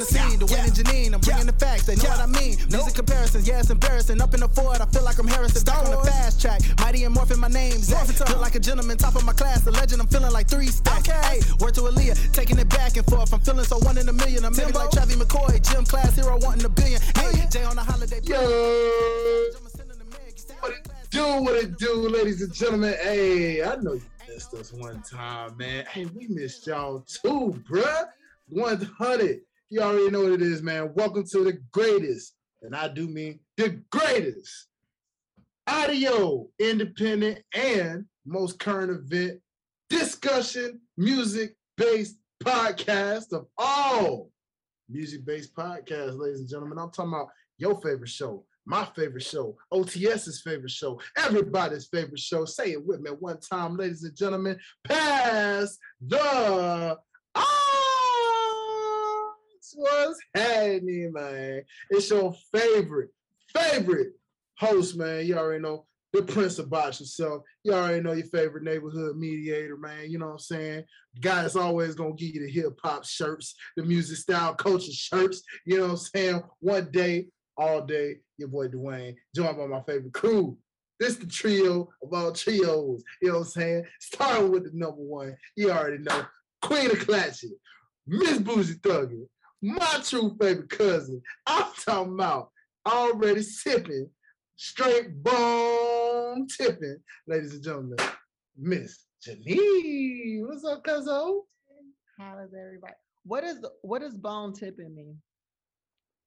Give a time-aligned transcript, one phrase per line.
[0.00, 1.12] the scene, the winning Janine.
[1.12, 2.56] I'm bringing the facts, they know what I mean.
[2.72, 4.20] Music comparisons, yeah, it's embarrassing.
[4.20, 5.62] Up in the Ford, I feel like I'm Harrison.
[5.64, 7.78] Back on the fast track, mighty and morphin' my name.
[7.78, 8.06] Zach.
[8.06, 9.60] Feel like a gentleman, top of my class.
[9.60, 11.08] The legend, I'm feeling like three stacks.
[11.08, 13.32] Hey, word to Aaliyah, taking it back and forth.
[13.32, 14.44] I'm feeling so one in a million.
[14.44, 17.00] I'm maybe like Travis McCoy, gym class hero, wanting a billion.
[17.16, 18.20] Hey, Jay on the holiday.
[18.24, 18.40] Yo.
[20.60, 22.94] What it do, what it do, ladies and gentlemen.
[23.02, 25.84] Hey, I know you missed us one time, man.
[25.86, 28.06] Hey, we missed y'all too, bruh.
[28.50, 29.40] 100.
[29.72, 30.90] You already know what it is, man.
[30.96, 34.66] Welcome to the greatest, and I do mean the greatest
[35.68, 39.40] audio, independent, and most current event
[39.88, 44.32] discussion, music based podcast of all
[44.88, 46.76] music based podcasts, ladies and gentlemen.
[46.76, 52.44] I'm talking about your favorite show, my favorite show, OTS's favorite show, everybody's favorite show.
[52.44, 54.58] Say it with me one time, ladies and gentlemen.
[54.84, 56.98] Pass the
[57.36, 57.69] Aux.
[59.74, 61.62] What's happening, man?
[61.90, 63.10] It's your favorite,
[63.54, 64.12] favorite
[64.58, 65.26] host, man.
[65.26, 67.42] You already know the Prince Box himself.
[67.62, 70.10] You already know your favorite neighborhood mediator, man.
[70.10, 70.84] You know what I'm saying?
[71.14, 74.92] The guy that's always gonna give you the hip hop shirts, the music style culture
[74.92, 75.42] shirts.
[75.64, 76.42] You know what I'm saying?
[76.60, 80.56] One day, all day, your boy Dwayne, joined by my favorite crew.
[80.98, 83.02] This the trio of all trios.
[83.22, 83.84] You know what I'm saying?
[84.00, 85.36] Starting with the number one.
[85.56, 86.24] You already know.
[86.62, 87.50] Queen of Classic,
[88.06, 89.26] Miss Bougie Thugger,
[89.62, 91.22] my true favorite cousin.
[91.46, 92.50] I'm talking about
[92.86, 94.08] already sipping,
[94.56, 97.98] straight bone tipping, ladies and gentlemen,
[98.56, 100.46] Miss Janine.
[100.46, 101.42] What's up, cuzzo?
[102.18, 102.94] How is everybody?
[103.24, 105.20] What is the, what does bone tipping mean?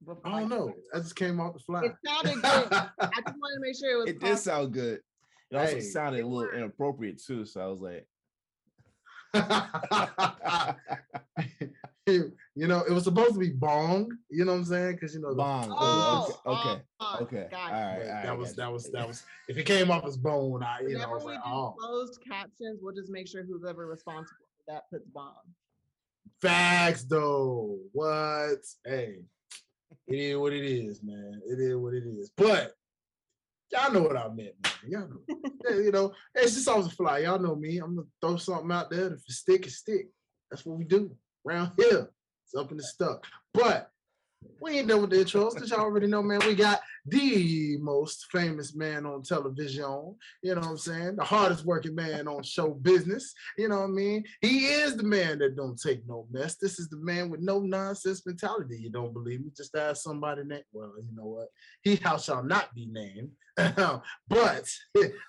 [0.04, 0.72] Before I don't know.
[0.92, 1.84] I just came off the fly.
[1.84, 2.42] It sounded good.
[2.72, 4.08] I just wanted to make sure it was.
[4.10, 5.00] It did sound good.
[5.50, 5.80] It also Hey.
[5.80, 7.44] sounded a little inappropriate too.
[7.46, 8.06] So I was like,
[12.06, 14.10] you know, it was supposed to be bong.
[14.28, 14.92] You know what I'm saying?
[14.92, 15.68] Because you know, Bong.
[15.70, 17.46] Oh, okay, okay, oh, okay.
[17.50, 17.82] got All it.
[17.82, 18.22] right, but all right.
[18.26, 19.22] that was that was that was.
[19.48, 21.50] If it came off as bone, I you know, I Whenever was we like, do
[21.50, 25.32] oh, closed captions, we'll just make sure who's ever responsible for that puts bomb.
[26.42, 27.78] facts though.
[27.92, 28.58] What?
[28.84, 29.20] Hey,
[30.06, 31.40] it is what it is, man.
[31.46, 32.30] It is what it is.
[32.36, 32.74] But
[33.72, 34.72] y'all know what I meant, man.
[34.88, 35.20] Y'all know.
[35.66, 37.20] Yeah, you know, it's just off the fly.
[37.20, 37.78] Y'all know me.
[37.78, 39.06] I'm gonna throw something out there.
[39.06, 40.08] If it stick, it stick.
[40.50, 41.16] That's what we do
[41.46, 42.10] around here.
[42.44, 43.24] It's up in the stuck.
[43.52, 43.90] But
[44.60, 46.40] we ain't done with the intros because y'all already know, man.
[46.46, 50.16] We got the most famous man on television.
[50.42, 51.16] You know what I'm saying?
[51.16, 53.32] The hardest working man on show business.
[53.58, 54.24] You know what I mean?
[54.40, 56.56] He is the man that don't take no mess.
[56.56, 58.78] This is the man with no nonsense mentality.
[58.80, 59.50] You don't believe me?
[59.56, 60.64] Just ask somebody that.
[60.72, 61.48] Well, you know what?
[61.82, 63.30] He how shall not be named.
[63.56, 64.02] but
[64.94, 65.24] the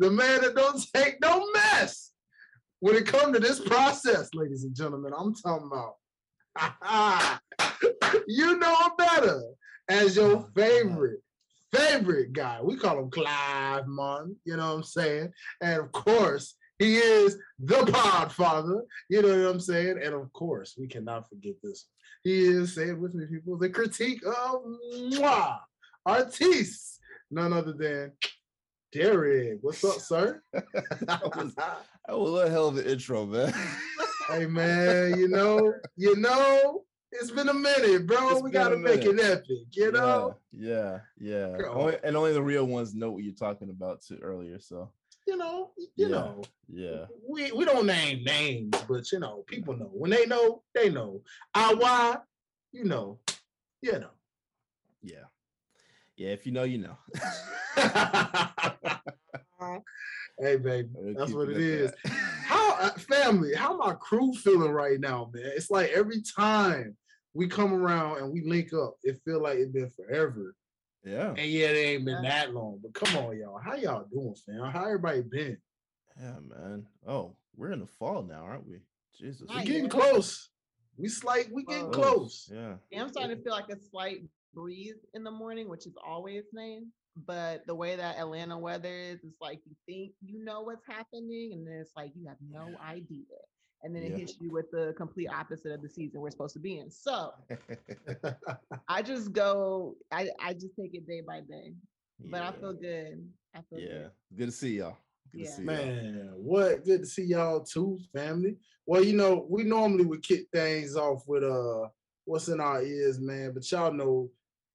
[0.00, 2.09] man that don't take no mess
[2.80, 5.96] when it comes to this process, ladies and gentlemen, I'm talking about.
[8.26, 9.42] you know him better
[9.88, 11.20] as your Oh, favorite,
[11.72, 12.60] favorite guy.
[12.62, 15.32] We call him Clive Munn, you know what I'm saying?
[15.60, 20.00] And of course, he is the podfather, you know what I'm saying?
[20.02, 21.86] And of course, we cannot forget this.
[22.24, 24.62] He is, say it with me, people, the critique of
[24.94, 25.58] mwah,
[26.06, 26.98] artiste,
[27.30, 28.12] none other than
[28.92, 29.58] Derek.
[29.62, 30.42] What's up, sir?
[30.52, 33.52] that was that was a hell of an intro, man.
[34.28, 38.30] Hey man, you know, you know, it's been a minute, bro.
[38.30, 40.36] It's we gotta make it epic, you know.
[40.52, 41.56] Yeah, yeah.
[41.58, 41.66] yeah.
[41.66, 44.60] Only, and only the real ones know what you're talking about too earlier.
[44.60, 44.92] So
[45.26, 46.08] You know, you Yeah.
[46.08, 46.42] know.
[46.68, 49.90] yeah, We we don't name names, but you know, people know.
[49.92, 51.22] When they know, they know.
[51.52, 52.18] I why,
[52.70, 53.18] you know,
[53.82, 54.10] you know.
[55.02, 55.24] yeah,
[56.20, 56.32] yeah.
[56.32, 56.98] If you know, you know.
[60.38, 62.12] hey baby, that's what it it that.
[62.44, 65.50] How uh, family, how my crew feeling right now, man?
[65.56, 66.94] It's like every time
[67.32, 70.54] we come around and we link up, it feel like it's been forever.
[71.02, 73.58] Yeah, And yeah, it ain't been that long, but come on, y'all.
[73.58, 74.70] How y'all doing, fam?
[74.70, 75.56] How everybody been?
[76.20, 76.84] yeah, man.
[77.06, 78.80] Oh, we're in the fall now, aren't we?
[79.18, 79.48] Jesus.
[79.48, 80.50] We Not getting close.
[80.98, 81.94] We slight, we getting Close.
[81.94, 82.50] close.
[82.52, 82.74] Yeah.
[82.90, 84.24] Yeah, I'm starting to feel like a slight
[84.54, 86.82] breeze in the morning, which is always nice.
[87.26, 91.50] But the way that Atlanta weather is, it's like you think you know what's happening,
[91.52, 93.24] and then it's like you have no idea.
[93.82, 94.18] And then it Yeah.
[94.18, 96.90] hits you with the complete opposite of the season we're supposed to be in.
[96.90, 97.32] So
[98.88, 101.72] I just go, I, I just take it day by day.
[102.22, 103.26] But I feel good.
[103.54, 103.88] I feel Yeah.
[103.88, 104.10] good.
[104.36, 104.96] Good to see y'all.
[105.32, 105.46] Good Yeah.
[105.46, 105.66] to see y'all.
[105.66, 108.56] Man, what good to see y'all too, family.
[108.86, 111.88] Well, you know, we normally would kick things off with uh
[112.24, 113.52] what's in our ears, man.
[113.54, 114.30] But y'all know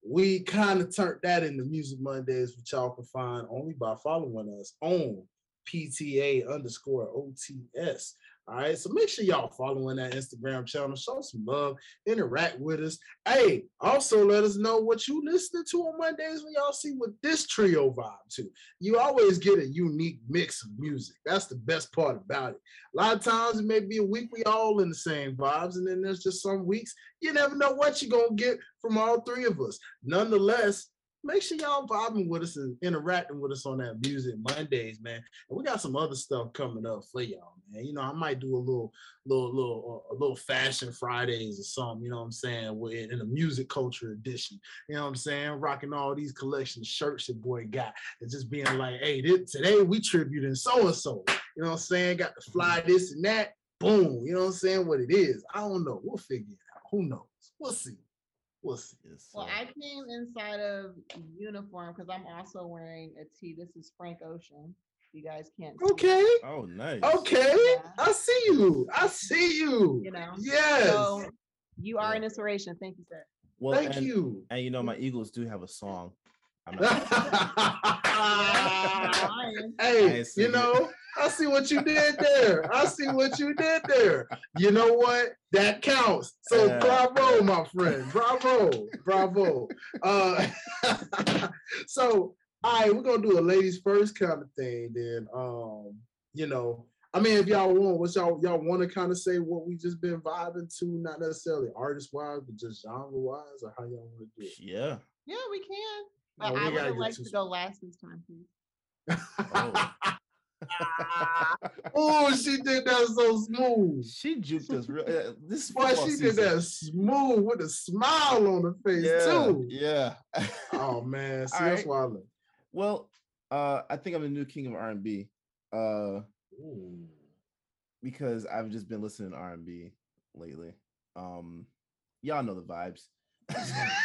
[0.07, 4.55] we kind of turned that into Music Mondays, which y'all can find only by following
[4.59, 5.23] us on
[5.67, 8.13] PTA underscore OTS.
[8.47, 8.77] All right.
[8.77, 10.95] So make sure y'all following that Instagram channel.
[10.95, 12.99] Show some love, interact with us.
[13.27, 17.09] Hey, also let us know what you listening to on Mondays when y'all see what
[17.23, 18.47] this trio vibe to.
[18.79, 21.15] You always get a unique mix of music.
[21.25, 22.59] That's the best part about it.
[22.95, 25.75] A lot of times it may be a week we all in the same vibes,
[25.75, 29.21] and then there's just some weeks you never know what you're gonna get from all
[29.21, 29.79] three of us.
[30.03, 30.91] Nonetheless,
[31.25, 35.23] make sure y'all vibing with us and interacting with us on that music Mondays, man.
[35.49, 37.83] And we got some other stuff coming up for y'all, man.
[37.83, 38.93] You know, I might do a little,
[39.25, 42.03] little, little, uh, a little fashion Fridays or something.
[42.03, 42.79] You know what I'm saying?
[42.79, 44.59] With in a music culture edition.
[44.87, 45.51] You know what I'm saying?
[45.53, 49.81] Rocking all these collection shirts your boy got, and just being like, hey, this, today
[49.81, 51.23] we tributing so and so.
[51.57, 52.17] You know what I'm saying?
[52.17, 53.53] Got to fly this and that.
[53.79, 54.25] Boom.
[54.25, 54.87] You know what I'm saying?
[54.87, 55.43] What it is?
[55.53, 55.99] I don't know.
[56.03, 56.81] We'll figure it out.
[56.91, 57.21] Who knows?
[57.59, 57.97] We'll see.
[58.65, 58.97] We'll see.
[59.09, 59.47] Yes, Well.
[59.47, 60.95] I came inside of
[61.37, 63.55] uniform because I'm also wearing a tee.
[63.57, 64.73] This is Frank Ocean.
[65.13, 65.75] You guys can't.
[65.79, 66.25] see it, Okay.
[66.43, 67.01] Oh, nice.
[67.03, 67.55] Okay.
[67.55, 67.91] Yeah.
[67.99, 68.87] I see you.
[68.93, 70.01] I see you.
[70.03, 70.33] You know.
[70.39, 70.87] Yes.
[70.89, 71.25] So
[71.79, 72.17] you are Yeah.
[72.17, 72.75] an inspiration.
[72.81, 73.23] Thank you, sir.
[73.59, 74.43] Well, Thank and, you.
[74.49, 76.11] And you know, my Eagles do have a song.
[76.67, 76.91] I'm not,
[79.79, 80.51] hey, ain't see you it.
[80.51, 82.73] know, I see what you did there.
[82.73, 84.27] I see what you did there.
[84.55, 85.33] You know what?
[85.51, 86.33] That counts.
[86.43, 86.79] So Yeah.
[86.79, 88.05] bravo, my friend.
[88.11, 88.87] Bravo.
[89.05, 89.67] Bravo.
[90.03, 90.47] Uh
[91.87, 95.27] so all right, we're gonna do a ladies first kind of thing then.
[95.33, 95.95] Um,
[96.33, 99.37] you know, I mean, if y'all want, what y'all y'all want to kind of say
[99.37, 103.73] what we just been vibing to, not necessarily artist wise, but just genre wise, or
[103.77, 104.53] how y'all want to do it.
[104.59, 104.97] yeah.
[105.27, 106.03] Yeah, we can.
[106.37, 109.17] No, But we I would get like to to go last this time, please.
[109.53, 109.93] oh,
[112.35, 114.05] she did that so smooth.
[114.07, 115.03] She juked us real.
[115.05, 116.25] uh, This Boy, football she season.
[116.27, 119.65] did that smooth with a smile on her face yeah, too.
[119.69, 120.13] Yeah.
[120.73, 121.87] Oh man, see All that's right.
[121.87, 122.19] why
[122.73, 123.09] well,
[123.51, 125.29] uh, I think I'm the new king of R&B.
[125.71, 126.21] Uh,
[128.01, 129.91] because I've just been listening to R&B
[130.35, 130.73] lately.
[131.15, 131.65] Um,
[132.21, 133.07] y'all know the vibes.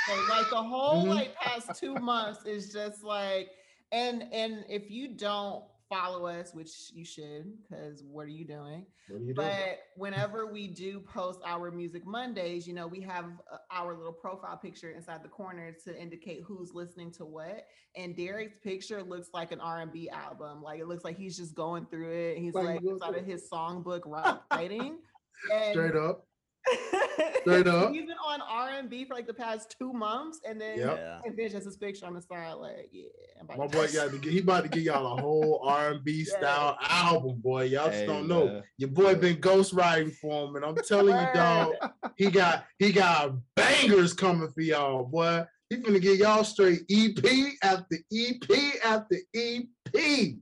[0.07, 1.09] So like the whole Mhm.
[1.15, 3.51] like past two months is just like
[3.93, 8.87] and and if you don't follow us, which you should, because what are you doing?
[9.11, 9.35] Are you doing?
[9.35, 14.13] But whenever we do post our Music Mondays, you know, we have uh, our little
[14.13, 17.67] profile picture inside the corner to indicate who's listening to what.
[17.97, 20.63] And Derek's picture looks like an R&B album.
[20.63, 22.39] Like it looks like he's just going through it.
[22.39, 24.03] He's Like like inside of his songbook
[24.51, 24.99] writing.
[25.51, 26.27] And Straight up.
[27.43, 27.93] Straight up.
[27.93, 30.99] He's been on R&B for like the past two months, and then Yep.
[30.99, 31.21] Yeah.
[31.25, 33.09] and then just his picture on the side, like yeah.
[33.57, 34.33] My boy got to get.
[34.33, 36.37] He about to give y'all a whole R and B Yeah.
[36.39, 37.65] style album, boy.
[37.65, 38.47] Y'all just Hey, don't know.
[38.47, 38.63] man.
[38.79, 41.75] Your boy been ghostwriting for him, and I'm telling you, dog,
[42.17, 45.45] he got he got bangers coming for y'all, boy.
[45.71, 49.65] He finna get y'all straight EP after EP after EP.
[49.95, 50.37] Hey,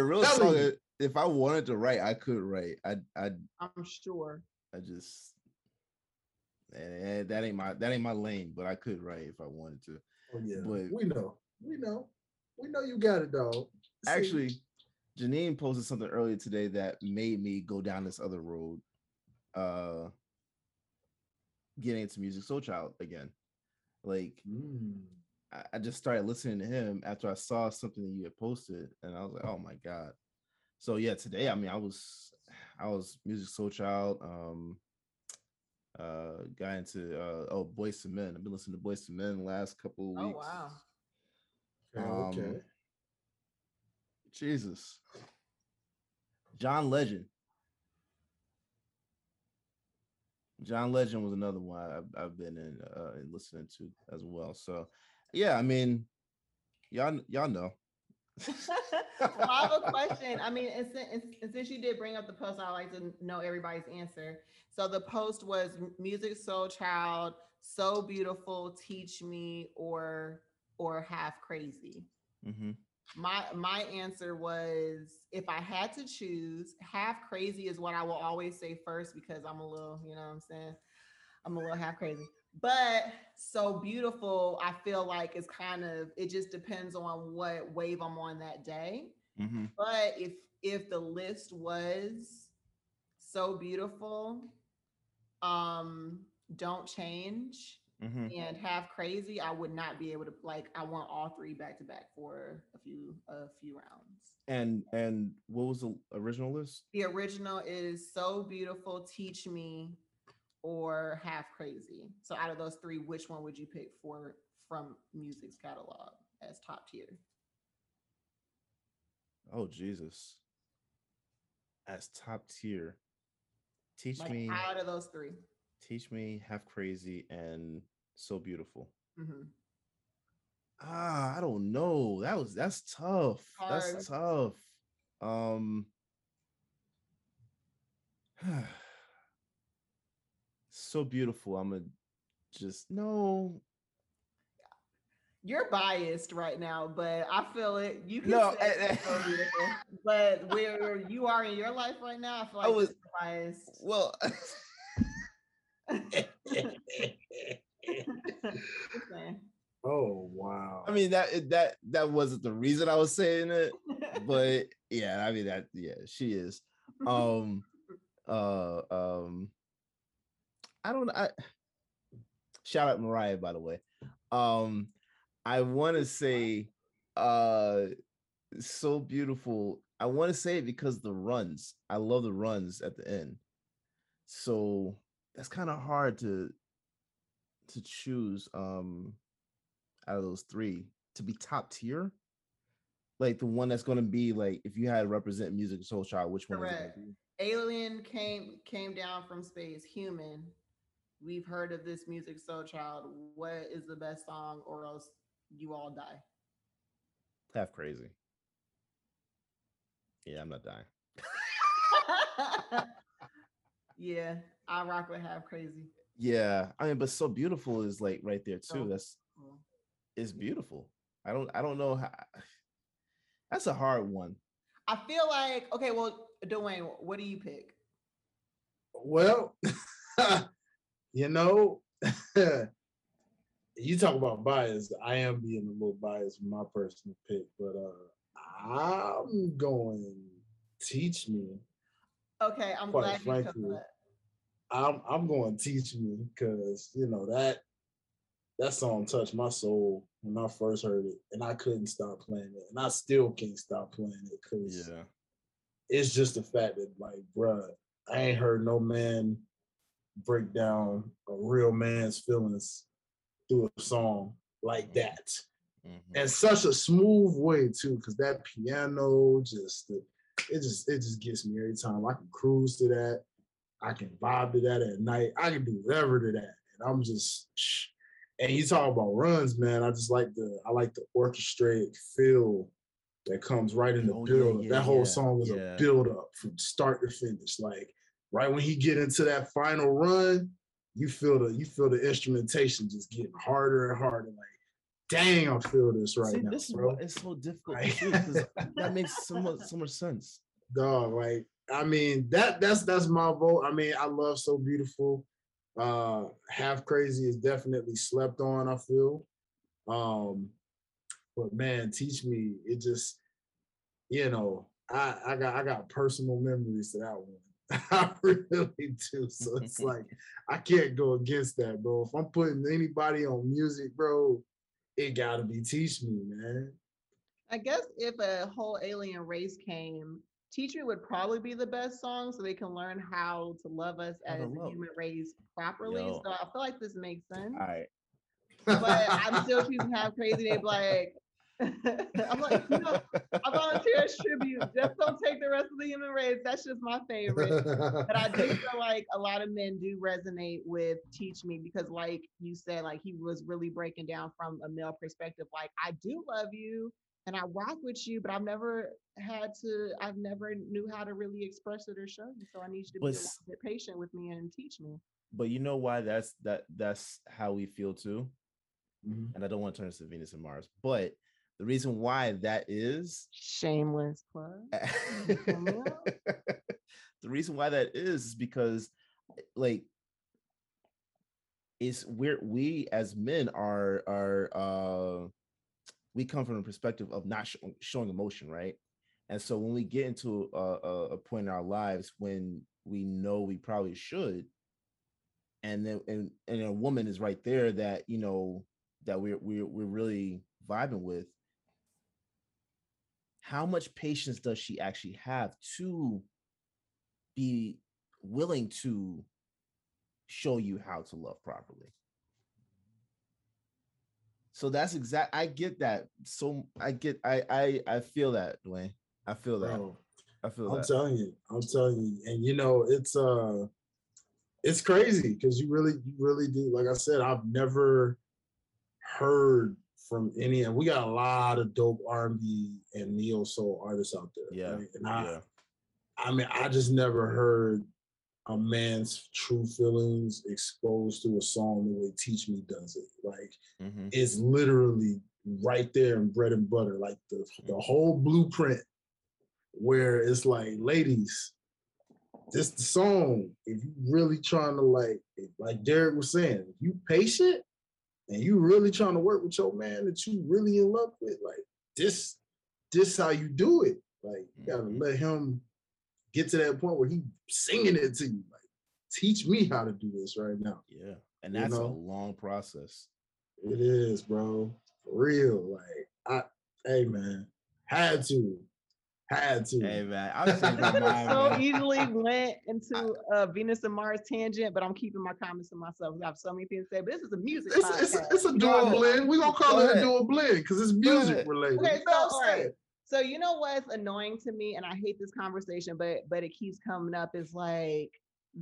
[0.00, 0.72] real Telling talk.
[0.74, 2.76] uh, If I wanted to write, I could write.
[2.84, 3.30] I, I,
[3.60, 4.42] I'm sure.
[4.74, 5.34] I just,
[6.74, 8.52] eh, that ain't my, that ain't my lane.
[8.54, 9.98] But I could write if I wanted to.
[10.34, 12.08] Oh yeah, But- we know, we know,
[12.56, 13.66] we know you got it, dog.
[14.06, 14.50] Actually,
[15.18, 18.80] Janine posted something earlier today that made me go down this other road.
[19.54, 20.10] Uh,
[21.80, 23.30] getting into Musiq Soulchild again.
[24.04, 24.94] Like mm,
[25.52, 28.88] I, I just started listening to him after I saw something that you had posted,
[29.02, 30.12] and I was like, oh my god.
[30.78, 32.32] So yeah, today I mean I was
[32.78, 34.76] I was Musiq Soulchild, um
[35.98, 38.34] uh got into uh oh Boyz II Men.
[38.36, 40.20] I've been listening to Boyz II Men the last couple of weeks.
[40.22, 40.38] Oh weeks.
[40.38, 40.70] wow.
[41.96, 42.60] okay, Um, okay.
[44.32, 45.00] Jesus.
[46.58, 47.24] John Legend.
[50.62, 54.54] John Legend was another one I've, I've been in uh, listening to as well.
[54.54, 54.88] So,
[55.32, 56.04] yeah, I mean,
[56.90, 57.72] y'all y'all know.
[59.20, 60.40] Well, I have a question.
[60.40, 61.08] I mean, and since,
[61.42, 64.40] and- since you did bring up the post, I like to know everybody's answer.
[64.70, 70.42] So the post was Musiq Soulchild, so beautiful, teach me, or
[70.78, 72.04] or half crazy.
[72.46, 72.76] Mhm.
[73.16, 78.12] My my answer was if I had to choose, half crazy is what I will
[78.12, 80.76] always say first because I'm a little, you know what I'm saying?
[81.44, 82.26] I'm a little half crazy.
[82.60, 83.04] But
[83.36, 88.18] so beautiful, I feel like it's kind of it just depends on what wave I'm
[88.18, 89.12] on that day.
[89.38, 89.70] Mhm.
[89.76, 92.48] But if if the list was
[93.18, 94.42] so beautiful,
[95.42, 98.36] um, don't change Mhm.
[98.36, 101.78] and half crazy, I would not be able to like I want all three back
[101.78, 104.34] to back for a few a few rounds.
[104.48, 106.84] And and what was the original list?
[106.92, 109.96] The original is so beautiful, teach me,
[110.62, 112.10] or half crazy.
[112.22, 114.36] So out of those three, which one would you pick for
[114.68, 116.10] from Musiq's catalog
[116.42, 117.06] as top tier?
[119.52, 120.36] Oh Jesus.
[121.86, 122.96] As top tier.
[123.98, 125.32] Teach Like me, out of those three.
[125.88, 127.82] teach me, half crazy, and
[128.14, 128.90] so beautiful.
[129.16, 129.42] hmm
[130.80, 132.20] Ah, I don't know.
[132.22, 133.40] That was that's tough.
[133.58, 133.96] Hard.
[133.96, 134.52] That's tough.
[135.20, 135.86] Um
[140.90, 141.56] so beautiful.
[141.56, 141.80] I'm a
[142.58, 143.60] just no.
[145.44, 148.02] You're biased right now, but I feel it.
[148.04, 149.66] You can No, say eh, it's so beautiful,
[150.04, 153.78] but where you are in your life right now, I feel I was- you're biased.
[153.80, 154.12] Well,
[159.84, 160.84] oh wow.
[160.86, 163.72] I mean that that that wasn't the reason I was saying it,
[164.26, 166.60] but yeah, I mean that yeah, she is.
[167.06, 167.62] Um
[168.28, 169.48] uh um
[170.88, 171.28] I don't I
[172.64, 173.80] shout out Mariah by the way.
[174.32, 174.88] Um
[175.44, 176.70] I want to say
[177.14, 177.82] uh
[178.58, 179.82] so beautiful.
[180.00, 181.74] I want to say it because the runs.
[181.90, 183.36] I love the runs at the end.
[184.24, 184.96] So
[185.34, 186.48] that's kind of hard to
[187.72, 189.12] to choose um
[190.08, 192.12] out of those three to be top tier.
[193.20, 196.30] Like the one that's going to be like if you had to represent Musiq Soulchild,
[196.30, 196.96] which one is it Correct.
[196.96, 197.14] be?
[197.40, 199.84] Alien came came down from space.
[199.84, 200.44] Human.
[201.24, 203.06] We've heard of this music, so child.
[203.34, 205.10] What is the best song, or else
[205.50, 206.22] you all die?
[207.54, 208.10] Half crazy.
[210.24, 210.84] Yeah, I'm not dying.
[213.96, 214.34] yeah,
[214.68, 215.88] I rock with half crazy.
[216.16, 218.84] Yeah, I mean, but so beautiful is like right there too.
[218.84, 218.88] Oh.
[218.88, 219.58] That's Cool.
[220.16, 220.88] is beautiful.
[221.24, 222.10] I don't I don't know how.
[223.50, 224.36] That's a hard one.
[224.86, 225.90] I feel like okay.
[225.90, 227.74] Well, Dwayne, what do you pick?
[228.94, 229.54] Well,
[231.12, 231.80] you know,
[233.76, 234.92] you talk about bias.
[235.04, 238.08] I am being a little biased with my personal pick, but uh
[238.70, 240.14] I'm going
[240.80, 241.58] teach me.
[242.42, 243.86] Okay, I'm Quite glad you took that.
[244.70, 247.58] I'm I'm going teach me because you know that
[248.58, 252.52] that song touched my soul when I first heard it, and I couldn't stop playing
[252.56, 255.04] it, and I still can't stop playing it because Yeah.
[255.88, 257.68] it's just the fact that like, bruh,
[258.12, 259.38] I ain't heard no man
[260.24, 262.84] break down a real man's feelings
[263.48, 265.28] through a song like that.
[265.86, 266.00] Mhm.
[266.14, 271.46] And such a smooth way too, because that piano just it just it just gets
[271.46, 272.04] me every time.
[272.06, 273.22] I can cruise to that,
[273.82, 276.54] I can vibe to that at night, I can do whatever to that.
[276.78, 277.48] And I'm just
[278.40, 279.82] and you talk about runs, man.
[279.82, 282.68] I just like the I like the orchestrated feel
[283.26, 284.62] that comes right in the Oh, yeah, build.
[284.64, 285.74] yeah, that whole yeah, song was yeah.
[285.74, 287.58] a build up from start to finish.
[287.60, 287.90] Like
[288.32, 290.50] right when he get into that final run,
[290.94, 294.28] you feel the you feel the instrumentation just getting harder and harder.
[294.28, 294.36] Like,
[295.08, 296.94] dang, I feel this right See, now, this is bro.
[296.94, 300.40] why it's so difficult to Like- choose 'cause that makes so much so much sense.
[300.74, 303.64] Dog, like I mean that that's that's my vote.
[303.64, 305.24] I mean, I love so beautiful.
[305.78, 309.24] Uh half crazy is definitely slept on, I feel.
[309.86, 310.50] Um,
[311.36, 313.20] but man, teach me, it just
[314.10, 317.36] you know, I I got I got personal memories to that one.
[317.90, 319.28] I really do.
[319.28, 320.06] So it's like
[320.48, 322.06] I can't go against that, bro.
[322.06, 324.42] If I'm putting anybody on music, bro,
[324.96, 326.72] it gotta be teach me, man.
[327.50, 330.20] I guess if a whole alien race came,
[330.50, 334.00] Teach Me would probably be the best song so they can learn how to love
[334.00, 336.04] us as a human race properly.
[336.04, 336.22] Yo.
[336.24, 337.54] So I feel like this makes sense.
[337.60, 337.86] All right.
[338.64, 340.48] But I'm still choosing Half Crazy.
[340.48, 341.14] They like,
[342.30, 343.00] I'm like, you know,
[343.44, 344.68] I volunteer as tribute.
[344.76, 346.38] Just don't take the rest of the human race.
[346.44, 347.58] That's just my favorite.
[348.06, 351.90] But I do feel like a lot of men do resonate with Teach Me because,
[351.90, 355.46] like you said, like he was really breaking down from a male perspective.
[355.52, 356.92] Like, I do love you
[357.26, 361.12] and I rock with you, but I've never had to, I've never knew how to
[361.14, 362.46] really express it or show you.
[362.54, 364.52] So I need you to be But a s- little bit patient with me and
[364.52, 364.98] teach me.
[365.32, 368.30] But you know why that's that that's how we feel too.
[369.06, 369.34] Mhm.
[369.34, 371.14] And I don't want to turn this to Venus and Mars, but
[371.58, 374.62] the reason why that is Shameless plug.
[377.22, 378.90] the reason why that is is because
[379.56, 379.82] like
[381.80, 385.28] it's we're we as men are are uh
[386.14, 388.74] we come from a perspective of not show, showing emotion right
[389.28, 393.04] and so when we get into a, a, a point in our lives when we
[393.04, 394.44] know we probably should
[395.62, 398.64] and then and, and a woman is right there that you know
[399.04, 401.26] that we're we're, we're really vibing with
[403.48, 406.20] how much patience does she actually have to
[407.34, 407.78] be
[408.22, 409.24] willing to
[410.26, 411.90] show you how to love properly
[414.52, 418.92] so that's exact i get that so i get i i i feel that dwayne
[419.26, 419.96] i feel that Bro,
[420.44, 423.66] i feel I'm telling you, I'm telling you, and you know, it's uh
[424.62, 426.70] it's crazy because you really, you really do.
[426.74, 428.18] Like I said, I've never
[429.18, 429.76] heard
[430.08, 434.30] from any, and we got a lot of dope R&B and neo soul artists out
[434.34, 434.58] there.
[434.58, 434.88] Yeah, right?
[434.94, 435.38] and I, yeah.
[436.16, 437.84] I mean, I just never heard
[438.48, 443.04] a man's true feelings exposed to a song the way Teach Me does it.
[443.26, 444.08] Like Mhm.
[444.12, 445.20] it's literally
[445.62, 448.80] right there in bread and butter, like the, the whole blueprint
[449.72, 451.52] where it's like, ladies,
[452.52, 453.50] this the song.
[453.66, 455.20] If you really trying to like,
[455.58, 457.62] like Derek was saying, if you patient
[458.28, 461.38] and you really trying to work with your man that you really in love with,
[461.44, 461.64] like
[461.96, 462.36] this,
[462.92, 463.98] this how you do it.
[464.22, 465.00] Like you gotta Mhm.
[465.00, 465.62] let him
[466.32, 468.42] get to that point where he singing it to you.
[468.50, 468.60] Like,
[469.10, 470.82] teach me how to do this right now.
[470.88, 471.14] Yeah.
[471.42, 473.08] And You that's a long process.
[473.62, 474.74] It is, bro.
[475.04, 475.60] For real.
[475.78, 476.42] Like, I
[476.84, 477.46] hey man,
[477.86, 478.58] had to.
[479.30, 479.80] Had to.
[479.80, 481.28] Hey man, I'm changing I my could have mind.
[481.30, 481.60] so man.
[481.60, 486.16] easily went into a Venus and Mars tangent, but I'm keeping my comments to myself.
[486.22, 488.26] I have so many things to say, but this is a music It's, it's, podcast.
[488.34, 488.96] it's a Go dual ahead.
[488.96, 489.28] blend.
[489.28, 491.78] We're gonna call Go it a dual blend because it's music related.
[491.80, 492.66] Okay, so, what all right.
[493.04, 496.50] So you know what's annoying to me, and I hate this conversation, but but it
[496.58, 498.10] keeps coming up is like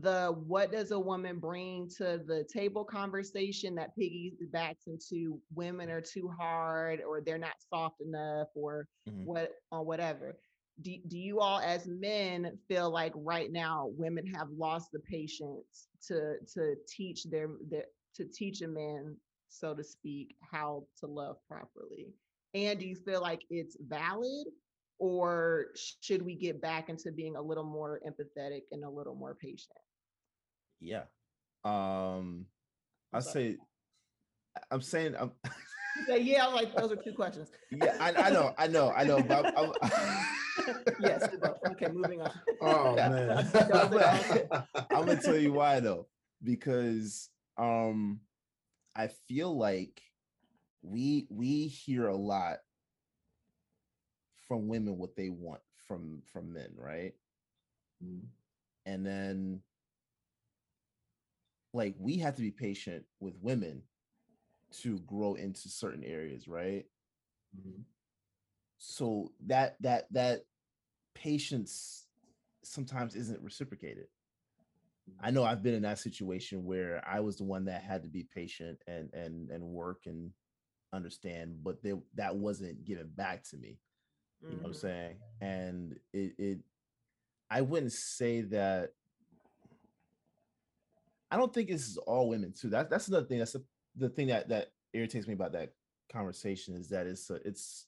[0.00, 6.00] the what does a woman bring to the table conversation that piggybacks into women are
[6.00, 9.24] too hard or they're not soft enough or Mhm.
[9.24, 10.36] what or whatever.
[10.82, 15.88] Do, do you all as men feel like right now women have lost the patience
[16.06, 17.84] to to teach their, their
[18.16, 19.16] to teach a man
[19.48, 22.08] so to speak how to love properly?
[22.54, 24.46] And do you feel like it's valid
[24.98, 25.68] or
[26.00, 29.78] should we get back into being a little more empathetic and a little more patient?
[30.80, 31.04] Yeah.
[31.64, 32.46] Um
[33.14, 33.56] I say
[34.70, 35.32] I'm saying I'm
[36.08, 37.50] yeah yeah I was like those are two questions.
[37.70, 40.26] Yeah, I, I know, I know, I know, but I'm, I'm-
[41.00, 41.28] yes
[41.66, 43.50] okay moving on Oh man.
[44.90, 46.06] I'm gonna tell you why though,
[46.42, 48.20] because um
[48.94, 50.00] I feel like
[50.82, 52.58] we we hear a lot
[54.48, 57.14] from women what they want from from men, right?
[58.02, 58.22] Mhm.
[58.86, 59.60] And then
[61.72, 63.82] like we have to be patient with women
[64.82, 66.86] to grow into certain areas, right?
[67.56, 67.82] Mhm.
[68.88, 70.44] So that that that
[71.12, 72.06] patience
[72.62, 74.06] sometimes isn't reciprocated
[75.20, 78.08] i know i've been in that situation where i was the one that had to
[78.08, 80.30] be patient and and and work and
[80.92, 83.76] understand but they, that wasn't given back to me
[84.48, 84.80] you know what i'm Mhm.
[84.80, 86.58] saying and it it
[87.50, 88.92] i wouldn't say that
[91.32, 93.64] i don't think this is all women too that, that's another thing that's the,
[93.96, 95.72] the thing that that irritates me about that
[96.08, 97.86] conversation is that it's a, it's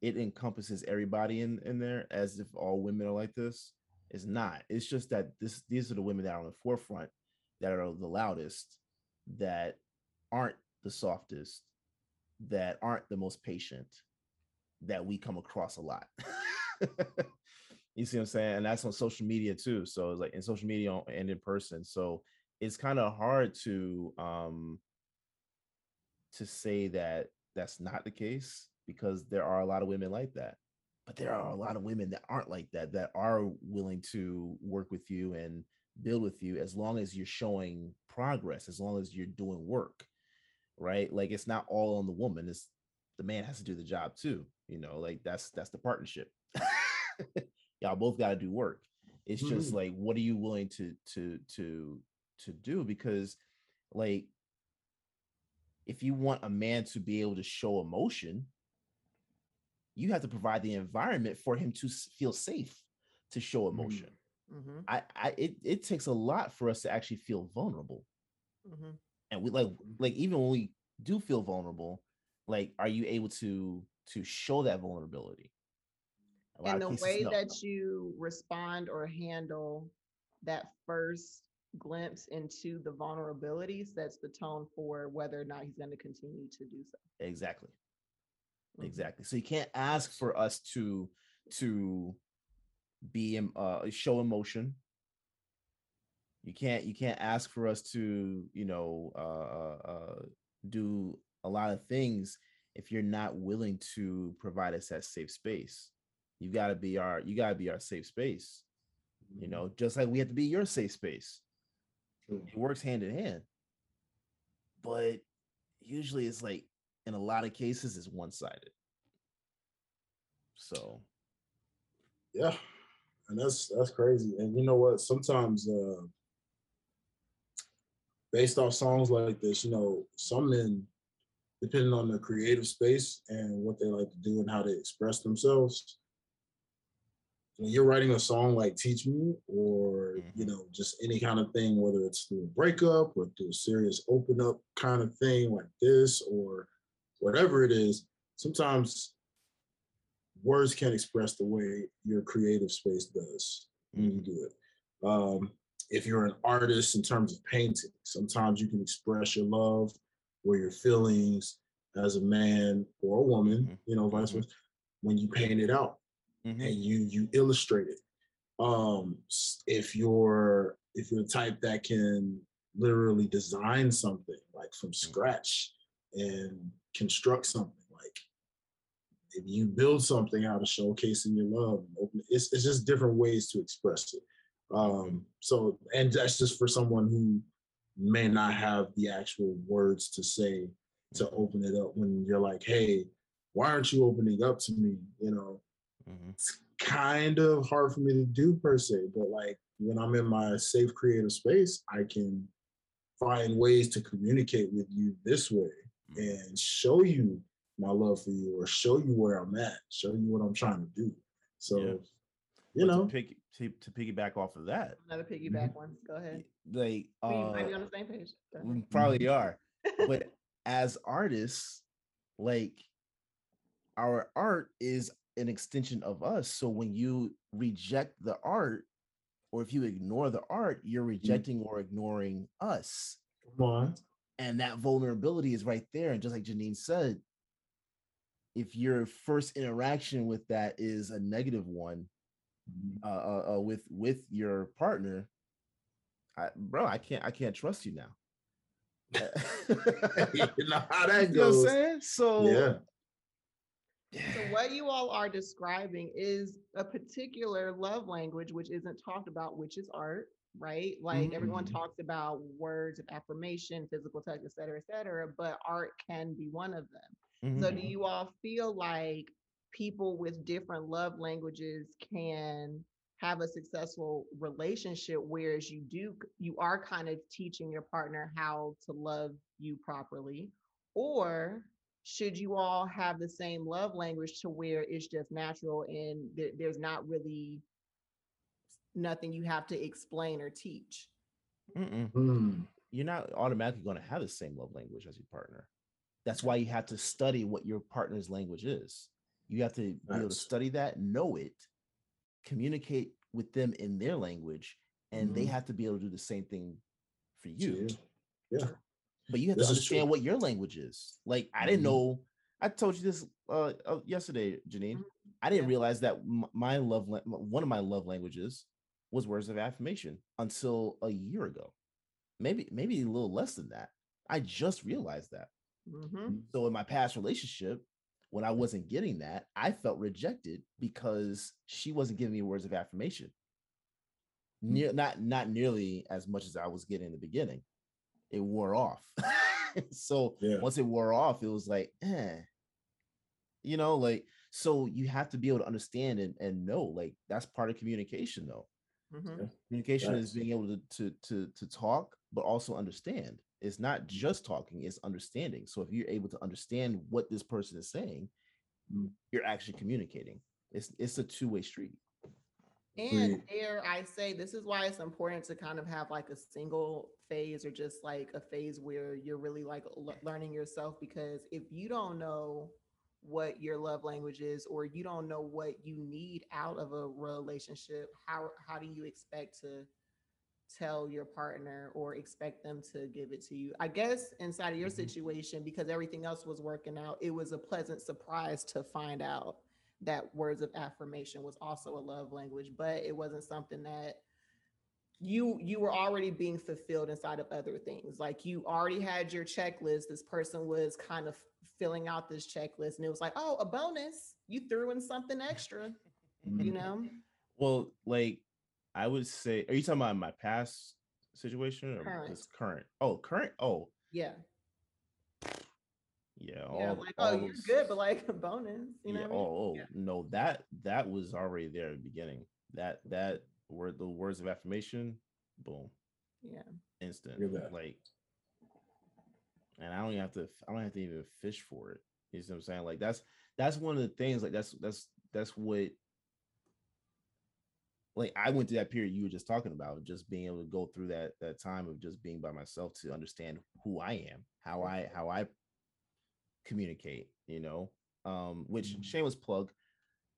[0.00, 3.72] it encompasses everybody in in there as if all women are like this
[4.10, 4.62] it's not.
[4.68, 7.10] It's just that this these are the women that are on the forefront
[7.60, 8.76] that are the loudest
[9.36, 9.78] that
[10.32, 11.62] aren't the softest
[12.48, 13.86] that aren't the most patient
[14.82, 16.06] that we come across a lot.
[17.94, 18.56] You see what i'm saying?
[18.58, 21.84] And that's on social media too so it's like in social media and in person
[21.84, 22.22] so
[22.60, 24.78] it's kind of hard to um
[26.36, 30.32] to say that that's not the case because there are a lot of women like
[30.34, 30.56] that
[31.06, 34.56] but there are a lot of women that aren't like that that are willing to
[34.60, 35.62] work with you and
[36.02, 40.04] build with you as long as you're showing progress as long as you're doing work
[40.80, 41.12] right?
[41.12, 42.68] Like it's not all on the woman it's
[43.18, 44.98] the man has to do the job too you know?
[44.98, 46.30] Like that's that's the partnership.
[47.80, 48.80] Y'all both got to do work.
[49.26, 49.74] It's just Mhm.
[49.74, 52.00] like what are you willing to to to
[52.44, 52.84] to do?
[52.84, 53.36] Because
[53.92, 54.26] like
[55.86, 58.46] if you want a man to be able to show emotion
[59.98, 62.82] you have to provide the environment for him to feel safe
[63.32, 64.10] to show emotion.
[64.50, 68.06] Mhm, i i it, it takes a lot for us to actually feel vulnerable.
[68.66, 68.98] Mhm.
[69.30, 72.02] and we like like even when we do feel vulnerable
[72.46, 75.52] like are you able to to show that vulnerability?
[76.64, 77.30] And the cases, way no.
[77.30, 79.90] that you respond or handle
[80.42, 81.44] that first
[81.78, 86.48] glimpse into the vulnerability sets the tone for whether or not he's going to continue
[86.48, 86.98] to do so.
[87.20, 87.68] Exactly.
[88.82, 89.24] Exactly.
[89.24, 91.08] So you can't ask for us to
[91.58, 92.14] to
[93.12, 94.74] be uh show emotion.
[96.44, 100.22] You can't you can't ask for us to you know uh, uh uh,
[100.68, 102.38] do a lot of things
[102.74, 105.90] if you're not willing to provide us that safe space.
[106.40, 108.62] You got to be our you got to be our safe space
[109.40, 111.40] you know just like we have to be your safe space.
[112.26, 112.42] True.
[112.46, 113.42] it works hand in hand.
[114.82, 115.20] But
[115.82, 116.64] usually it's like
[117.08, 118.70] in a lot of cases is one-sided
[120.54, 121.00] so
[122.34, 122.54] Yeah,
[123.28, 124.34] and that's that's crazy.
[124.38, 125.00] And you know what?
[125.00, 126.02] Sometimes uh
[128.32, 130.82] based off songs like this, you know, some men,
[131.62, 135.20] depending on their creative space and what they like to do and how they express
[135.20, 135.98] themselves,
[137.56, 141.50] when you're writing a song like Teach Me or, you know, just any kind of
[141.52, 145.50] thing, whether it's through a breakup or through a serious open up kind of thing
[145.50, 146.68] like this or
[147.20, 149.14] whatever it is, sometimes
[150.42, 155.06] words can't express the way your creative space does when you do it.
[155.06, 155.50] Um,
[155.90, 159.92] if you're an artist in terms of painting, sometimes you can express your love
[160.44, 161.58] or your feelings
[161.96, 164.34] as a man or a woman, you know, vice Mhm.
[164.42, 164.48] versa,
[165.02, 165.98] when you paint it out
[166.44, 166.60] Mhm.
[166.60, 168.00] and you you illustrate it.
[168.58, 169.18] Um,
[169.66, 172.40] if you're if you're the type that can
[172.76, 175.74] literally design something like from scratch
[176.12, 178.18] and construct something like
[179.32, 183.14] if you build something out of showcasing your love and open it's, it's just different
[183.14, 184.22] ways to express it.
[184.74, 187.40] Um so and that's just for someone who
[187.96, 190.68] may not have the actual words to say
[191.14, 193.04] to open it up when you're like hey
[193.54, 194.96] why aren't you opening up to me?
[195.20, 195.60] You know?
[196.08, 196.30] Mhm.
[196.30, 200.24] it's kind of hard for me to do per se but like when i'm in
[200.24, 202.46] my safe creative space i can
[203.18, 205.70] find ways to communicate with you this way
[206.16, 207.40] and show you
[207.78, 210.80] my love for you or show you where i'm at show you what i'm trying
[210.86, 211.12] to do
[211.58, 211.84] so Yeah.
[212.74, 215.94] you But know to, pick, to, to piggyback off of that, Another piggyback one.
[216.06, 216.44] Go ahead.
[216.72, 218.28] like We might be uh, on the same page.
[218.52, 218.90] Go we ahead.
[218.90, 219.58] probably are,
[220.06, 220.32] but
[220.66, 221.82] as artists,
[222.38, 222.72] like
[223.96, 226.48] our art is an extension of us.
[226.48, 228.84] So when you reject the art,
[229.50, 233.16] or if you ignore the art, you're rejecting or ignoring us.
[233.56, 233.94] come on
[234.38, 236.12] And that vulnerability is right there.
[236.12, 237.18] And just like Janine said,
[238.54, 242.06] if your first interaction with that is a negative one,
[243.02, 245.28] uh, uh, uh with with your partner,
[246.36, 248.08] I, bro, I can't I can't trust you now.
[250.34, 252.00] you know how that You know what I'm goes saying?
[252.02, 252.72] So yeah
[254.34, 259.56] So what you all are describing is a particular love language which isn't talked about,
[259.56, 260.96] which is art, right?
[261.00, 261.64] Like everyone Mhm.
[261.64, 266.48] talks about words of affirmation, physical touch, et cetera, et cetera, but art can be
[266.48, 267.16] one of them.
[267.56, 267.82] So do Mhm.
[267.82, 269.26] you all feel like
[269.72, 272.84] people with different love languages can
[273.18, 278.74] have a successful relationship whereas you do you are kind of teaching your partner how
[278.86, 280.50] to love you properly
[280.94, 281.64] or
[282.04, 286.50] should you all have the same love language to where it's just natural and there,
[286.56, 287.60] there's not really
[288.94, 291.08] nothing you have to explain or teach
[291.76, 292.10] Mm-mm.
[292.12, 292.50] Hmm.
[292.90, 295.68] you're not automatically going to have the same love language as your partner.
[296.24, 299.08] That's why you have to study what your partner's language is.
[299.48, 301.52] You have to be able to study that, know it,
[302.44, 304.78] communicate with them in their language,
[305.12, 305.48] and they Mhm.
[305.50, 306.80] have to be able to do the same thing
[307.40, 307.88] for you.
[308.50, 308.68] yeah yeah
[309.30, 311.18] But you have This to understand what your language is.
[311.26, 311.84] Like I didn't Mhm.
[311.84, 312.24] know.
[312.60, 314.96] I told you this uh, uh yesterday, Janine.
[314.96, 315.04] Mhm.
[315.42, 315.68] I didn't Yeah.
[315.68, 318.66] realize that my love one of my love languages
[319.10, 321.72] was words of affirmation until a year ago.
[322.40, 323.90] Maybe maybe a little less than that.
[324.28, 325.48] I just realized that.
[325.88, 326.42] Mhm.
[326.52, 327.84] So in my past relationship,
[328.30, 332.74] when I wasn't getting that, I felt rejected because she wasn't giving me words of
[332.74, 333.32] affirmation.
[334.60, 337.62] Near, not not nearly as much as I was getting in the beginning.
[338.30, 339.02] It wore off.
[339.90, 340.58] so Yeah.
[340.60, 342.40] once it wore off, it was like, eh.
[343.62, 347.14] You know, like so you have to be able to understand and, and know like
[347.28, 348.66] that's part of communication though.
[349.12, 349.50] Mhm.
[349.68, 353.40] Communication is being able to, to to to talk, but also understand.
[353.60, 355.66] It's not just talking, it's understanding.
[355.66, 358.28] So if you're able to understand what this person is saying,
[358.92, 359.10] Mm.
[359.32, 360.40] you're actually communicating.
[360.72, 361.96] It's it's a two-way street.
[362.96, 366.36] And dare I say, this is why it's important to kind of have like a
[366.36, 369.84] single phase or just like a phase where you're really like
[370.22, 370.98] learning yourself.
[370.98, 372.70] Because if you don't know
[373.22, 377.06] what your love language is, or you don't know what you need out of a
[377.06, 379.86] relationship, how how do you expect to
[380.78, 383.72] tell your partner or expect them to give it to you?
[383.80, 384.92] I guess inside of your Mhm.
[384.92, 389.62] situation, because everything else was working out, it was a pleasant surprise to find out
[390.00, 394.22] that words of affirmation was also a love language but it wasn't something that
[395.20, 399.44] you you were already being fulfilled inside of other things like you already had your
[399.44, 401.36] checklist this person was kind of
[401.78, 405.40] filling out this checklist and it was like oh a bonus you threw in something
[405.40, 405.90] extra
[406.58, 406.74] you Mhm.
[406.74, 407.04] know
[407.56, 408.40] Well, like
[408.94, 410.94] I would say, are you talking about my past
[411.34, 412.28] situation or Current.
[412.30, 412.86] this current?
[413.00, 413.52] Oh, current.
[413.60, 414.32] Oh, yeah
[416.40, 416.54] yeah.
[416.56, 419.28] yeah all- like all oh you're good but like a bonus you know yeah, I
[419.28, 419.38] mean?
[419.38, 419.84] oh, oh Yeah.
[419.92, 422.44] no, that that was already there at the beginning.
[422.74, 425.16] That that were the words of affirmation,
[425.64, 425.90] boom,
[426.42, 426.62] yeah
[427.00, 427.40] instant.
[427.72, 427.98] Like
[429.80, 430.48] and I don't even have to.
[430.68, 432.00] I don't have to even fish for it.
[432.32, 432.84] You see what I'm saying?
[432.84, 433.22] Like that's
[433.56, 434.42] that's one of the things.
[434.42, 435.88] Like that's that's that's what.
[438.16, 440.64] Like I went through that period you were just talking about, just being able to
[440.70, 444.44] go through that that time of just being by myself to understand who I am,
[444.62, 445.46] how I how I
[446.64, 447.28] communicate.
[447.46, 447.90] You know,
[448.24, 449.04] um, which Mhm.
[449.04, 449.72] shameless plug.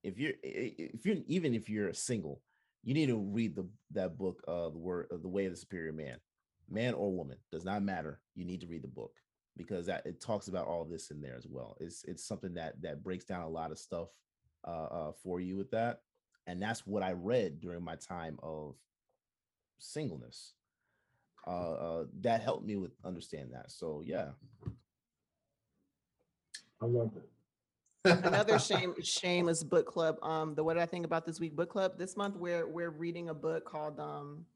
[0.02, 2.42] If you're if you're even if you're a single,
[2.82, 5.58] you need to read the that book, uh, the word of the way of the
[5.58, 6.20] superior man,
[6.68, 8.20] man or woman does not matter.
[8.34, 9.14] You need to read the book
[9.60, 11.76] because that it talks about all this in there as well.
[11.80, 14.08] It's it's something that that breaks down a lot of stuff
[14.66, 16.00] uh, uh for you with that,
[16.46, 18.76] and that's what I read during my time of
[19.78, 20.54] singleness.
[21.46, 23.70] Uh, uh that helped me with understand that.
[23.70, 24.28] So yeah,
[26.80, 27.28] I love it.
[28.04, 30.16] Another shame shameless book club.
[30.22, 31.98] Um, the what did I think about this week book club?
[31.98, 34.46] This month we're we're reading a book called um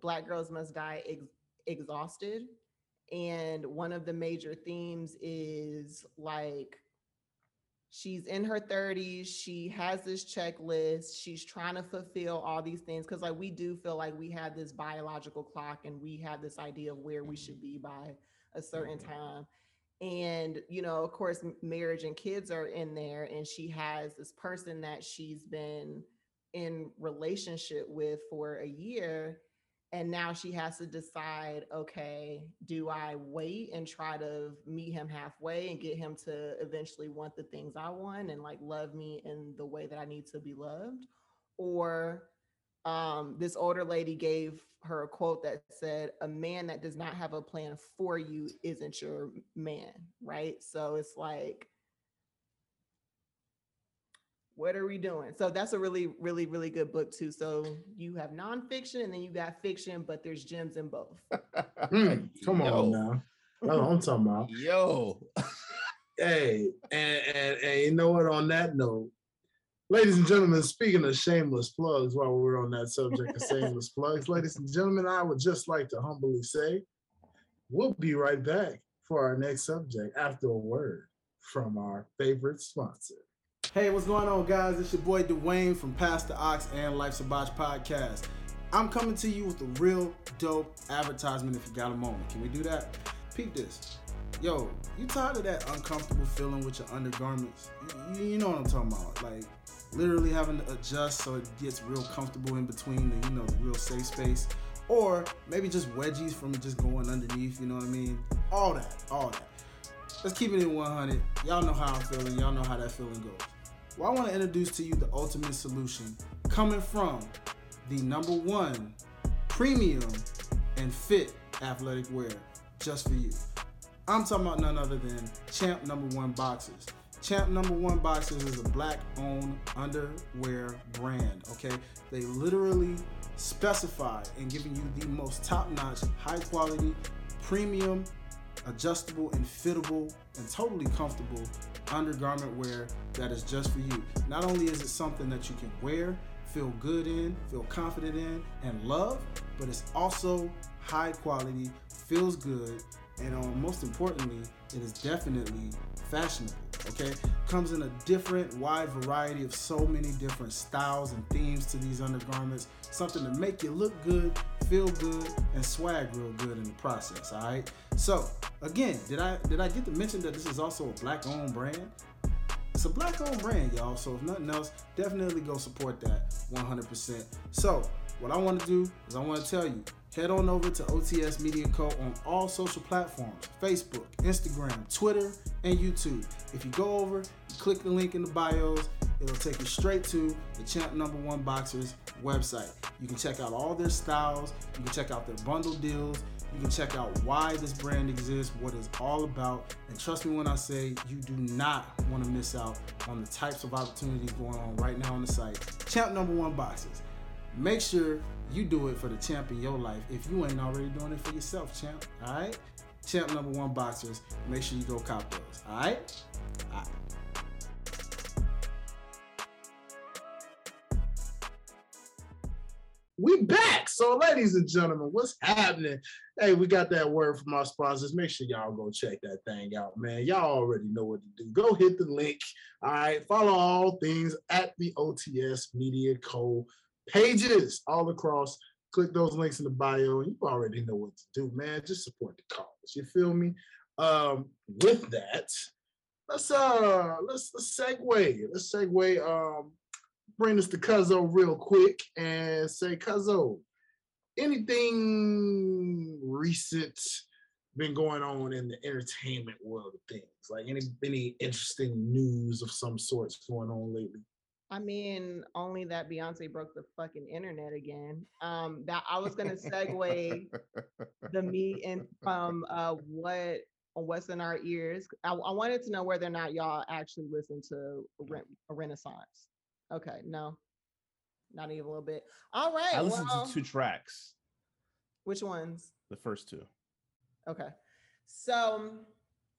[0.00, 1.24] Black Girls Must Die Ex-
[1.66, 2.42] Exhausted.
[3.12, 6.76] And one of the major themes is like
[7.90, 13.04] she's in her 30s, she has this checklist, she's trying to fulfill all these things
[13.04, 16.58] because like we do feel like we have this biological clock and we have this
[16.58, 17.74] idea of where we should mm-hmm.
[17.74, 18.14] be by
[18.54, 19.12] a certain mm-hmm.
[19.12, 19.46] time.
[20.00, 24.32] And you know of course marriage and kids are in there and she has this
[24.32, 26.02] person that she's been
[26.52, 29.40] in relationship with for a year
[29.92, 35.08] and now she has to decide okay do i wait and try to meet him
[35.08, 39.20] halfway and get him to eventually want the things i want and like love me
[39.24, 41.06] in the way that i need to be loved
[41.58, 42.22] or
[42.84, 47.14] um, this older lady gave her a quote that said, "A man that does not
[47.14, 50.62] have a plan for you isn't your man." Right.
[50.62, 51.68] So it's like,
[54.60, 55.32] what are we doing?
[55.38, 57.32] So that's a really, really, really good book too.
[57.32, 61.18] So you have nonfiction and then you got fiction, but there's gems in both.
[61.90, 63.22] Mm, come Yo, on now.
[63.62, 64.50] That's what I'm talking about.
[64.58, 65.18] yo.
[66.18, 68.26] Hey, and, and and you know what?
[68.26, 69.10] On that note,
[69.88, 74.28] ladies and gentlemen, speaking of shameless plugs, while we're on that subject of shameless plugs,
[74.28, 76.82] ladies and gentlemen, I would just like to humbly say,
[77.70, 81.08] we'll be right back for our next subject after a word
[81.40, 83.16] from our favorite sponsor.
[83.72, 84.80] Hey, what's going on, guys?
[84.80, 88.26] It's your boy Dwayne from Pastor Ox and Life's a Botch podcast.
[88.72, 92.28] I'm coming to you with a real dope advertisement if you got a moment.
[92.30, 92.98] Can we do that?
[93.32, 93.98] Peep this.
[94.42, 97.70] Yo, you tired of that uncomfortable feeling with your undergarments?
[98.16, 99.22] You, you know what I'm talking about.
[99.22, 99.44] Like,
[99.92, 103.56] literally having to adjust so it gets real comfortable in between the, you know, the
[103.58, 104.48] real safe space.
[104.88, 108.18] Or maybe just wedgies from just going underneath, you know what I mean?
[108.50, 109.46] All that, all that.
[110.24, 111.22] Let's keep it in 100.
[111.46, 112.36] Y'all know how I'm feeling.
[112.36, 113.46] Y'all know how that feeling goes.
[114.00, 116.16] Well, I want to introduce to you the ultimate solution
[116.48, 117.20] coming from
[117.90, 118.94] the number one
[119.48, 120.02] premium
[120.78, 122.30] and fit athletic wear
[122.78, 123.30] just for you.
[124.08, 126.86] I'm talking about none other than Champ Number One Boxers.
[127.20, 131.76] Champ Number One Boxers is a black owned underwear brand, okay?
[132.10, 132.96] They literally
[133.36, 136.94] specify in giving you the most top notch, high quality,
[137.42, 138.04] premium,
[138.66, 141.42] adjustable, and fittable, and totally comfortable
[141.92, 144.02] undergarment wear that is just for you.
[144.28, 148.42] Not only is it something that you can wear, feel good in, feel confident in,
[148.62, 149.18] and love,
[149.58, 150.50] but it's also
[150.80, 152.82] high quality, feels good,
[153.22, 154.40] and um, most importantly,
[154.74, 155.70] it is definitely
[156.10, 156.54] fashionable.
[156.88, 157.12] Okay,
[157.46, 162.00] comes in a different, wide variety of so many different styles and themes to these
[162.00, 162.68] undergarments.
[162.90, 164.32] Something to make you look good,
[164.70, 167.32] feel good, and swag real good in the process.
[167.32, 167.70] All right.
[167.96, 168.24] So
[168.62, 171.90] again, did I did I get to mention that this is also a black-owned brand?
[172.72, 173.96] It's a black-owned brand, y'all.
[173.96, 177.24] So if nothing else, definitely go support that 100%.
[177.50, 177.82] So
[178.20, 179.82] what I want to do is I want to tell you,
[180.14, 181.86] head on over to OTS Media Co.
[181.86, 185.32] on all social platforms Facebook, Instagram, Twitter,
[185.64, 186.24] and YouTube.
[186.54, 188.88] If you go over, you click the link in the bios,
[189.20, 192.72] it'll take you straight to the Champ Number One Boxers website.
[193.00, 196.22] You can check out all their styles, you can check out their bundle deals,
[196.54, 200.36] you can check out why this brand exists, what it's all about, and trust me
[200.36, 202.78] when I say you do not want to miss out
[203.08, 205.58] on the types of opportunities going on right now on the site.
[205.86, 207.02] Champ Number One Boxers.
[207.56, 208.20] Make sure
[208.52, 211.20] you do it for the champ in your life if you ain't already doing it
[211.20, 212.04] for yourself, champ.
[212.24, 212.56] All right?
[213.06, 214.20] Champ number one boxers.
[214.48, 215.62] Make sure you go cop those.
[215.68, 216.22] All right?
[216.72, 216.88] All right.
[223.20, 223.88] We back.
[223.88, 225.98] So, ladies and gentlemen, what's happening?
[226.38, 228.14] Hey, we got that word from our sponsors.
[228.14, 230.26] Make sure y'all go check that thing out, man.
[230.26, 231.50] Y'all already know what to do.
[231.50, 232.38] Go hit the link.
[232.82, 233.26] All right.
[233.26, 236.66] Follow all things at the OTS Media Co.
[237.08, 238.56] pages all across.
[238.92, 241.82] Click those links in the bio, and you already know what to do, man.
[241.86, 242.94] Just support the cause.
[242.96, 243.54] You feel me?
[244.00, 244.46] um,
[244.82, 245.48] with that,
[246.28, 248.40] let's uh let's let's segue.
[248.52, 249.20] Let's segue.
[249.20, 249.72] Um,
[250.40, 253.58] bring this to Cuzzo real quick and say, Cuzzo,
[254.38, 256.98] anything recent
[257.76, 260.24] been going on in the entertainment world of things?
[260.48, 264.20] Like any any interesting news of some sorts going on lately?
[264.70, 268.24] I mean, only that Beyonce broke the fucking internet again.
[268.40, 270.46] Um, that I was gonna segue
[271.32, 273.58] the me and from uh what
[273.92, 275.06] what's in our ears.
[275.22, 279.49] I, I wanted to know whether or not y'all actually listen to Re- Renaissance.
[279.92, 280.56] Okay, no,
[281.52, 282.22] not even a little bit.
[282.52, 282.94] All right.
[282.94, 284.34] I listened well, to two tracks,
[285.24, 285.92] Which ones?
[286.10, 286.62] the first two.
[287.48, 287.68] Okay,
[288.26, 288.90] so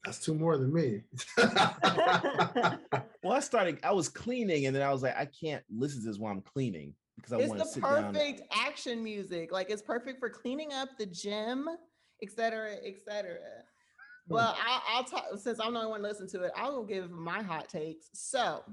[0.05, 1.01] That's two more than me.
[3.23, 6.07] Well, I started, I was cleaning and then I was like, I can't listen to
[6.07, 8.13] this while I'm cleaning because I it's want the to sit down.
[8.13, 9.51] perfect action music.
[9.51, 11.69] Like it's perfect for cleaning up the gym,
[12.23, 13.35] etc., etc.
[14.27, 14.33] Hmm.
[14.33, 16.51] Well, I'll, I'll talk since I'm the only one listening to it.
[16.57, 18.09] I will give my hot takes.
[18.13, 18.63] So,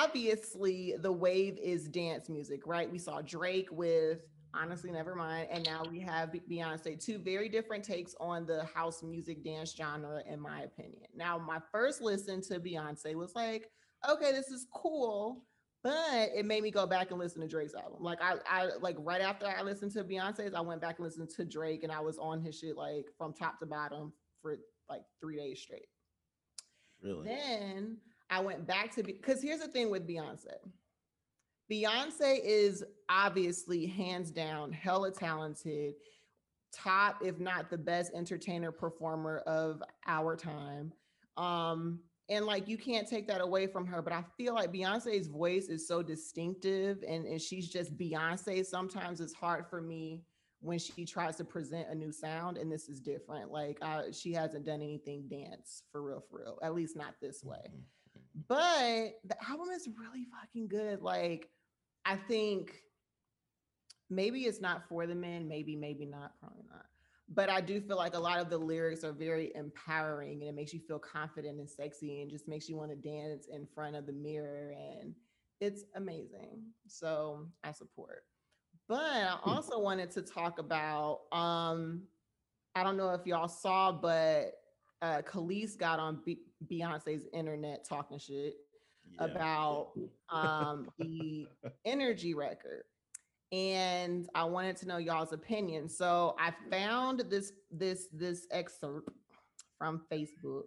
[0.00, 2.90] obviously, the wave is dance music, right?
[2.90, 4.20] We saw Drake with
[4.54, 6.98] honestly, never mind, and now we have Beyonce.
[6.98, 11.04] Two very different takes on the house music dance genre, in my opinion.
[11.14, 13.70] Now, my first listen to Beyonce was like,
[14.08, 15.42] okay, this is cool
[15.86, 17.98] but it made me go back and listen to Drake's album.
[18.00, 21.30] Like I, I like right after I listened to Beyonce's, I went back and listened
[21.36, 24.56] to Drake, and I was on his shit like from top to bottom for
[24.90, 25.86] like three days straight.
[27.00, 27.28] Really?
[27.28, 27.98] Then
[28.30, 30.56] I went back to because here's the thing with Beyonce.
[31.70, 35.94] Beyonce is obviously hands down hella talented,
[36.72, 40.92] top if not the best entertainer performer of our time.
[41.36, 45.28] Um and like you can't take that away from her but i feel like beyonce's
[45.28, 50.24] voice is so distinctive and, and she's just beyonce sometimes it's hard for me
[50.60, 54.32] when she tries to present a new sound and this is different like uh, she
[54.32, 57.82] hasn't done anything dance for real for real at least not this way Mhm.
[58.48, 61.48] But the album is really fucking good like
[62.04, 62.82] i think
[64.10, 66.86] maybe it's not for the men maybe maybe not probably not
[67.28, 70.54] but I do feel like a lot of the lyrics are very empowering and it
[70.54, 73.96] makes you feel confident and sexy and just makes you want to dance in front
[73.96, 75.14] of the mirror and
[75.60, 76.62] it's amazing.
[76.86, 78.24] So I support.
[78.88, 82.02] But I also wanted to talk about um
[82.76, 84.52] I don't know if y'all saw but
[85.02, 88.54] uh Kelis got on Be- Beyonce's internet talking shit
[89.18, 89.24] Yeah.
[89.26, 89.92] about
[90.30, 91.46] um the
[91.84, 92.84] energy record
[93.52, 95.88] and I wanted to know y'all's opinion.
[95.88, 99.08] So I found this this this excerpt
[99.78, 100.64] from Facebook.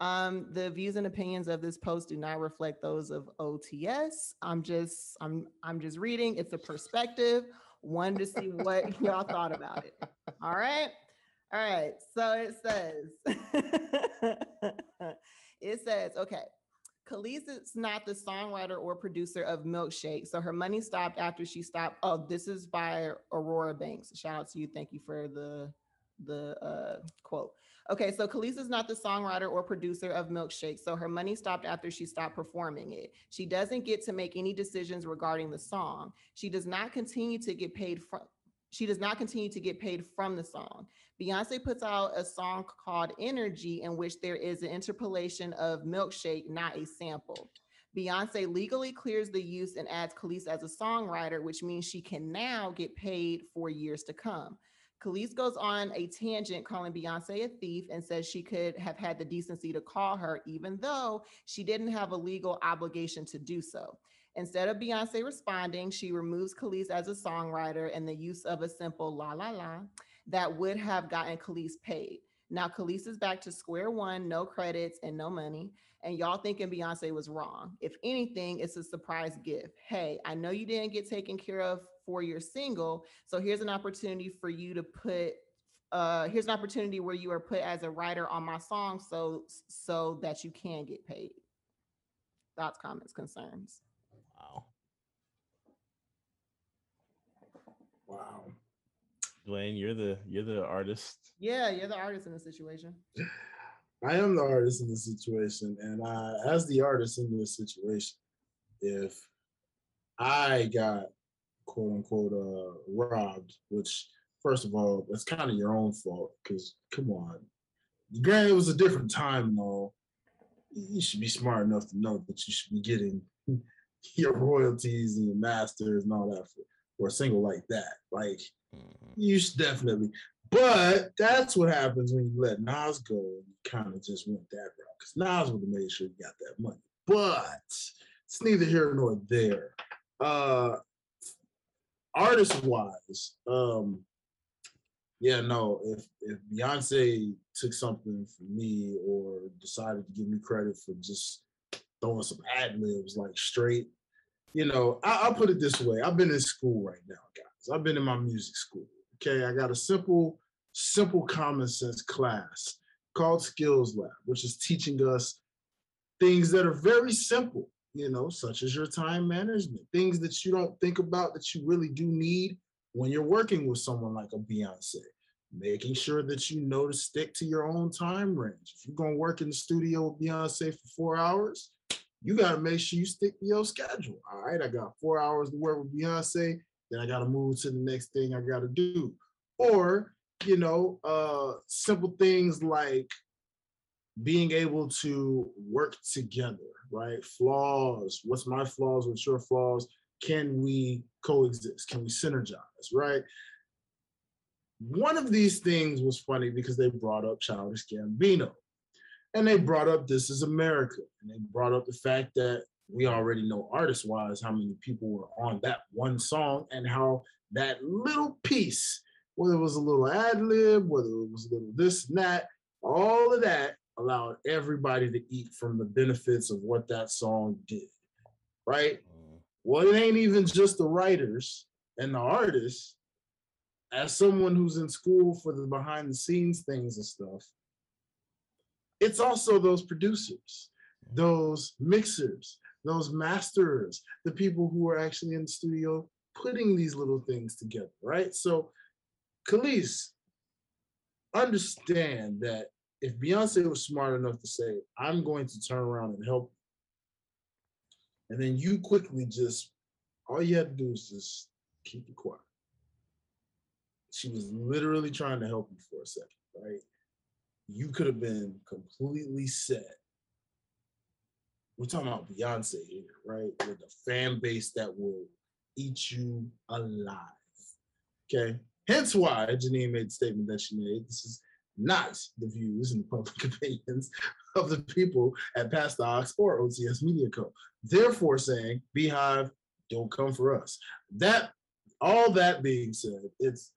[0.00, 4.34] Um, the views and opinions of this post do not reflect those of OTS.
[4.42, 6.36] I'm just I'm I'm just reading.
[6.36, 7.44] It's a perspective.
[7.80, 9.94] One to see what y'all thought about it.
[10.42, 10.88] All right.
[11.52, 11.92] All right.
[12.14, 13.36] So it says
[15.60, 16.42] it says, okay.
[17.08, 21.62] Kelis is not the songwriter or producer of Milkshake, so her money stopped after she
[21.62, 21.98] stopped.
[22.02, 24.10] Oh, this is by Aurora Banks.
[24.18, 24.66] Shout out to you.
[24.66, 25.72] Thank you for the
[26.24, 27.52] the uh, quote.
[27.88, 31.64] Okay, so Kelis is not the songwriter or producer of Milkshake, so her money stopped
[31.64, 33.12] after she stopped performing it.
[33.30, 36.12] She doesn't get to make any decisions regarding the song.
[36.34, 38.22] She does not continue to get paid from.
[38.70, 40.86] She does not continue to get paid from the song.
[41.20, 46.48] Beyonce puts out a song called Energy, in which there is an interpolation of Milkshake,
[46.48, 47.50] not a sample.
[47.96, 52.30] Beyonce legally clears the use and adds Kelis as a songwriter, which means she can
[52.30, 54.58] now get paid for years to come.
[55.02, 59.18] Kelis goes on a tangent calling Beyonce a thief and says she could have had
[59.18, 63.62] the decency to call her, even though she didn't have a legal obligation to do
[63.62, 63.98] so.
[64.36, 68.68] Instead of Beyonce responding, she removes Kelis as a songwriter and the use of a
[68.68, 69.80] simple la la la
[70.26, 72.18] that would have gotten Kelis paid.
[72.50, 75.70] Now Kelis is back to square one, no credits and no money.
[76.02, 77.76] And y'all thinking Beyonce was wrong.
[77.80, 79.78] If anything, it's a surprise gift.
[79.88, 83.04] Hey, I know you didn't get taken care of for your single.
[83.26, 85.32] So here's an opportunity for you to put
[85.92, 89.44] uh here's an opportunity where you are put as a writer on my song so
[89.68, 91.30] so that you can get paid.
[92.56, 93.82] Thoughts, comments, concerns.
[98.06, 98.44] Wow.
[99.46, 101.32] Dwayne, you're the you're the artist.
[101.38, 102.94] Yeah, you're the artist in the situation.
[104.06, 108.16] I am the artist in the situation, and I, as the artist in this situation,
[108.80, 109.14] if
[110.18, 111.06] I got
[111.66, 114.08] quote unquote uh, robbed, which
[114.42, 117.38] first of all, that's kind of your own fault because come on,
[118.22, 119.94] granted it was a different time and all.
[120.70, 123.22] You should be smart enough to know that you should be getting
[124.16, 126.62] your royalties and your masters and all that for,
[126.96, 127.94] for a single like that.
[128.10, 128.40] Like
[128.74, 129.12] Mhm.
[129.16, 130.10] you should definitely.
[130.50, 134.48] But that's what happens when you let Nas go and you kind of just went
[134.50, 136.80] that route because Nas would have made sure you got that money.
[137.06, 137.62] But
[138.24, 139.74] it's neither here nor there.
[140.20, 140.78] Uh
[142.14, 144.02] artist wise, um,
[145.20, 150.76] yeah, no, if if Beyonce took something from me or decided to give me credit
[150.78, 151.42] for just
[152.00, 153.88] throwing some ad libs like straight,
[154.56, 157.68] you know, I, will put it this way: I've been in school right now, guys.
[157.70, 158.86] I've been in my music school.
[159.16, 160.40] Okay, I got a simple,
[160.72, 162.78] simple common sense class
[163.14, 165.40] called Skills Lab, which is teaching us
[166.20, 170.52] things that are very simple, you know, such as your time management, things that you
[170.52, 172.56] don't think about that you really do need
[172.94, 175.04] when you're working with someone like a Beyonce,
[175.54, 178.72] making sure that you know to stick to your own time range.
[178.78, 181.72] If you're gonna work in the studio with Beyonce for four hours,
[182.26, 184.20] you gotta make sure you stick to your schedule.
[184.32, 186.58] All right, I got four hours to work with Beyonce,
[186.90, 189.14] then I gotta move to the next thing I gotta do.
[189.58, 190.12] Or,
[190.44, 193.10] you know, uh simple things like
[194.22, 196.56] being able to work together,
[196.90, 197.22] right?
[197.24, 198.20] Flaws.
[198.24, 199.06] What's my flaws?
[199.06, 199.86] What's your flaws?
[200.22, 201.88] can we coexist?
[201.88, 202.56] Can we synergize,
[202.92, 203.22] right?
[204.78, 208.50] One of these things was funny because they brought up Childish Gambino.
[209.36, 211.02] And they brought up This is America.
[211.20, 215.10] And they brought up the fact that we already know artist wise how many people
[215.10, 217.22] were on that one song and how
[217.52, 219.02] that little piece,
[219.34, 222.46] whether it was a little ad lib, whether it was a little this and that,
[222.80, 227.88] all of that allowed everybody to eat from the benefits of what that song did.
[228.66, 228.94] Right?
[228.94, 229.36] Mm-hmm.
[229.64, 231.66] Well, it ain't even just the writers
[231.98, 232.94] and the artists.
[233.92, 237.44] As someone who's in school for the behind the scenes things and stuff,
[239.00, 240.70] it's also those producers,
[241.12, 247.20] those mixers, those masters, the people who are actually in the studio putting these little
[247.20, 248.34] things together, right?
[248.34, 248.70] So,
[249.48, 250.10] Kelis,
[251.34, 252.66] understand that
[253.00, 256.50] if Beyonce was smart enough to say, I'm going to turn around and help
[258.30, 259.70] and then you quickly just
[260.28, 261.48] all you had to do is just
[261.84, 262.40] keep it quiet.
[264.10, 266.28] She was literally trying to help you for a second,
[266.60, 266.80] right?
[267.68, 269.96] You could have been completely set.
[271.76, 273.50] We're talking about Beyonce here, right?
[273.66, 275.26] With a fan base that will
[275.76, 277.18] eat you alive.
[278.32, 278.56] Okay.
[278.88, 281.06] Hence why Janine made the statement that she made.
[281.06, 281.40] This is
[281.76, 284.10] not the views and the public opinions
[284.54, 287.52] of the people at Pass the Aux or OTS Media Co.
[287.82, 289.50] Therefore, saying BeyHive,
[289.90, 290.78] don't come for us.
[291.16, 291.50] That
[292.00, 293.72] all that being said, it's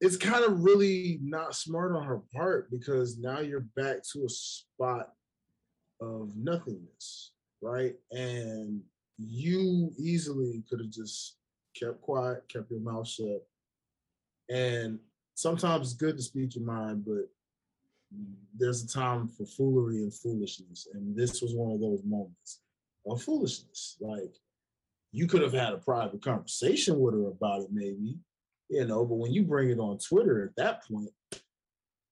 [0.00, 4.28] it's kind of really not smart on her part because now you're back to a
[4.28, 5.12] spot
[6.00, 7.96] of nothingness, right?
[8.12, 8.80] And
[9.18, 11.36] you easily could have just
[11.74, 13.44] kept quiet, kept your mouth shut.
[14.48, 15.00] And
[15.34, 17.28] sometimes it's good to speak your mind, but
[18.56, 20.88] there's a time for foolery and foolishness.
[20.94, 22.60] And this was one of those moments
[23.06, 23.96] of foolishness.
[24.00, 24.34] Like
[25.12, 28.16] you could have had a private conversation with her about it, maybe,
[28.68, 31.10] you know, but when you bring it on Twitter at that point,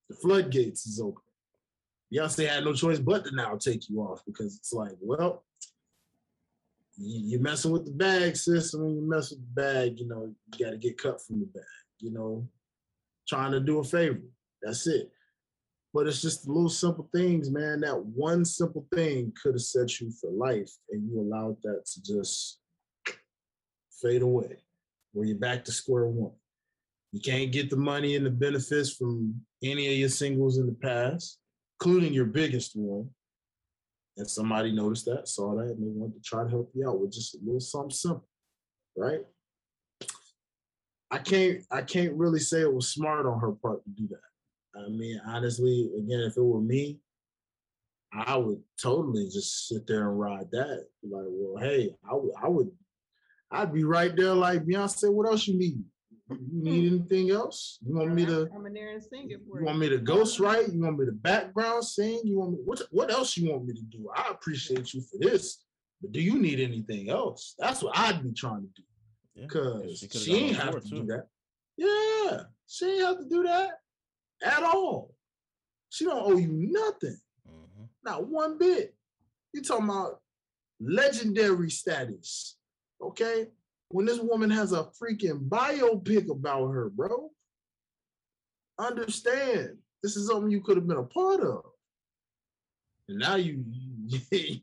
[0.08, 1.22] the floodgates is open.
[2.12, 5.44] Beyonce had no choice but to now take you off because it's like, well,
[6.96, 8.72] you're messing with the bag, sis.
[8.72, 11.46] When you mess with the bag, you know, you got to get cut from the
[11.46, 11.64] bag,
[11.98, 12.48] you know,
[13.28, 14.22] trying to do a favor.
[14.62, 15.10] That's it.
[15.92, 17.80] But it's just the little simple things, man.
[17.80, 22.02] That one simple thing could have set you for life, and you allowed that to
[22.02, 22.60] just
[24.02, 24.58] fade away,
[25.12, 26.32] where you're back to square one.
[27.16, 30.74] You can't get the money and the benefits from any of your singles in the
[30.74, 31.38] past,
[31.80, 33.08] including your biggest one.
[34.18, 37.00] And somebody noticed that, saw that, and they wanted to try to help you out
[37.00, 38.28] with just a little something simple,
[38.98, 39.20] right?
[41.10, 44.78] I can't I can't really say it was smart on her part to do that.
[44.78, 46.98] I mean, honestly, again, if it were me,
[48.12, 50.84] I would totally just sit there and ride that.
[51.02, 52.70] Like, well, hey, I would I would
[53.50, 55.82] I'd be right there like Beyonce, what else you need?
[56.28, 57.78] You need anything else?
[57.86, 59.66] You want me to come in there and sing it for you?
[59.66, 60.72] Want me to ghost write?
[60.72, 62.20] You want me to background sing?
[62.24, 64.10] You want me what what else you want me to do?
[64.14, 65.64] I appreciate you for this,
[66.02, 67.54] but do you need anything else?
[67.58, 68.82] That's what I'd be trying to do.
[69.42, 71.02] Because yeah, she, ain't have to too.
[71.02, 71.26] do that.
[71.76, 73.70] Yeah, she ain't have to do that
[74.42, 75.14] at all.
[75.90, 77.18] She don't owe you nothing.
[77.48, 77.84] Mm-hmm.
[78.02, 78.94] Not one bit.
[79.52, 80.20] You talking about
[80.80, 82.56] legendary status.
[83.00, 83.48] Okay?
[83.88, 87.30] When this woman has a freaking biopic about her, bro.
[88.78, 89.78] Understand.
[90.02, 91.62] This is something you could have been a part of.
[93.08, 93.64] And now you
[94.30, 94.60] you,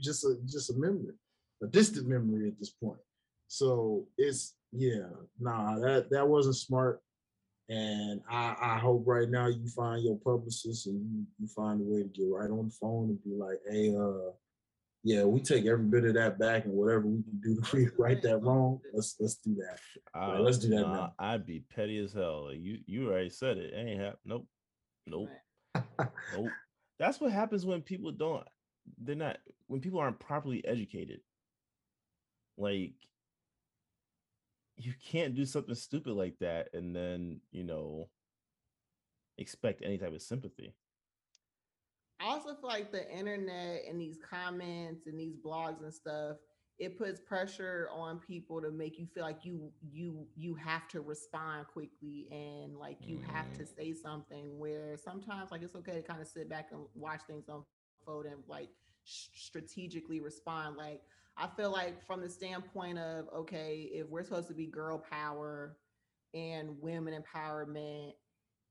[0.00, 1.14] just a just a memory,
[1.62, 2.98] a distant memory at this point.
[3.48, 5.08] So it's yeah,
[5.38, 7.00] nah, that that wasn't smart.
[7.68, 11.84] And I, I hope right now you find your publicist and you, you find a
[11.84, 14.32] way to get right on the phone and be like, hey, uh,
[15.04, 18.22] yeah, we take every bit of that back and whatever we can do to right
[18.22, 19.78] that wrong, let's let's do that.
[20.14, 21.14] I, uh, let's do that nah, now.
[21.18, 22.46] I'd be petty as hell.
[22.48, 23.72] Like, you you already said it.
[23.74, 24.46] Ain't hap- Nope.
[25.06, 25.30] Nope.
[25.74, 26.50] Nope.
[26.98, 28.46] That's what happens when people don't.
[28.98, 31.20] They're not when people aren't properly educated.
[32.56, 32.92] Like
[34.76, 38.08] you can't do something stupid like that and then you know
[39.38, 40.74] expect any type of sympathy.
[42.22, 46.36] I also feel like the internet and these comments and these blogs and stuff,
[46.78, 51.00] it puts pressure on people to make you feel like you you you have to
[51.00, 53.80] respond quickly and like you have to mm-hmm.
[53.80, 57.44] say something where sometimes like it's okay to kind of sit back and watch things
[57.48, 58.68] unfold and like
[59.04, 60.76] sh- strategically respond.
[60.76, 61.02] Like
[61.36, 65.76] I feel like from the standpoint of okay, if we're supposed to be girl power
[66.34, 68.12] and women empowerment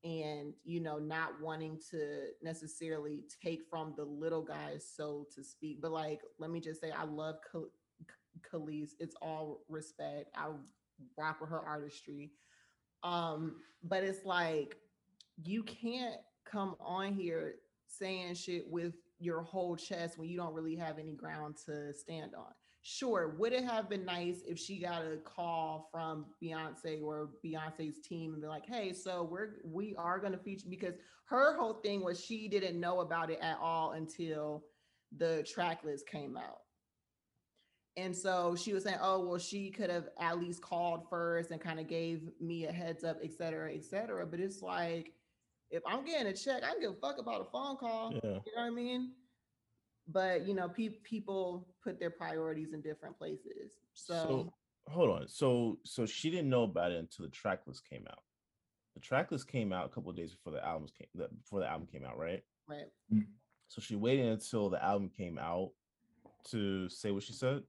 [0.04, 5.80] and you know not wanting to necessarily take from the little guys so to speak
[5.82, 7.70] but like let me just say i love Khal-
[9.00, 10.48] it's all respect i
[11.18, 12.32] rock with her artistry
[13.04, 14.78] um but it's like
[15.44, 17.56] you can't come on here
[17.88, 22.34] saying shit with your whole chest when you don't really have any ground to stand
[22.36, 22.52] on
[22.84, 28.00] sure would it have been nice if she got a call from beyonce or beyonce's
[28.00, 31.76] team and be like hey so we're we are going to feature because her whole
[31.76, 34.66] thing was she didn't know about it at all until
[35.18, 36.60] the track list came out.
[37.98, 41.60] And so she was saying oh well she could have at least called first and
[41.60, 44.26] kind of gave me a heads up et cetera et cetera.
[44.26, 45.14] But it's like
[45.70, 48.14] if i'm getting a check i don't give a fuck about a phone call.
[48.14, 48.40] Yeah.
[48.46, 49.12] you know what i mean
[50.08, 54.54] but you know pe- people put their priorities in different places so, So
[54.88, 55.28] hold on.
[55.28, 58.20] So so she didn't know about it until the track list came out.
[58.96, 61.60] The track list came out a couple of days before the albums came the, before
[61.60, 62.44] the album came out, right?
[62.68, 63.26] right mm.
[63.68, 65.72] So she waited until the album came out
[66.50, 67.62] to say what she said.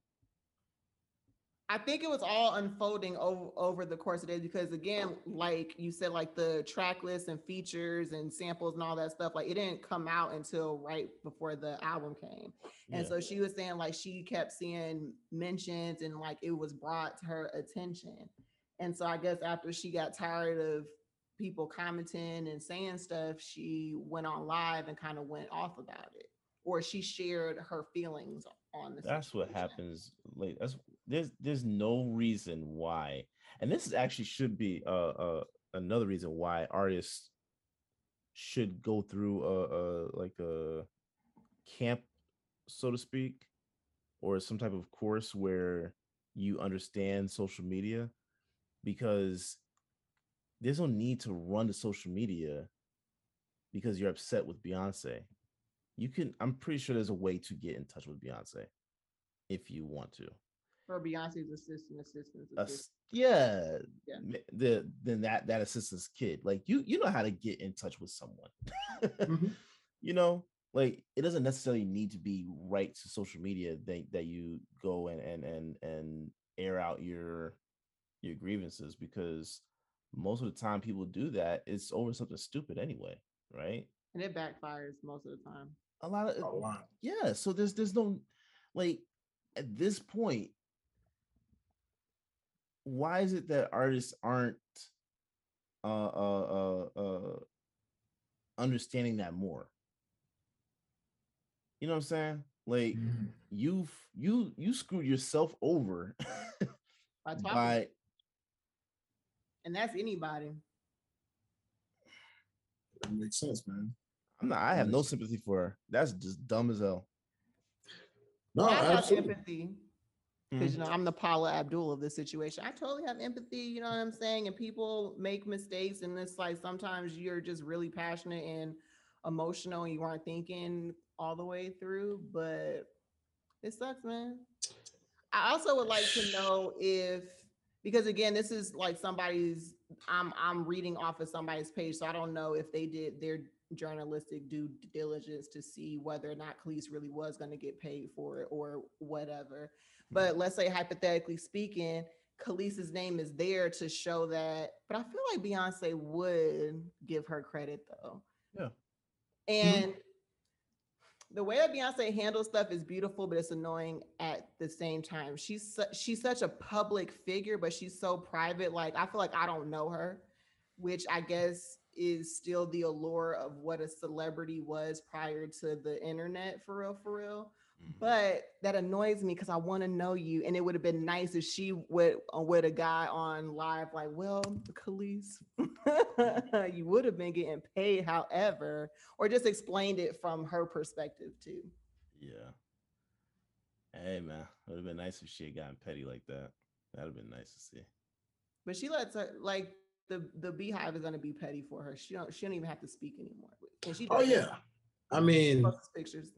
[1.69, 5.73] I think it was all unfolding over over the course of days because again, like
[5.77, 9.49] you said, like the track list and features and samples and all that stuff, like
[9.49, 12.51] it didn't come out until right before the album came.
[12.91, 13.09] And Yeah.
[13.09, 17.25] so she was saying like she kept seeing mentions and like it was brought to
[17.27, 18.29] her attention.
[18.79, 20.85] And so I guess after she got tired of
[21.39, 26.09] people commenting and saying stuff, she went on live and kind of went off about
[26.15, 26.27] it.
[26.65, 30.57] Or she shared her feelings on the That's what happens late.
[30.59, 30.75] That's
[31.07, 33.25] there's there's no reason why,
[33.59, 35.43] and this is actually should be uh, uh
[35.73, 37.29] another reason why artists
[38.33, 40.81] should go through a, a like a
[41.77, 42.01] camp,
[42.67, 43.47] so to speak,
[44.21, 45.93] or some type of course where
[46.35, 48.09] you understand social media,
[48.83, 49.57] because
[50.61, 52.67] there's no need to run to social media
[53.73, 55.19] because you're upset with Beyonce.
[55.97, 58.65] You can, I'm pretty sure there's a way to get in touch with Beyonce
[59.49, 60.27] if you want to.
[60.87, 62.69] For Beyonce's assistant, assistants, assistant.
[62.69, 64.39] s- yeah, Yeah.
[64.51, 67.99] the then that that assistant's kid, like you you know how to get in touch
[68.01, 68.49] with someone.
[69.19, 69.51] Mhm.
[70.01, 74.25] You know, like it doesn't necessarily need to be right to social media that that
[74.25, 77.55] you go and and and and air out your
[78.21, 79.61] your grievances because
[80.15, 83.15] most of the time people do that it's over something stupid anyway,
[83.53, 83.87] right?
[84.13, 85.69] and it backfires most of the time.
[86.01, 86.87] A lot of A lot.
[87.01, 88.19] yeah so there's there's no
[88.75, 88.99] like
[89.55, 90.49] at this point
[92.83, 94.57] why is it that artists aren't
[95.83, 97.39] uh uh uh, uh
[98.57, 99.67] understanding that more
[101.79, 103.27] you know what i'm saying like Mhm.
[103.49, 106.15] you've you you screwed yourself over
[107.25, 107.87] By by
[109.65, 110.57] and that's anybody.
[113.01, 113.93] That makes sense, man.
[114.41, 117.07] i'm not i have no sympathy for her that's just dumb as hell
[118.55, 119.75] No, I have absolutely.
[120.59, 120.93] Because you know mm-hmm.
[120.93, 122.63] I'm the Paula Abdul of this situation.
[122.65, 123.57] I totally have empathy.
[123.57, 124.47] You know what I'm saying?
[124.47, 128.75] And people make mistakes, and it's like sometimes you're just really passionate and
[129.25, 132.21] emotional, and you aren't thinking all the way through.
[132.31, 132.87] But
[133.63, 134.37] it sucks, man.
[135.31, 137.23] I also would like to know if
[137.83, 139.75] because again, this is like somebody's
[140.07, 143.39] I'm I'm reading off of somebody's page, so I don't know if they did their
[143.75, 148.09] journalistic due diligence to see whether or not Kelis really was going to get paid
[148.15, 149.71] for it or whatever.
[150.13, 150.27] Mm-hmm.
[150.27, 152.03] But let's say hypothetically speaking,
[152.43, 154.71] Kelis's name is there to show that.
[154.87, 158.21] But I feel like Beyonce would give her credit though.
[158.57, 158.69] Yeah.
[159.49, 159.83] Mm-hmm.
[159.83, 159.93] And
[161.33, 165.35] the way that Beyonce handles stuff is beautiful, but it's annoying at the same time.
[165.35, 168.71] She's su- she's such a public figure, but she's so private.
[168.71, 170.21] Like I feel like I don't know her,
[170.77, 175.99] which I guess is still the allure of what a celebrity was prior to the
[176.03, 177.51] internet for real, for real.
[177.83, 177.99] Mhm.
[177.99, 181.05] But that annoys me because I want to know you, and it would have been
[181.05, 185.41] nice if she would with a guy on live like, "Well, Kelis,
[186.73, 191.63] you would have been getting paid, however," or just explained it from her perspective too.
[192.19, 192.51] Yeah.
[193.93, 196.51] Hey man, it would have been nice if she had gotten petty like that.
[196.93, 197.85] That'd have been nice to see.
[198.65, 199.71] But she lets her like
[200.09, 201.95] the the BeyHive is gonna be petty for her.
[201.95, 203.51] She don't she don't even have to speak anymore.
[203.85, 204.55] And she Oh yeah.
[205.13, 206.29] I mean, pictures.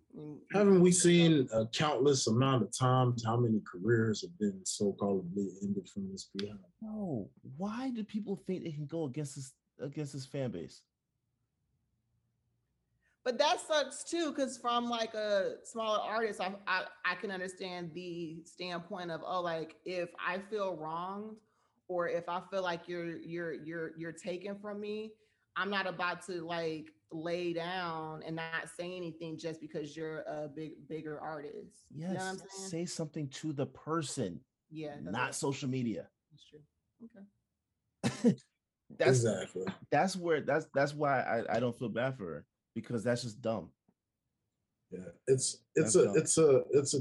[0.52, 5.26] haven't we seen a countless amount of times how many careers have been so-called
[5.64, 6.60] ended from this behind?
[6.82, 10.82] No, why do people think they can go against this against this fan base?
[13.24, 17.92] But that sucks too, because from like a smaller artist, I, I I can understand
[17.94, 21.38] the standpoint of oh, like if I feel wronged
[21.88, 25.14] or if I feel like you're you're you're you're taken from me,
[25.56, 30.48] I'm not about to like lay down and not say anything just because you're a
[30.54, 31.86] big bigger artist.
[31.94, 32.70] Yes, You know what I'm saying?
[32.70, 34.40] say something to the person,
[34.72, 35.36] yeah, not right.
[35.36, 36.08] social media.
[36.32, 36.60] That's true.
[38.24, 38.36] Okay.
[39.00, 39.66] That's exactly.
[39.92, 42.46] that's where that's that's why I, I don't feel bad for her
[42.76, 43.70] because that's just dumb.
[44.92, 45.00] Yeah.
[45.28, 46.18] It's it's That's a dumb.
[46.18, 47.00] it's a it's a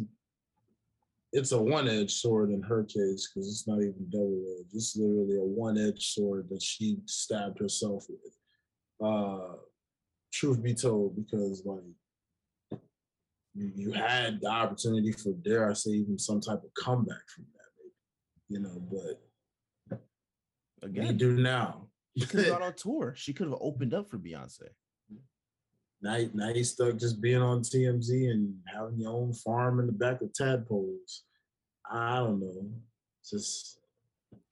[1.34, 4.74] it's a one-edged sword in her case because it's not even double-edged.
[4.74, 9.06] It's literally a one-edged sword that she stabbed herself with.
[9.06, 9.56] Uh
[10.44, 11.80] truth be told, because like
[13.54, 17.46] you, you had the opportunity for dare I say even some type of comeback from
[17.54, 17.94] that, maybe.
[18.48, 19.98] You know, but
[20.80, 21.88] what do you Again, do now?
[22.16, 23.14] she could have gone on tour.
[23.16, 24.68] She could have opened up for Beyonce.
[26.02, 29.92] Now, now you stuck just being on TMZ and having your own farm in the
[29.92, 31.22] back of tadpoles.
[31.90, 32.68] I don't know.
[33.28, 33.78] Just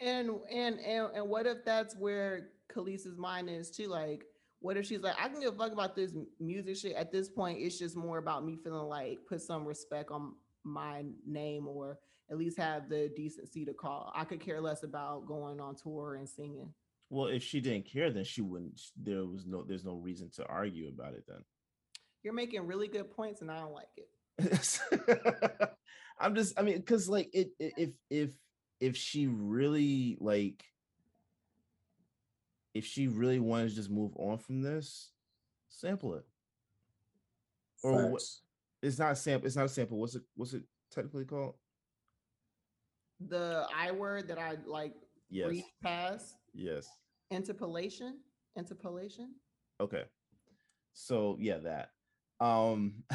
[0.01, 3.89] And and and and what if that's where Kelis's mind is too?
[3.89, 4.25] Like,
[4.63, 6.95] what if she's like, I can give a fuck about this music shit.
[6.95, 10.35] At this point, it's just more about me feeling like put some respect on
[10.65, 11.99] my name or
[12.31, 14.13] at least have the decency to call.
[14.15, 16.73] I could care less about going on tour and singing.
[17.11, 18.81] Well, if she didn't care, then she wouldn't.
[18.97, 19.65] There was no.
[19.65, 21.25] There's no reason to argue about it.
[21.29, 21.45] Then.
[22.23, 25.71] You're making really good points, and I don't like it.
[26.19, 26.59] I'm just.
[26.59, 27.75] I mean, because like it, it.
[27.77, 28.31] If if
[28.81, 30.65] if she really like,
[32.75, 35.11] if she really wanted to just move on from this,
[35.69, 36.25] sample it.
[37.83, 38.23] Or what-
[38.83, 39.47] It's not a sample.
[39.47, 39.99] It's not a sample.
[39.99, 40.23] What's it?
[40.35, 41.55] What's it technically called?
[43.21, 44.95] The I word that I like
[45.31, 45.49] Yes.
[45.51, 46.89] read past Yes.
[47.31, 48.21] interpolation,
[48.57, 49.35] interpolation.
[49.81, 50.05] Okay.
[50.95, 51.91] So yeah, that.
[52.41, 53.05] Um.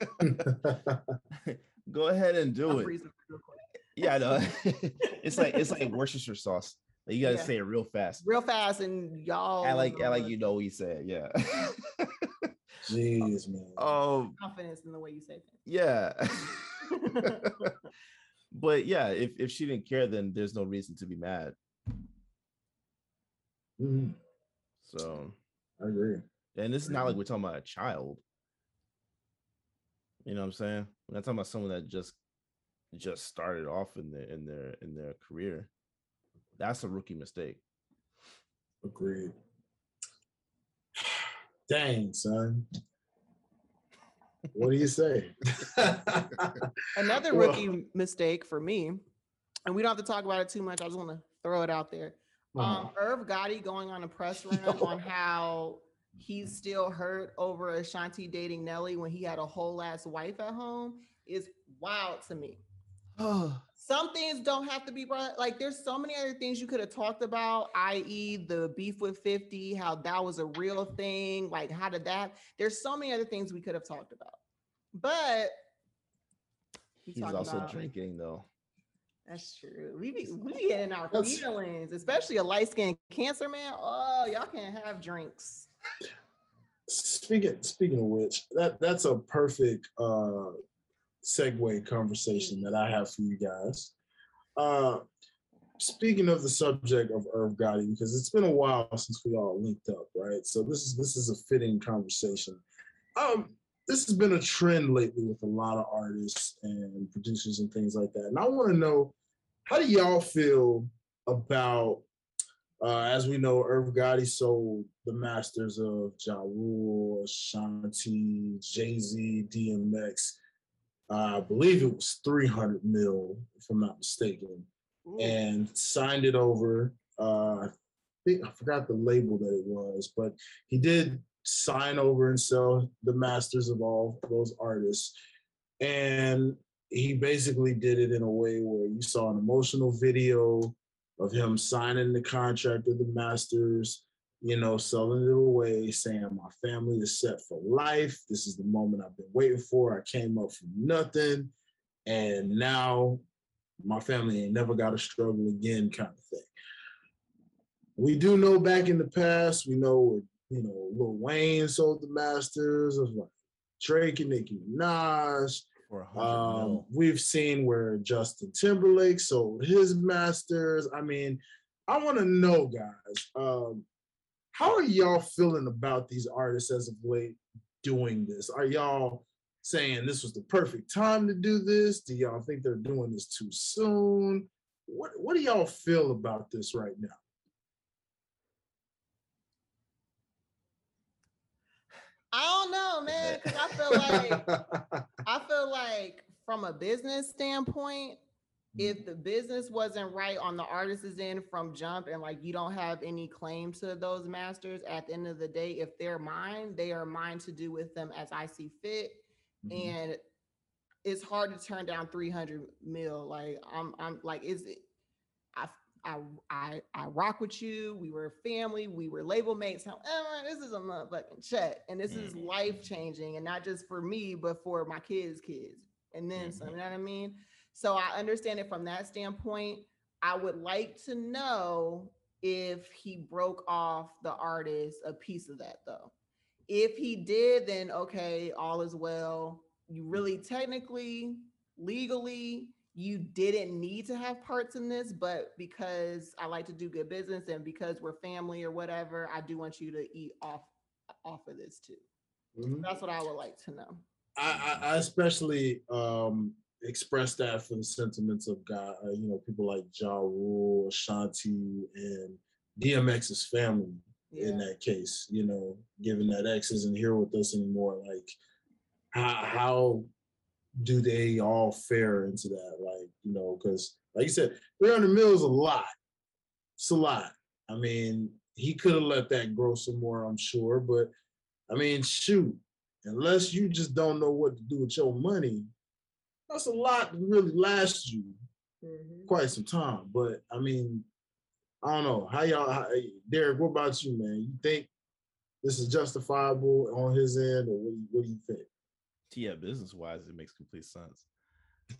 [1.90, 2.84] go ahead and do I'm it.
[2.84, 3.58] freezing real quick.
[3.94, 4.40] Yeah, I know.
[5.22, 6.74] it's like it's like Worcestershire sauce.
[7.06, 7.42] Like, you gotta Yeah.
[7.42, 8.22] say it real fast.
[8.26, 11.04] real fast, and y'all I like I like you know what you said.
[11.06, 11.28] Yeah.
[12.88, 13.66] Jeez, man.
[13.76, 14.34] um.
[14.40, 16.12] confidence in the way you say Yeah.
[18.52, 21.54] but yeah, if if she didn't care, then there's no reason to be mad.
[23.80, 24.14] Mhm,
[24.82, 25.34] So,
[25.82, 26.18] I agree.
[26.56, 28.18] and this is not like we're talking about a child.
[30.24, 30.86] You know what I'm saying?
[31.08, 32.12] We're not talking about someone that just
[32.96, 35.68] just started off in their in their in their career.
[36.58, 37.56] That's a rookie mistake.
[38.84, 39.32] Agreed.
[41.68, 42.66] Dang, son.
[44.54, 45.30] What do you say?
[46.96, 48.90] Another Well- rookie mistake for me,
[49.66, 50.80] and we don't have to talk about it too much.
[50.80, 52.14] I just want to throw it out there.
[52.56, 52.80] Uh-huh.
[52.80, 55.78] Um, Irv Gotti going on a press run on how
[56.18, 60.52] he's still hurt over Ashanti dating Nelly when he had a whole ass wife at
[60.52, 60.94] home
[61.26, 61.48] is
[61.80, 62.58] wild to me.
[63.74, 65.38] Some things don't have to be brought.
[65.38, 69.18] Like, there's so many other things you could have talked about, i.e., the beef with
[69.22, 71.50] 50, how that was a real thing.
[71.50, 72.32] Like, how did that?
[72.58, 74.34] There's so many other things we could have talked about.
[74.94, 75.50] But
[77.06, 78.44] we He's also about- drinking though.
[79.26, 79.96] That's true.
[79.98, 83.72] We be we be in our That's- feelings, especially a light skinned cancer man.
[83.76, 85.68] Oh, y'all can't have drinks.
[86.88, 90.50] Speaking speaking of which, that that's a perfect uh
[91.24, 93.92] segue conversation that I have for you guys.
[94.56, 94.98] Uh
[95.78, 99.60] speaking of the subject of Irv Gotti, because it's been a while since we all
[99.60, 100.46] linked up, right?
[100.46, 102.58] So this is this is a fitting conversation.
[103.16, 103.50] Um,
[103.88, 107.94] this has been a trend lately with a lot of artists and producers and things
[107.94, 108.26] like that.
[108.26, 109.12] And I want to know
[109.64, 110.86] how do y'all feel
[111.26, 112.02] about
[112.82, 119.46] uh, as we know, Irv Gotti sold the masters of Ja Rule, Ashanti, Jay Z,
[119.48, 120.32] DMX.
[121.12, 124.64] Uh, I believe it was 300 mil, if I'm not mistaken,
[125.06, 126.94] Ooh, and signed it over.
[127.18, 127.68] Uh, I
[128.24, 130.32] think I forgot the label that it was, but
[130.68, 135.12] he did sign over and sell the masters of all those artists.
[135.82, 136.56] And
[136.88, 140.74] he basically did it in a way where you saw an emotional video
[141.20, 144.02] of him signing the contract of the masters,
[144.42, 148.18] you know, selling it away, saying, My family is set for life.
[148.28, 149.96] This is the moment I've been waiting for.
[149.96, 151.48] I came up from nothing.
[152.06, 153.20] And now
[153.84, 156.46] my family ain't never got to struggle again, kind of thing.
[157.96, 160.20] We do know back in the past, we know,
[160.50, 163.28] you know, Lil Wayne sold the masters of like
[163.80, 165.62] Drake and Nicki Minaj.
[165.88, 170.88] For a hundred Um, we've seen where Justin Timberlake sold his masters.
[170.92, 171.38] I mean,
[171.86, 173.84] I want to know, guys, um,
[174.52, 177.36] how are y'all feeling about these artists as of late
[177.82, 178.50] doing this?
[178.50, 179.24] Are y'all
[179.62, 182.00] saying this was the perfect time to do this?
[182.00, 184.48] Do y'all think they're doing this too soon?
[184.86, 187.08] What What do y'all feel about this right now?
[192.32, 193.40] I don't know, man.
[193.40, 198.18] 'cause I feel like I feel like from a business standpoint,
[198.78, 202.72] if the business wasn't right on the artist's end from jump and like you don't
[202.72, 206.74] have any claim to those masters at the end of the day, if they're mine,
[206.76, 209.12] they are mine to do with them as I see fit.
[209.64, 209.98] Mhm.
[210.00, 210.16] And
[211.04, 213.26] it's hard to turn down 300 mil.
[213.28, 214.78] Like I'm I'm like, is it
[215.56, 215.68] I
[216.04, 216.18] I
[216.50, 217.96] I I rock with you.
[217.96, 218.88] We were family.
[218.88, 219.84] We were label mates.
[219.84, 222.44] However, this is a motherfucking check, and this is Mhm.
[222.46, 225.76] life changing, and not just for me, but for my kids' kids,
[226.14, 226.68] and then some.
[226.68, 226.70] Mhm.
[226.70, 227.36] You know what I mean?
[227.72, 229.80] So I understand it from that standpoint.
[230.22, 232.10] I would like to know
[232.42, 236.12] if he broke off the artist a piece of that, though.
[236.68, 239.62] If he did, then okay, all is well.
[239.88, 241.36] You really technically,
[241.76, 246.88] legally, you didn't need to have parts in this, but because I like to do
[246.88, 250.62] good business and because we're family or whatever, I do want you to eat off
[251.24, 251.96] off of this too.
[252.58, 252.82] Mhm.
[252.82, 253.96] That's what I would like to know.
[254.36, 259.40] I, I, I especially um, express that for the sentiments of God, uh, you know,
[259.46, 262.34] people like Ja Rule, Ashanti, and
[262.80, 263.92] DMX's family
[264.34, 268.28] in that case, you know, given that X isn't here with us anymore, like
[269.10, 270.04] how how
[270.82, 272.76] do they all fare into that?
[272.80, 275.84] Like, you know, because like you said, 300 mil is a lot.
[276.76, 277.30] It's a lot.
[277.70, 281.10] I mean, he could have let that grow some more, I'm sure, but
[281.70, 282.54] I mean, shoot,
[283.04, 285.62] unless you just don't know what to do with your money,
[286.52, 288.22] that's a lot to really last you
[288.84, 289.26] mm-hmm.
[289.26, 290.02] quite some time.
[290.12, 291.04] But I mean,
[291.82, 292.86] I don't know how y'all, how,
[293.30, 293.58] Derek.
[293.58, 294.42] What about you, man?
[294.42, 294.86] You think
[295.62, 297.90] this is justifiable on his end, or what?
[297.90, 298.68] Do you, what do you think?
[299.34, 301.24] Yeah, business wise, it makes complete sense.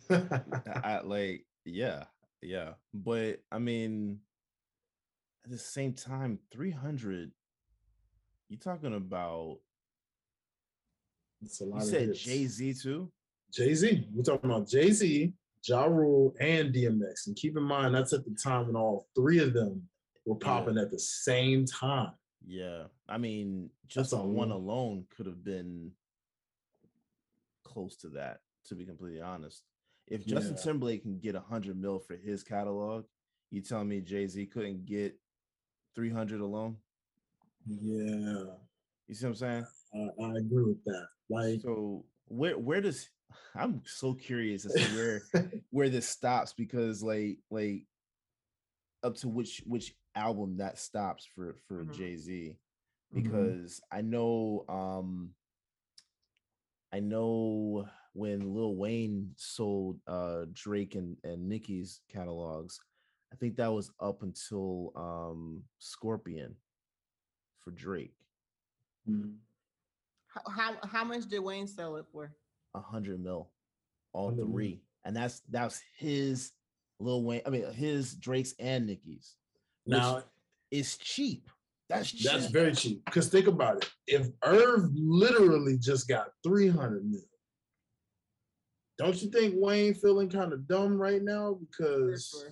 [0.83, 2.03] I like, yeah,
[2.41, 2.73] yeah.
[2.93, 4.19] But I mean,
[5.43, 7.31] at the same time, 300,
[8.49, 9.57] you're talking about,
[11.41, 13.11] it's a you lot of said Jay Z too?
[13.53, 14.07] Jay Z.
[14.13, 15.31] We're talking about Jay Z,
[15.67, 17.27] Ja Rule, and DMX.
[17.27, 19.87] And keep in mind, that's at the time when all three of them
[20.25, 20.45] were Yeah.
[20.45, 22.13] popping at the same time.
[22.45, 22.87] Yeah.
[23.07, 25.91] I mean, just on one alone could have been
[27.63, 29.63] close to that, to be completely honest.
[30.07, 30.63] If Justin Yeah.
[30.63, 33.05] Timberlake can get 100 mil for his catalog,
[33.51, 35.17] you telling me Jay Z couldn't get
[35.95, 36.77] 300 alone?
[37.65, 38.55] Yeah,
[39.07, 39.65] You see what I'm saying?
[39.93, 41.07] I, I agree with that.
[41.29, 43.09] Like, So where where does
[43.55, 45.21] I'm so curious as to where
[45.71, 47.85] where this stops because like like
[49.03, 51.91] up to which which album that stops for for Mhm.
[51.91, 52.55] Jay-Z
[53.13, 53.23] Mhm.
[53.23, 55.33] because I know um
[56.91, 62.79] I know when Lil Wayne sold uh Drake and and Nicki's catalogs
[63.31, 66.55] I think that was up until um Scorpion
[67.59, 68.15] for Drake
[69.09, 69.37] Mhm.
[70.27, 72.31] How, how how much did Wayne sell it for?
[72.75, 73.51] A hundred mil,
[74.13, 74.53] all 100 mil.
[74.53, 76.51] three, and that's that's his
[76.99, 77.41] Lil Wayne.
[77.45, 79.35] I mean, his Drake's and Nicki's.
[79.85, 80.23] now
[80.71, 81.49] it's cheap.
[81.89, 82.31] That's cheap.
[82.31, 83.03] That's very cheap.
[83.05, 83.89] Because think about it.
[84.07, 87.21] If Irv literally just got 300 mil,
[88.97, 91.59] don't you think Wayne feeling kind of dumb right now?
[91.59, 92.51] Because sure.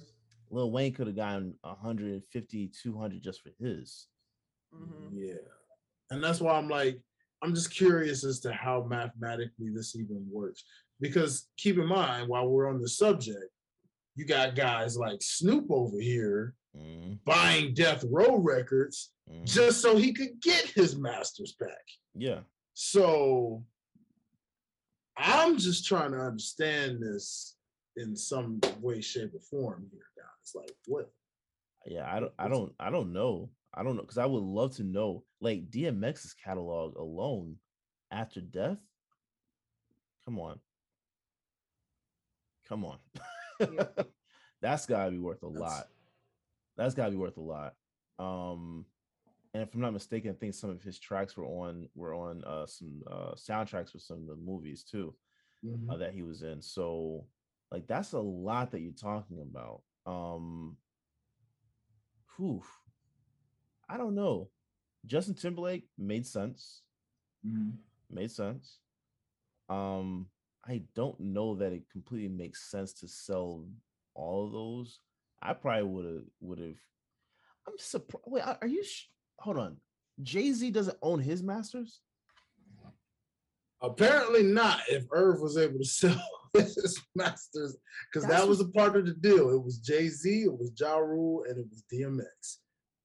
[0.50, 4.08] Lil Wayne could have gotten 150, 200 just for his.
[4.76, 5.12] Mhm.
[5.14, 5.34] yeah.
[6.10, 7.00] And that's why I'm like,
[7.42, 10.64] I'm just curious as to how mathematically this even works.
[11.00, 13.50] Because keep in mind, while we're on the subject,
[14.16, 19.44] you got guys like Snoop over here Mhm, buying Death Row records mhm.
[19.46, 21.84] just so he could get his masters back.
[22.14, 23.66] Yeah, So
[25.18, 27.58] I'm just trying to understand this
[27.98, 30.56] in some way, shape, or form here, guys.
[30.56, 31.12] Like what?
[31.86, 32.10] yeah.
[32.10, 33.50] I don't, I don't, I don't know.
[33.74, 37.56] I don't know because I would love to know like DMX's catalog alone
[38.12, 38.78] after death.
[40.26, 40.60] Come on.
[42.68, 42.98] Come on.
[43.60, 43.86] Yeah.
[44.62, 45.88] That's gotta be worth a That's- lot.
[46.78, 47.74] That's gotta be worth a lot.
[48.20, 48.86] Um
[49.54, 52.44] and if I'm not mistaken, I think some of his tracks were on were on
[52.46, 55.16] uh some uh soundtracks for some of the movies too
[55.66, 55.92] Mhm.
[55.94, 56.62] uh, that he was in.
[56.62, 57.28] So
[57.72, 59.82] like that's a lot that you're talking about.
[60.06, 60.78] Um
[62.38, 62.64] whew,
[63.92, 64.50] I don't know.
[65.06, 66.82] Justin Timberlake made sense.
[67.46, 67.74] Mhm.
[68.10, 68.80] Made sense.
[69.70, 70.30] Um
[70.66, 73.68] I don't know that it completely makes sense to sell
[74.14, 75.00] all of those.
[75.42, 76.80] I probably would have would have
[77.68, 78.24] I'm surprised.
[78.28, 79.78] Wait, are are you sh- hold on?
[80.22, 82.00] Jay-Z doesn't own his masters?
[83.82, 84.82] Apparently not.
[84.90, 86.22] If Irv was able to sell
[86.54, 87.78] his masters,
[88.14, 89.50] because that was a part of the deal.
[89.52, 92.58] It was Jay Z, it was Ja Rule, and it was DMX.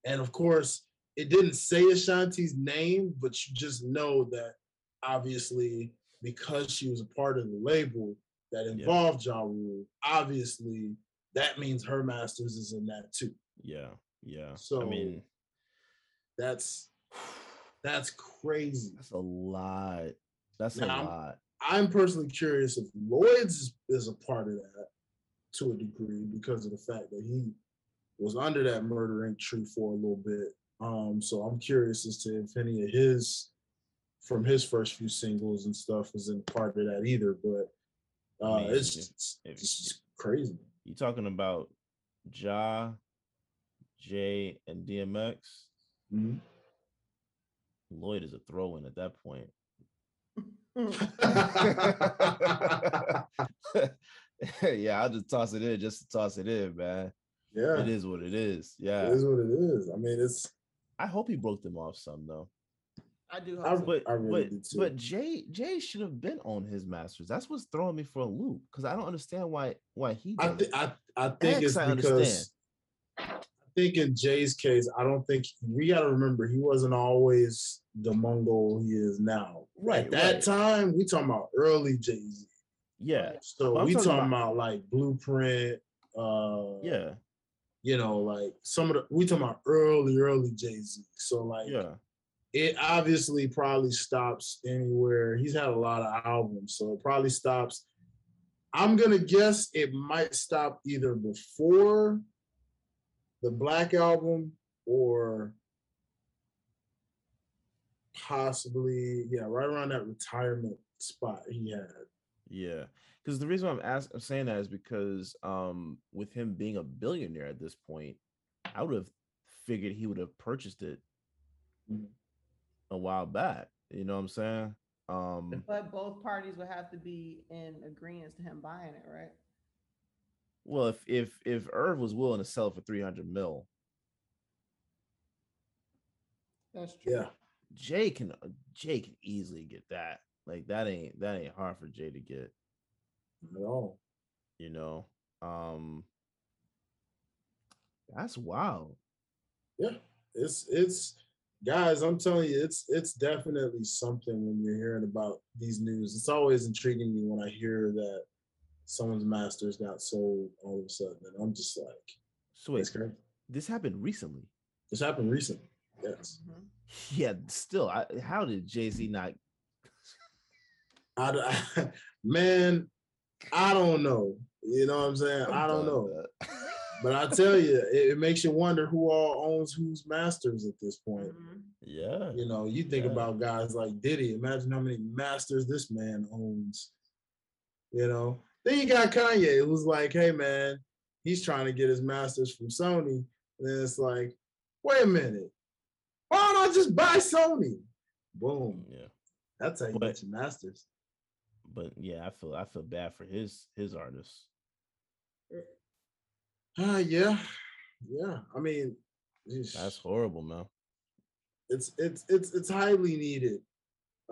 [0.05, 0.83] And of course,
[1.15, 4.55] it didn't say Ashanti's name, but you just know that
[5.03, 5.91] obviously
[6.23, 8.15] because she was a part of the label
[8.51, 10.91] that involved Ja Rule, obviously
[11.35, 13.33] that means her masters is in that too.
[13.61, 13.89] Yeah,
[14.23, 14.55] yeah.
[14.55, 15.21] So I mean,
[16.37, 16.89] That's
[17.83, 18.91] that's crazy.
[18.95, 20.09] that's a lot.
[20.59, 21.39] That's a Now, I'm- lot.
[21.59, 24.87] I'm personally curious if Lloyd's is a part of that
[25.55, 27.51] to a degree because of the fact that he
[28.19, 30.55] was under that Murder Inc tree for a little bit.
[30.79, 33.49] Um, so I'm curious as to if any of his
[34.21, 37.37] from his first few singles and stuff is in part of that either.
[37.43, 37.71] But
[38.45, 40.57] uh, mean, it's, if- just, if- it's crazy.
[40.83, 41.69] You talking about
[42.31, 42.91] Ja,
[43.99, 45.35] Jay, and DMX?
[46.13, 46.39] Mhm.
[47.91, 49.49] Lloyd is a throw-in at that point.
[54.61, 57.11] yeah, I'll just toss it in just to toss it in, man.
[57.57, 58.75] Yeah, It is what it is.
[58.79, 59.07] Yeah.
[59.07, 59.89] it is what it is.
[59.93, 60.47] I mean, it's
[60.99, 62.47] I hope he broke them off some though.
[63.29, 63.85] I do I- hope so.
[63.85, 64.77] But I really but do too.
[64.77, 67.27] but Jay Jay should have been on his masters.
[67.27, 70.47] That's what's throwing me for a loop because I don't understand why why he I,
[70.49, 70.75] th- it.
[70.75, 72.47] I I think X, it's I because understand.
[73.19, 73.39] I
[73.75, 78.13] think in Jay's case, I don't think we got to remember he wasn't always the
[78.13, 79.65] Mongol he is now.
[79.79, 80.43] Right, At that right.
[80.43, 82.45] time, we talking about early Jay Z.
[82.99, 85.79] Yeah, So we talking talking about- about, like Blueprint.
[86.17, 87.13] Uh, yeah,
[87.87, 91.01] You know, like some of the we talking about early early Jay Z.
[91.15, 91.93] So like yeah.
[92.51, 95.37] it obviously probably stops anywhere.
[95.37, 97.85] He's had a lot of albums, so it probably stops.
[98.73, 102.19] I'm gonna guess it might stop either before
[103.41, 104.51] the Black album
[104.85, 105.53] or
[108.13, 111.87] possibly, yeah, right around that retirement spot he had.
[112.49, 112.83] Yeah,
[113.27, 116.77] because the reason why I'm asking, I'm saying that is because um, with him being
[116.77, 118.15] a billionaire at this point,
[118.73, 119.09] I would have
[119.65, 121.01] figured he would have purchased it
[121.91, 122.07] Mhm.
[122.89, 123.67] a while back.
[123.89, 124.75] You know what I'm saying?
[125.09, 129.33] Um, But both parties would have to be in agreement to him buying it, right?
[130.63, 133.67] well, if if if Irv was willing to sell it for 300 mil,
[136.73, 137.11] That's true.
[137.13, 137.29] Yeah.
[137.73, 140.21] Jay can uh, Jay can easily get that.
[140.45, 142.53] Like that ain't that ain't hard for Jay to get.
[143.55, 143.99] At all.
[144.59, 145.05] You know,
[145.41, 146.03] um,
[148.15, 148.95] that's wild.
[149.77, 149.97] Yeah.
[150.33, 151.15] It's it's
[151.65, 156.15] guys, I'm telling you, it's it's definitely something when you're hearing about these news.
[156.15, 158.23] It's always intriguing me when I hear that
[158.85, 161.17] someone's masters got sold all of a sudden.
[161.33, 161.87] And I'm just like,
[162.53, 163.11] So wait, crazy.
[163.49, 164.43] this happened recently.
[164.91, 165.67] This happened recently.
[166.03, 166.41] Yes.
[166.49, 166.63] Mhm.
[167.11, 169.33] Yeah, still, I, how did Jay Z not?
[171.17, 171.81] I, d-
[172.23, 172.89] man,
[173.53, 174.35] I don't know.
[174.63, 175.47] You know what I'm saying?
[175.51, 176.23] I don't know.
[177.03, 180.73] But I tell you, it, it makes you wonder who all owns whose masters at
[180.81, 181.27] this point.
[181.27, 181.61] Mhm.
[181.83, 183.11] yeah, You know, you think Yeah.
[183.11, 184.33] about guys like Diddy.
[184.33, 186.89] Imagine how many masters this man owns.
[187.91, 190.79] You know, then you got Kanye, who's like, "Hey, man,
[191.23, 193.23] he's trying to get his masters from Sony."
[193.59, 194.35] And then it's like,
[194.81, 195.51] "Wait a minute,
[196.29, 197.79] why don't I just buy Sony?"
[198.33, 198.83] Boom.
[198.89, 199.05] yeah.
[199.59, 200.87] That's how you But- get your masters.
[201.73, 204.45] But yeah, I feel I feel bad for his his artists.
[206.79, 207.37] Uh, yeah,
[208.09, 208.39] yeah.
[208.55, 208.95] I mean.
[209.73, 210.65] That's horrible, man.
[211.69, 213.59] it's it's it's it's highly needed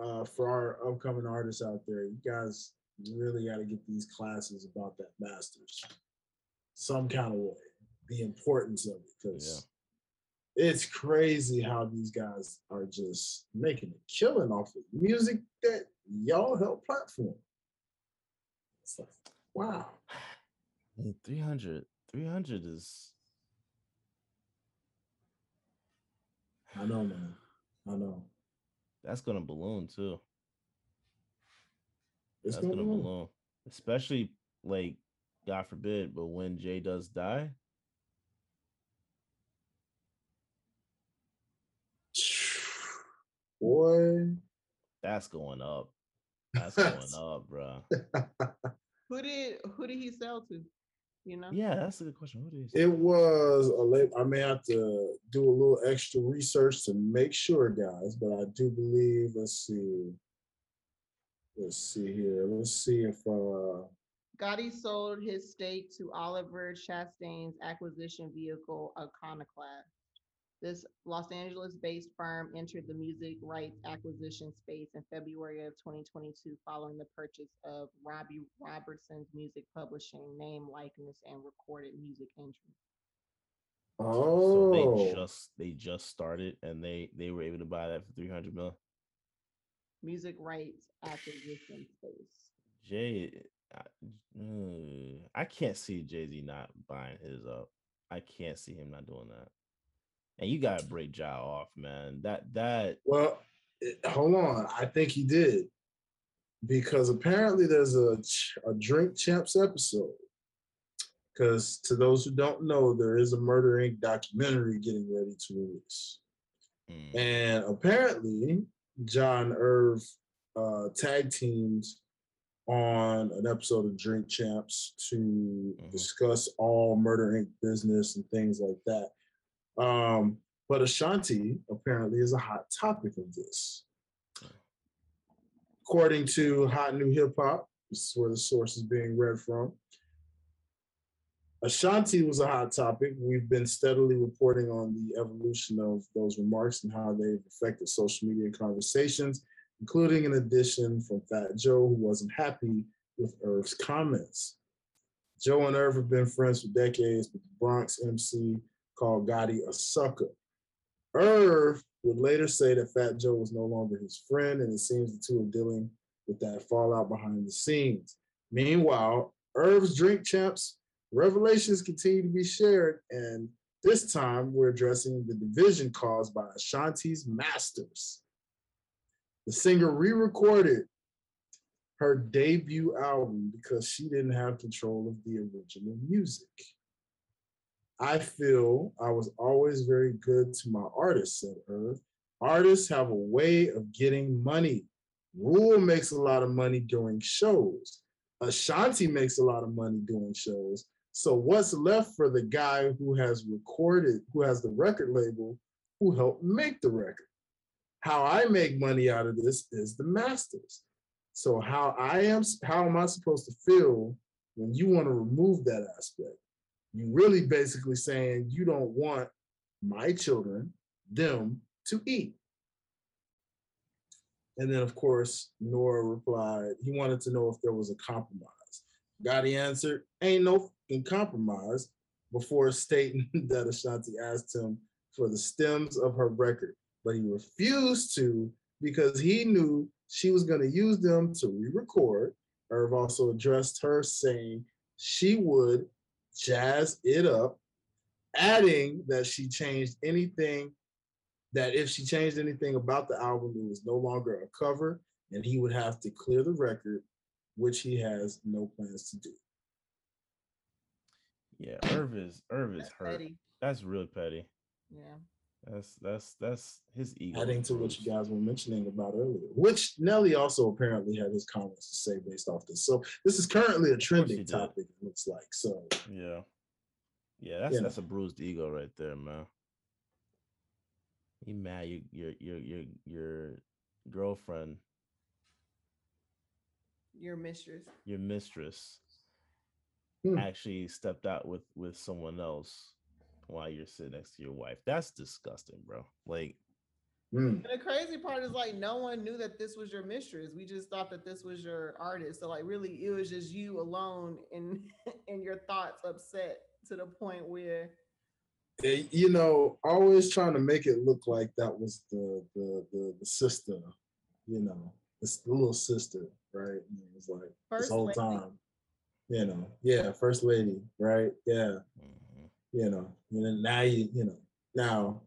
[0.02, 2.04] uh, for our upcoming artists out there.
[2.04, 2.72] You guys
[3.14, 5.84] really got to get these classes about that masters
[6.74, 7.54] some kind of way,
[8.08, 9.66] the importance of it, because
[10.56, 16.56] it's crazy how these guys are just making a killing off of music that y'all
[16.56, 17.34] help platform.
[18.82, 19.08] It's like,
[19.54, 19.86] wow.
[20.98, 23.12] I mean, 300, 300 is
[26.78, 27.34] I know, man.
[27.88, 28.22] I know.
[29.02, 30.20] That's gonna balloon too.
[32.44, 33.02] It's That's gonna gonna balloon.
[33.02, 33.28] balloon.
[33.66, 34.30] Especially
[34.62, 34.96] like,
[35.46, 37.50] God forbid, but when Jay does die,
[43.60, 44.32] Boy,
[45.02, 45.90] that's going up.
[46.54, 47.82] That's going up, bro.
[49.08, 50.62] Who did who did he sell to?
[51.24, 51.50] You know?
[51.52, 52.48] Yeah, that's a good question.
[52.50, 54.10] Who is it was a late.
[54.16, 58.44] I may have to do a little extra research to make sure, guys, but I
[58.54, 59.30] do believe.
[59.34, 60.12] Let's see.
[61.56, 62.44] Let's see here.
[62.46, 63.86] Let's see if uh
[64.40, 69.95] Gotti sold his stake to Oliver Chastain's acquisition vehicle, Iconoclast.
[70.62, 76.96] This Los Angeles-based firm entered the music rights acquisition space in February of 2022 following
[76.96, 82.54] the purchase of Robbie Robertson's music publishing name, likeness, and recorded music entry.
[84.00, 88.06] oh So they just they just started and they they were able to buy that
[88.06, 88.74] for three hundred million.
[90.02, 92.52] Music rights acquisition space.
[92.82, 93.30] Jay,
[93.74, 93.82] I,
[94.40, 97.68] mm, I can't see Jay Z not buying his up.
[98.10, 99.48] I can't see him not doing that.
[100.38, 102.20] And you gotta break Ja off, man.
[102.22, 103.38] That that Well,
[104.04, 104.66] hold on.
[104.78, 105.66] I think he did
[106.66, 108.18] because apparently there's a
[108.66, 110.12] a Drink Champs episode.
[111.32, 114.00] Because to those who don't know, there is a Murder Inc.
[114.00, 116.20] documentary getting ready to release,
[116.90, 118.64] mm, and apparently
[119.04, 120.00] John Irv
[120.56, 121.84] uh, tag teamed
[122.66, 125.16] on an episode of Drink Champs to
[125.78, 125.90] Mhm.
[125.92, 127.50] discuss all Murder Inc.
[127.60, 129.10] business and things like that.
[129.78, 133.84] Um, but Ashanti apparently is a hot topic of this.
[135.82, 139.72] According to Hot New Hip Hop, this is where the source is being read from.
[141.62, 143.14] Ashanti was a hot topic.
[143.18, 148.28] We've been steadily reporting on the evolution of those remarks and how they've affected social
[148.28, 149.44] media conversations,
[149.80, 152.82] including an addition from Fat Joe, who wasn't happy
[153.16, 154.56] with Irv's comments.
[155.40, 158.56] Joe and Irv have been friends for decades, but the Bronx MC
[158.98, 160.30] called Gotti a sucker.
[161.14, 165.12] Irv would later say that Fat Joe was no longer his friend, and it seems
[165.12, 165.90] the two are dealing
[166.26, 168.16] with that fallout behind the scenes.
[168.52, 170.78] Meanwhile, Irv's Drink Champs
[171.12, 173.48] revelations continue to be shared, and
[173.82, 178.22] this time we're addressing the division caused by Ashanti's Masters.
[179.46, 180.84] The singer re recorded
[181.98, 186.48] her debut album because she didn't have control of the original music.
[187.98, 191.98] I feel I was always very good to my artists, said Irv.
[192.40, 194.84] Artists have a way of getting money.
[195.38, 198.00] Rule makes a lot of money doing shows.
[198.42, 200.84] Ashanti makes a lot of money doing shows.
[201.12, 205.58] So what's left for the guy who has recorded, who has the record label,
[205.98, 207.26] who helped make the record?
[208.00, 210.82] How I make money out of this is the masters.
[211.32, 214.14] So how I am, how am I supposed to feel
[214.56, 216.36] when you want to remove that aspect?
[216.96, 219.28] You really basically saying you don't want
[219.82, 220.72] my children,
[221.12, 222.34] them, to eat.
[224.56, 226.08] And then, of course, N.O.R.E.
[226.08, 228.48] replied, he wanted to know if there was a compromise.
[229.22, 230.70] Gotti answered, ain't no
[231.06, 231.90] compromise
[232.32, 234.78] before stating that Ashanti asked him
[235.14, 240.44] for the stems of her record, but he refused to because he knew she was
[240.44, 242.32] going to use them to re-record.
[242.70, 244.64] Irv also addressed her saying
[244.96, 245.86] she would
[246.36, 247.58] jazz it up,
[248.36, 250.72] adding that she changed anything
[251.52, 255.00] that if she changed anything about the album, it was no longer a cover,
[255.32, 257.02] and he would have to clear the record,
[257.56, 259.32] which he has no plans to do.
[261.58, 263.10] yeah, Irv is Irv is That's hurt.
[263.12, 263.36] petty.
[263.62, 264.46] That's really petty.
[264.90, 265.14] Yeah.
[265.68, 267.40] That's that's that's his ego.
[267.42, 271.44] Adding to what you guys were mentioning about earlier, which Nelly also apparently had his
[271.44, 272.84] comments to say based off this.
[272.86, 275.52] So this is currently a trending topic, it looks like.
[275.52, 276.42] So Yeah.
[277.40, 277.84] Yeah, that's You know.
[277.88, 279.46] that's a bruised ego right there, man.
[281.44, 283.54] You mad you your your your your
[284.10, 284.76] girlfriend,
[287.18, 287.82] Your mistress.
[288.04, 289.00] your mistress
[290.24, 290.38] Hmm.
[290.38, 292.92] actually stepped out with with someone else
[293.46, 294.78] while you're sitting next to your wife.
[294.86, 296.06] That's disgusting, bro.
[296.26, 296.56] Like
[297.34, 300.50] mm, And the crazy part is like no one knew that this was your mistress.
[300.54, 302.40] We just thought that this was your artist.
[302.40, 304.80] So like really it was just you alone and
[305.28, 307.90] and your thoughts upset to the point where
[308.84, 313.14] eh, you know, always trying to make it look like that was the the the,
[313.20, 313.78] the sister,
[314.46, 314.92] you know,
[315.22, 316.82] it's the little sister, right?
[316.88, 318.18] And it was like this whole lady.
[318.18, 318.58] time,
[319.28, 321.32] you know, yeah, first lady, right?
[321.46, 321.78] Yeah.
[321.98, 322.25] mhm.
[322.72, 324.38] You know, and then now you, you know,
[324.74, 325.22] now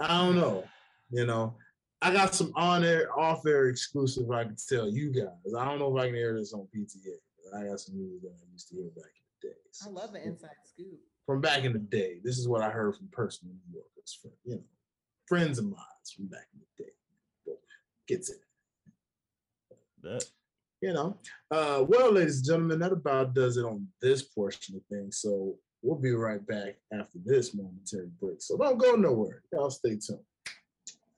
[0.00, 0.64] I don't know.
[1.10, 1.54] You know,
[2.02, 5.54] I got some on air, off air exclusive I can tell you guys.
[5.56, 8.22] I don't know if I can air this on PTA, but I got some news
[8.22, 9.54] that I used to hear back in the day.
[9.84, 10.98] I love the inside scoop.
[11.26, 12.20] From back in the day.
[12.24, 14.62] This is what I heard from personal New Yorkers, from, you know,
[15.26, 15.76] friends of mine
[16.14, 16.90] from back in the day.
[17.44, 17.58] But
[18.06, 18.40] gets it.
[20.02, 20.24] That
[20.80, 21.18] You know.
[21.50, 25.18] Uh, well, ladies and gentlemen, that about does it on this portion of things.
[25.18, 28.40] So we'll be right back after this momentary break.
[28.40, 29.42] So don't go nowhere.
[29.52, 30.20] Y'all stay tuned.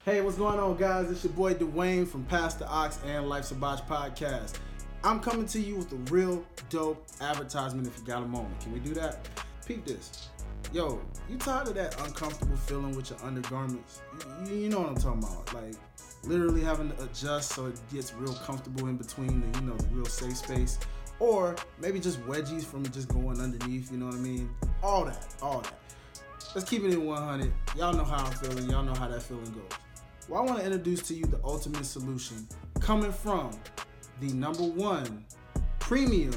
[0.05, 1.11] Hey, what's going on, guys?
[1.11, 4.59] It's your boy Dwayne from Pass the Aux and Life's a podcast.
[5.05, 8.59] I'm coming to you with a real dope advertisement if you got a moment.
[8.61, 9.29] Can we do that?
[9.67, 10.29] Peep this.
[10.73, 14.03] Yo, you tired of that uncomfortable feeling with your undergarments?
[14.47, 15.55] You, you know what I'm talking about.
[15.55, 15.75] Like,
[16.23, 19.89] literally having to adjust so it gets real comfortable in between the, you know, the
[19.89, 20.79] real safe space.
[21.21, 24.51] Or maybe just wedgies from just going underneath, you know what I mean?
[24.83, 25.75] All that, all that.
[26.55, 27.53] Let's keep it in 100.
[27.77, 28.69] Y'all know how I'm feeling.
[28.69, 29.79] Y'all know how that feeling goes.
[30.29, 32.49] Well, I want to introduce to you the ultimate solution
[32.81, 33.51] coming from
[34.21, 35.25] the number one
[35.79, 36.35] premium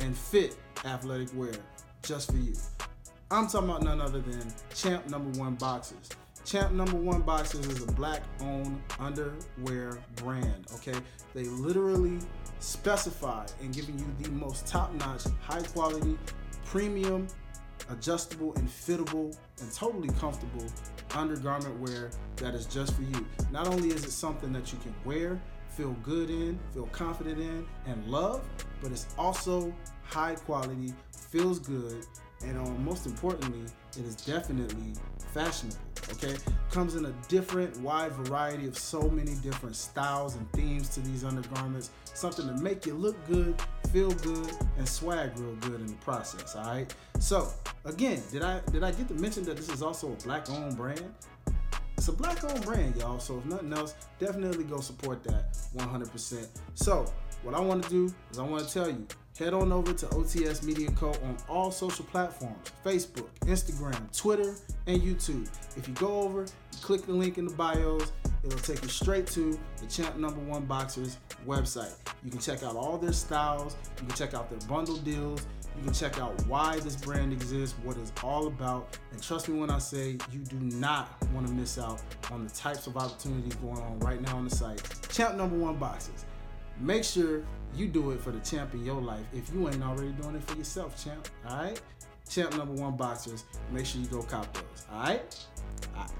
[0.00, 1.52] and fit athletic wear
[2.02, 2.54] just for you.
[3.30, 6.08] I'm talking about none other than Champ Number One Boxers.
[6.44, 10.98] Champ Number One Boxers is a black owned underwear brand, okay?
[11.34, 12.18] They literally
[12.62, 16.16] specify in giving you the most top notch, high quality,
[16.64, 17.26] premium,
[17.90, 20.64] adjustable, and fittable, and totally comfortable
[21.14, 23.26] undergarment wear that is just for you.
[23.50, 27.66] Not only is it something that you can wear, feel good in, feel confident in,
[27.86, 28.42] and love,
[28.80, 30.94] but it's also high quality,
[31.30, 32.04] feels good,
[32.44, 33.64] and um, most importantly,
[33.98, 34.92] it is definitely
[35.32, 35.76] fashionable.
[36.12, 36.36] Okay,
[36.70, 41.24] comes in a different, wide variety of so many different styles and themes to these
[41.24, 41.90] undergarments.
[42.04, 43.54] Something to make you look good,
[43.92, 46.56] feel good, and swag real good in the process.
[46.56, 46.94] All right.
[47.18, 47.48] So
[47.84, 51.14] again, did I did I get to mention that this is also a black-owned brand?
[51.96, 53.20] It's a black-owned brand, y'all.
[53.20, 56.48] So if nothing else, definitely go support that 100%.
[56.74, 57.06] So
[57.42, 59.06] what I want to do is I want to tell you
[59.38, 61.08] head on over to OTS Media Co.
[61.08, 64.54] on all social platforms Facebook, Instagram, Twitter,
[64.86, 65.48] and YouTube.
[65.76, 68.12] If you go over, you click the link in the bios,
[68.44, 71.94] it'll take you straight to the Champ Number One Boxers website.
[72.24, 75.44] You can check out all their styles, you can check out their bundle deals,
[75.76, 79.58] you can check out why this brand exists, what it's all about, and trust me
[79.58, 83.54] when I say you do not want to miss out on the types of opportunities
[83.56, 84.82] going on right now on the site.
[85.10, 86.26] Champ Number One Boxers.
[86.80, 87.42] Make sure
[87.74, 90.42] you do it for the champ in your life if you ain't already doing it
[90.44, 91.28] for yourself, champ.
[91.48, 91.80] All right?
[92.28, 93.44] Champ number one boxers.
[93.70, 94.86] Make sure you go cop those.
[94.92, 95.46] All right?
[95.94, 96.10] All right.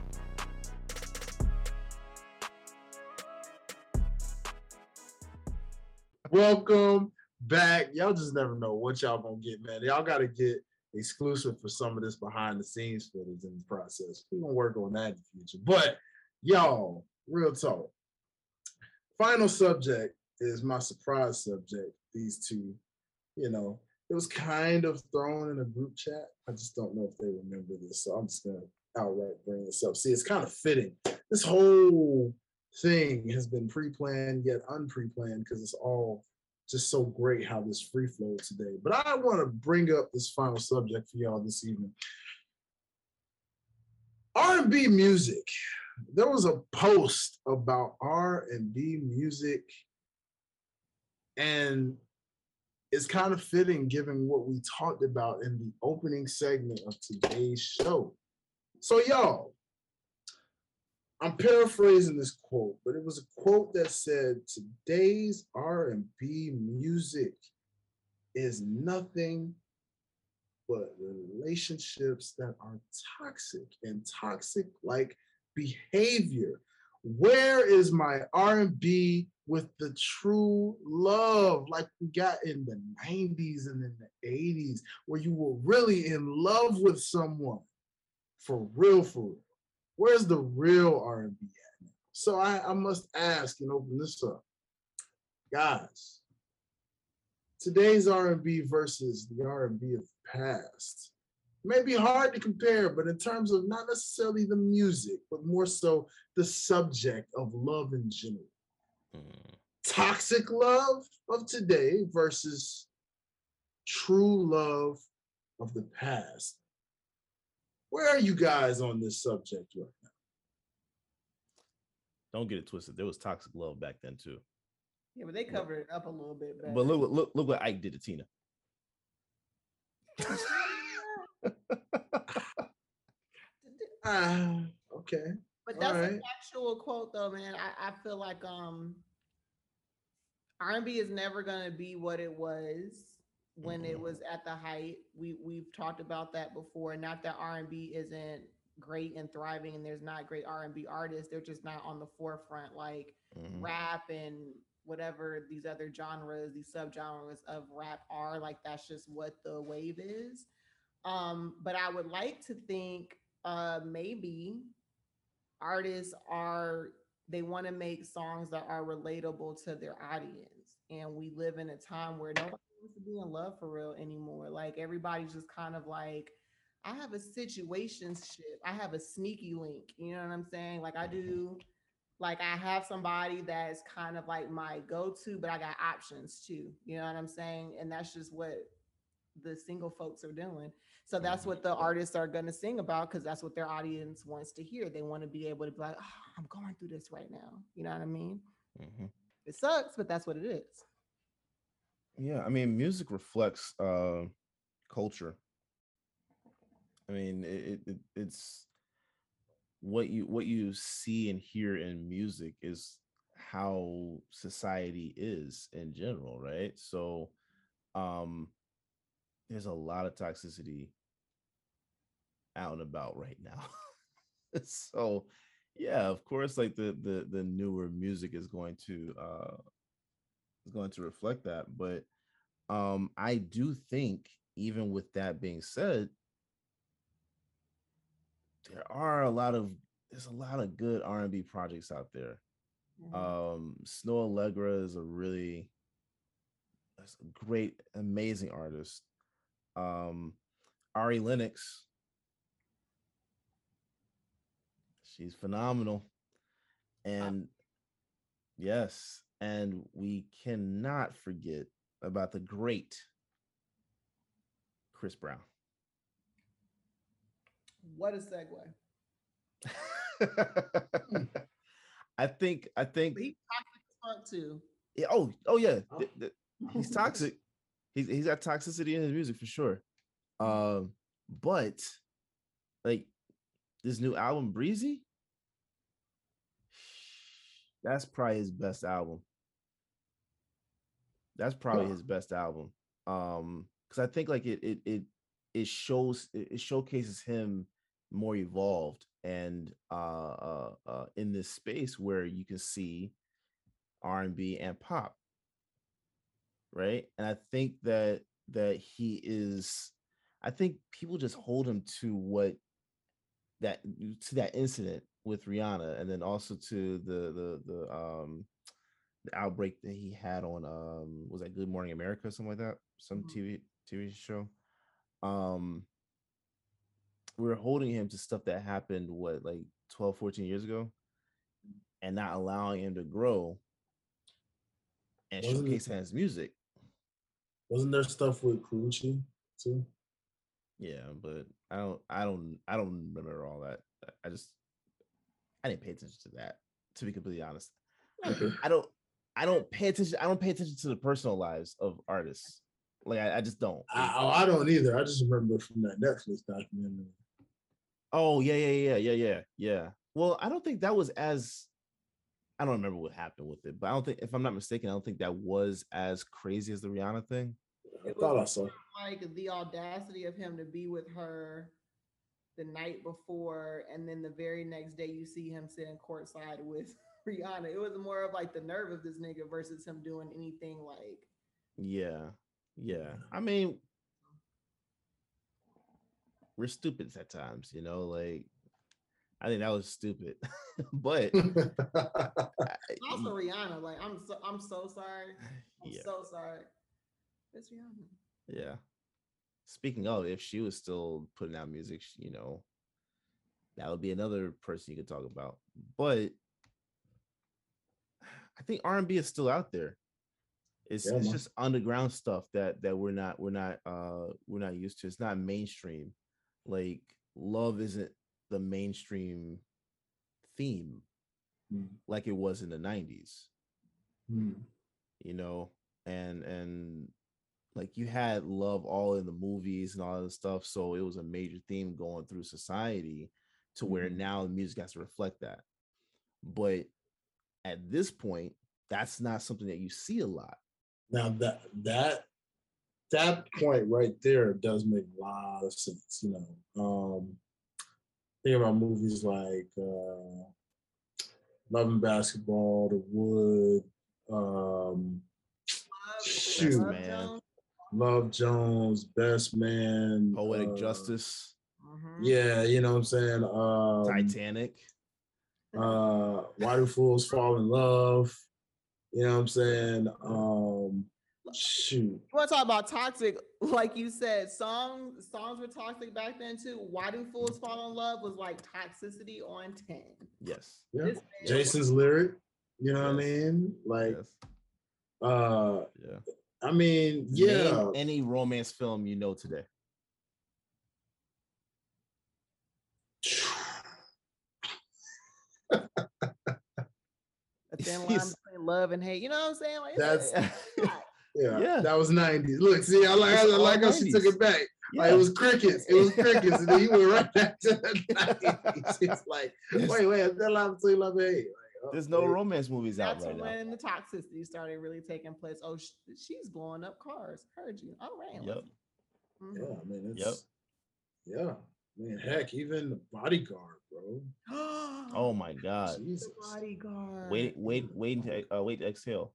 [6.30, 7.90] Welcome back.
[7.92, 9.82] Y'all just never know what y'all gonna get, man.
[9.82, 14.24] Y'all gotta get exclusive for some of this behind the scenes footage in the process.
[14.30, 15.58] We're gonna work on that in the future.
[15.62, 15.98] But
[16.42, 17.90] y'all, real talk.
[19.18, 21.92] Final subject is my surprise subject.
[22.14, 22.74] These two,
[23.36, 23.80] you know,
[24.10, 26.28] it was kind of thrown in a group chat.
[26.48, 28.58] I just don't know if they remember this, so I'm just gonna
[28.98, 29.96] outright bring this up.
[29.96, 30.92] See, it's kind of fitting.
[31.30, 32.34] This whole
[32.82, 36.24] thing has been pre-planned yet unpre-planned because it's all
[36.68, 38.76] just so great how this free flowed today.
[38.82, 41.92] But I want to bring up this final subject for y'all this evening.
[44.34, 45.46] R&B music.
[46.14, 49.64] There was a post about R&B music
[51.36, 51.96] and
[52.90, 57.60] it's kind of fitting given what we talked about in the opening segment of today's
[57.60, 58.14] show.
[58.80, 59.54] So y'all,
[61.20, 67.34] I'm paraphrasing this quote, but it was a quote that said, "Today's R&B music
[68.34, 69.54] is nothing
[70.68, 72.80] but relationships that are
[73.18, 75.16] toxic and toxic like
[75.54, 76.60] behavior.
[77.02, 81.68] Where is my R&B with the true love?
[81.68, 86.26] Like we got in the 90s and in the 80s where you were really in
[86.26, 87.60] love with someone.
[88.40, 89.36] For real for real.
[89.96, 94.42] Where's the real r&b at so I, I must ask and open this up.
[95.52, 96.22] Guys
[97.62, 101.11] today's r&b versus the r&b of the past
[101.64, 105.66] may be hard to compare but in terms of not necessarily the music but more
[105.66, 106.06] so
[106.36, 108.44] the subject of love in general
[109.16, 109.54] mm,
[109.86, 112.88] toxic love of today versus
[113.86, 114.98] true love
[115.60, 116.58] of the past.
[117.90, 120.08] Where are you guys on this subject right now?
[122.32, 122.96] don't get it twisted.
[122.96, 124.38] There was toxic love back then too.
[125.14, 126.72] Yeah, but they covered it up a little bit better.
[126.72, 128.24] But look, look, look what Ike did to Tina.
[134.04, 134.64] Ah,
[134.96, 135.32] okay.
[135.66, 136.12] But that's Alright.
[136.12, 137.54] an actual quote though, man.
[137.54, 138.96] I, I feel like um
[140.60, 143.04] R&B is never gonna be what it was
[143.54, 144.00] when it Mhm.
[144.00, 144.98] was at the height.
[145.14, 146.96] We we've talked about that before.
[146.96, 148.48] Not that R&B isn't
[148.80, 151.30] great and thriving and there's not great R&B artists.
[151.30, 153.60] They're just not on the forefront like Mhm.
[153.60, 154.54] rap and
[154.84, 158.38] whatever these other genres, these subgenres of rap are.
[158.38, 160.46] Like that's just what the wave is.
[161.04, 164.60] Um, but I would like to think uh maybe
[165.60, 166.88] artists are
[167.28, 170.48] they want to make songs that are relatable to their audience.
[170.90, 172.52] And we live in a time where nobody
[172.82, 174.50] wants to be in love for real anymore.
[174.50, 176.30] Like everybody's just kind of like,
[176.84, 178.58] I have a situationship.
[178.66, 179.94] I have a sneaky link.
[179.96, 180.82] You know what I'm saying?
[180.82, 181.56] Like I do,
[182.18, 186.70] like I have somebody that's kind of like my go-to, but I got options too.
[186.84, 187.76] You know what I'm saying?
[187.80, 188.54] And that's just what
[189.42, 190.70] the single folks are doing.
[191.04, 194.24] So that's what the artists are going to sing about because that's what their audience
[194.24, 194.88] wants to hear.
[194.88, 197.58] They want to be able to be like, oh, I'm going through this right now.
[197.74, 198.40] You know what I mean?
[198.80, 199.10] Mhm.
[199.44, 200.84] It sucks, but that's what it is.
[202.18, 204.24] Yeah, I mean, music reflects uh,
[204.88, 205.36] culture.
[207.08, 208.66] I mean, it, it it's
[209.80, 212.98] what you what you see and hear in music is
[213.34, 216.72] how society is in general, right?
[216.76, 217.30] So,
[217.94, 218.48] um,
[219.52, 220.88] there's a lot of toxicity
[222.56, 223.64] out and about right now.
[224.64, 225.24] so,
[225.76, 229.56] yeah, of course, like the the the newer music is going to uh
[230.66, 231.66] is going to reflect that.
[231.76, 232.04] But
[232.68, 236.08] um, I do think, even with that being said,
[238.70, 239.70] there are a lot of
[240.10, 242.38] there's a lot of good R and B projects out there.
[243.12, 245.66] Um, Snoh Aalegra is a really
[246.98, 249.02] that's a great, amazing artist.
[249.76, 250.34] Um,
[250.94, 251.82] Ari Lennox,
[255.16, 256.04] she's phenomenal,
[257.04, 257.48] and
[258.58, 261.66] yes, and we cannot forget
[262.02, 262.94] about the great
[264.92, 265.38] Chris Brown.
[267.96, 268.68] What a segue.
[272.18, 274.60] I think I think he toxic as fuck too.
[274.96, 276.02] yeah, oh oh yeah Oh.
[276.72, 277.34] he's toxic
[277.94, 279.82] he's he's got toxicity in his music for sure.
[280.40, 280.92] Um
[281.28, 281.82] but
[282.84, 283.06] like
[283.84, 285.02] this new album breezy?
[287.84, 289.20] That's probably his best album.
[291.36, 291.92] That's probably Huh.
[291.92, 292.70] his best album.
[293.06, 295.02] Um because i think like it it it
[295.52, 297.66] it shows it it showcases him
[298.10, 303.12] more evolved and uh uh, uh in this space where you can see
[304.02, 305.16] r&b and pop
[306.72, 307.04] right?
[307.18, 309.92] And i think that that he is
[310.42, 312.56] i think people just hold him to what
[313.60, 313.80] that
[314.26, 318.44] to that incident with rihanna and then also to the the the um
[319.24, 322.58] the outbreak that he had on um was that good morning america or something like
[322.58, 322.76] that?
[322.98, 323.30] Some Mhm.
[323.30, 324.48] tv tv show?
[325.22, 325.86] Um
[327.38, 330.90] we're holding him to stuff that happened what like 12 14 years ago?
[332.02, 333.60] And not allowing him to grow
[335.30, 336.52] and Wasn't showcase in his music
[337.72, 339.18] Wasn't there stuff with Karrueche
[339.58, 339.86] too?
[340.78, 343.78] Yeah, but I don't, I don't, I don't remember all that.
[344.06, 344.50] I- I just,
[345.64, 346.58] I didn't pay attention to that.
[346.96, 347.70] To be completely honest,
[348.26, 348.50] Okay.
[348.62, 348.84] I don't,
[349.36, 350.18] I don't pay attention.
[350.20, 352.60] I don't pay attention to the personal lives of artists.
[353.06, 353.82] Like I, I just don't.
[353.90, 354.98] I, oh, I don't either.
[354.98, 357.06] I just remember from that Netflix documentary.
[358.12, 359.88] Oh yeah, yeah, yeah, yeah, yeah, yeah.
[360.14, 361.66] Well, I don't think that was as.
[362.62, 364.88] I don't remember what happened with it, but I don't think, if I'm not mistaken,
[364.88, 367.56] I don't think that was as crazy as the Rihanna thing.
[368.06, 368.68] I It thought I was saw.
[369.02, 371.72] like the audacity of him to be with her
[372.56, 376.94] the night before, and then the very next day you see him sitting courtside with
[377.28, 377.66] Rihanna.
[377.72, 381.18] It was more of like the nerve of this nigga versus him doing anything like
[381.76, 382.26] Yeah,
[382.76, 383.14] yeah.
[383.32, 383.76] I mean,
[386.56, 388.02] we're stupid at times, you know.
[388.02, 388.44] Like,
[389.42, 390.36] I think that was stupid,
[390.92, 392.28] but I-
[393.10, 393.82] also Rihanna.
[393.82, 395.32] Like I'm so I'm so sorry.
[395.84, 396.60] I'm yeah, so sorry.
[397.52, 398.06] It's Rihanna.
[398.48, 398.74] yeah.
[399.66, 402.62] Speaking of, if she was still putting out music, you know,
[403.76, 405.56] that would be another person you could talk about.
[405.98, 406.30] But
[408.22, 409.96] I think R and B is still out there.
[410.90, 411.32] It's, Yeah, it's man.
[411.32, 415.06] just underground stuff that that we're not we're not uh we're not used to.
[415.06, 416.12] It's not mainstream.
[416.66, 417.00] Like
[417.34, 418.10] love isn't
[418.52, 419.58] the mainstream
[420.56, 421.02] theme
[421.74, 423.46] Mm, like it was in the 90s
[424.30, 424.54] mm.
[425.24, 425.70] you know
[426.04, 427.08] and and
[427.74, 431.16] like you had love all in the movies and all that stuff so it was
[431.16, 433.30] a major theme going through society
[433.76, 434.16] to where Mhm.
[434.16, 435.64] now the music has to reflect that.
[436.42, 436.86] But
[437.64, 438.54] at this point,
[438.90, 440.58] that's not something that you see a lot.
[441.10, 442.26] Now that that
[443.12, 446.20] that point right there does make a lot of sense.
[446.22, 446.30] You
[446.76, 447.38] know, um,
[448.44, 450.44] think about movies like uh,
[451.70, 453.84] Love and Basketball, The Wood,
[454.32, 455.22] um,
[456.24, 457.08] Shoot, Love man.
[457.28, 457.40] Jones.
[457.94, 461.54] Love Jones, Best Man, Poetic uh, justice,
[461.84, 462.16] Mhm.
[462.20, 463.44] Yeah, you know what I'm saying.
[463.44, 464.74] Um, Titanic.
[465.76, 468.36] uh why do fools fall in love
[469.12, 471.04] you know what i'm saying um
[471.54, 473.38] shoot You want to talk about toxic?
[473.60, 476.78] Like you said, songs songs were toxic back then too.
[476.90, 480.02] Why do fools fall in love was like toxicity on ten.
[480.44, 480.80] Yes.
[480.92, 481.04] yeah.
[481.04, 482.32] Man- jason's lyric
[482.80, 484.26] you know what i mean like yes.
[485.22, 486.18] uh Yeah.
[486.62, 489.62] i mean yeah Name any romance film you know today.
[495.72, 495.80] a
[497.80, 499.22] thin line He's- between love and hate.
[499.22, 499.80] You know what I'm saying?
[499.80, 500.32] Like, That's-
[501.34, 501.80] yeah, Yeah.
[501.80, 504.60] that was 90s look see i like i like how she took it back
[504.92, 505.02] yeah.
[505.02, 507.88] like it was crickets it was crickets and then you went right back to the
[508.12, 511.46] 90s it's like There's- wait wait that line between love and hate
[511.92, 513.42] There's no romance movies out That's right now.
[513.44, 515.58] when the toxicity started really taking place.
[515.64, 517.40] Oh, sh- she's blowing up cars.
[517.56, 517.96] Heard you.
[518.00, 518.40] All right.
[518.46, 518.62] Yep.
[519.40, 519.66] listen.
[519.68, 519.74] Yeah.
[519.80, 520.28] I mean, it's, Yep.
[520.28, 520.44] it's
[521.26, 521.50] yeah.
[521.50, 524.20] I mean, heck, even the bodyguard, bro.
[525.14, 525.98] Oh my god.
[525.98, 526.28] Jesus.
[526.28, 527.30] The bodyguard.
[527.32, 529.32] Wait, wait, wait to uh, wait to exhale.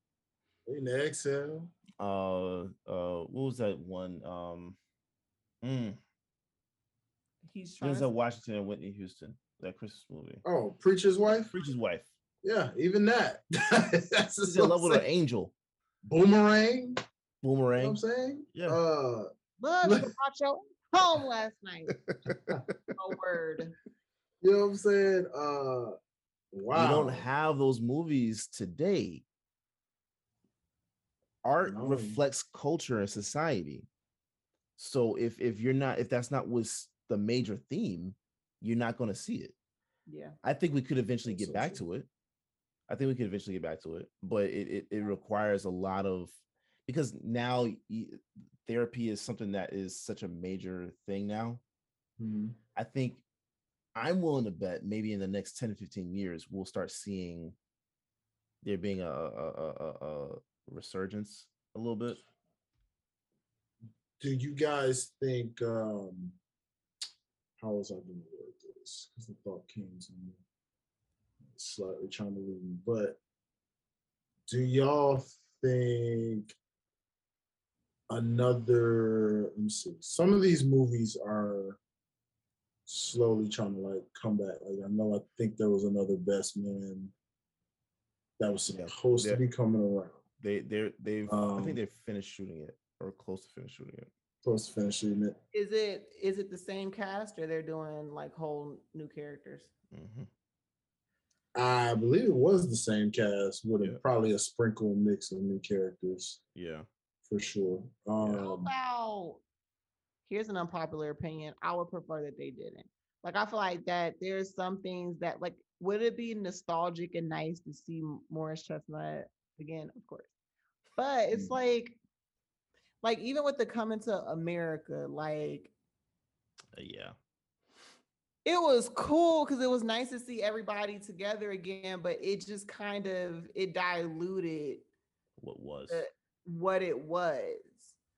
[0.68, 1.68] Waiting to exhale.
[2.00, 4.22] Uh uh what was that one?
[4.26, 4.76] Um
[5.66, 5.94] mm,
[7.54, 8.10] He's trying Denzel to.
[8.10, 9.34] Washington and Whitney Houston.
[9.62, 10.40] That Christmas movie.
[10.46, 11.50] Oh, preacher's wife.
[11.50, 12.04] Preacher's wife.
[12.44, 13.42] Yeah, even that.
[13.52, 15.52] That's the in love with an angel.
[16.04, 16.78] boomerang.
[16.78, 17.06] You know what
[17.42, 17.86] Boomerang.
[17.88, 18.44] I'm saying?
[18.54, 18.68] Yeah.
[18.68, 19.24] Uh,
[19.62, 20.60] Love you brought your
[20.94, 21.88] home last night.
[22.50, 23.74] A word.
[24.42, 25.26] you know what I'm saying?
[25.36, 25.92] Uh,
[26.54, 26.88] wow.
[26.88, 29.24] We don't have those movies today.
[31.48, 31.86] Art No.
[31.86, 33.88] reflects culture and society.
[34.76, 38.14] So if if you're not if that's not what's the major theme,
[38.62, 39.54] you're not going to see it.
[40.06, 40.32] Yeah.
[40.44, 41.88] I think we could eventually get so back true.
[41.88, 42.08] to it.
[42.90, 45.70] I think we could eventually get back to it, but it it, it requires a
[45.70, 46.30] lot of
[46.86, 47.66] because now
[48.68, 51.60] therapy is something that is such a major thing now.
[52.22, 52.54] Mhm.
[52.76, 53.16] I think
[53.96, 57.54] I'm willing to bet maybe in the next 10 to 15 years we'll start seeing
[58.64, 60.36] there being a, a, a, a
[60.72, 61.46] resurgence
[61.76, 62.18] a little bit.
[64.22, 65.62] Do you guys think?
[65.62, 66.32] um
[67.62, 69.10] How was I to word this?
[69.16, 70.32] Because the thought came to me.
[71.58, 73.20] Slightly trying to read, me, but
[74.50, 75.24] do y'all
[75.64, 76.54] think
[78.10, 81.78] another let me see some of these movies are
[82.86, 86.56] slowly trying to like come back like i know i think there was another best
[86.56, 87.10] man
[88.40, 90.10] that was Yeah, supposed to be coming around
[90.48, 93.96] They they're they've I Um, think they've finished shooting it or close to finish shooting
[93.98, 94.08] it.
[94.42, 98.14] supposed to finish shooting it Is it is it the same cast or they're doing
[98.14, 99.64] like whole new characters?
[99.94, 100.26] Mhm.
[101.56, 105.60] i believe it was the same cast with a, probably a sprinkle mix of new
[105.60, 106.84] characters Yeah.
[107.28, 109.40] for sure How um about
[110.30, 111.54] here's an unpopular opinion.
[111.62, 112.88] I would prefer that they didn't.
[113.26, 117.28] Like I feel like that there's some things that like would it be nostalgic and
[117.28, 119.26] nice to see M- Morris Chestnut
[119.60, 120.30] again, of course.
[120.98, 121.52] But it's Mm.
[121.52, 121.94] like
[123.04, 125.72] like even with the coming to America, like
[126.78, 127.12] Uh, yeah.
[128.44, 132.68] it was cool because it was nice to see everybody together again, but it just
[132.68, 134.80] kind of it diluted
[135.42, 135.92] What was?
[135.92, 136.02] uh,
[136.46, 137.56] what it was.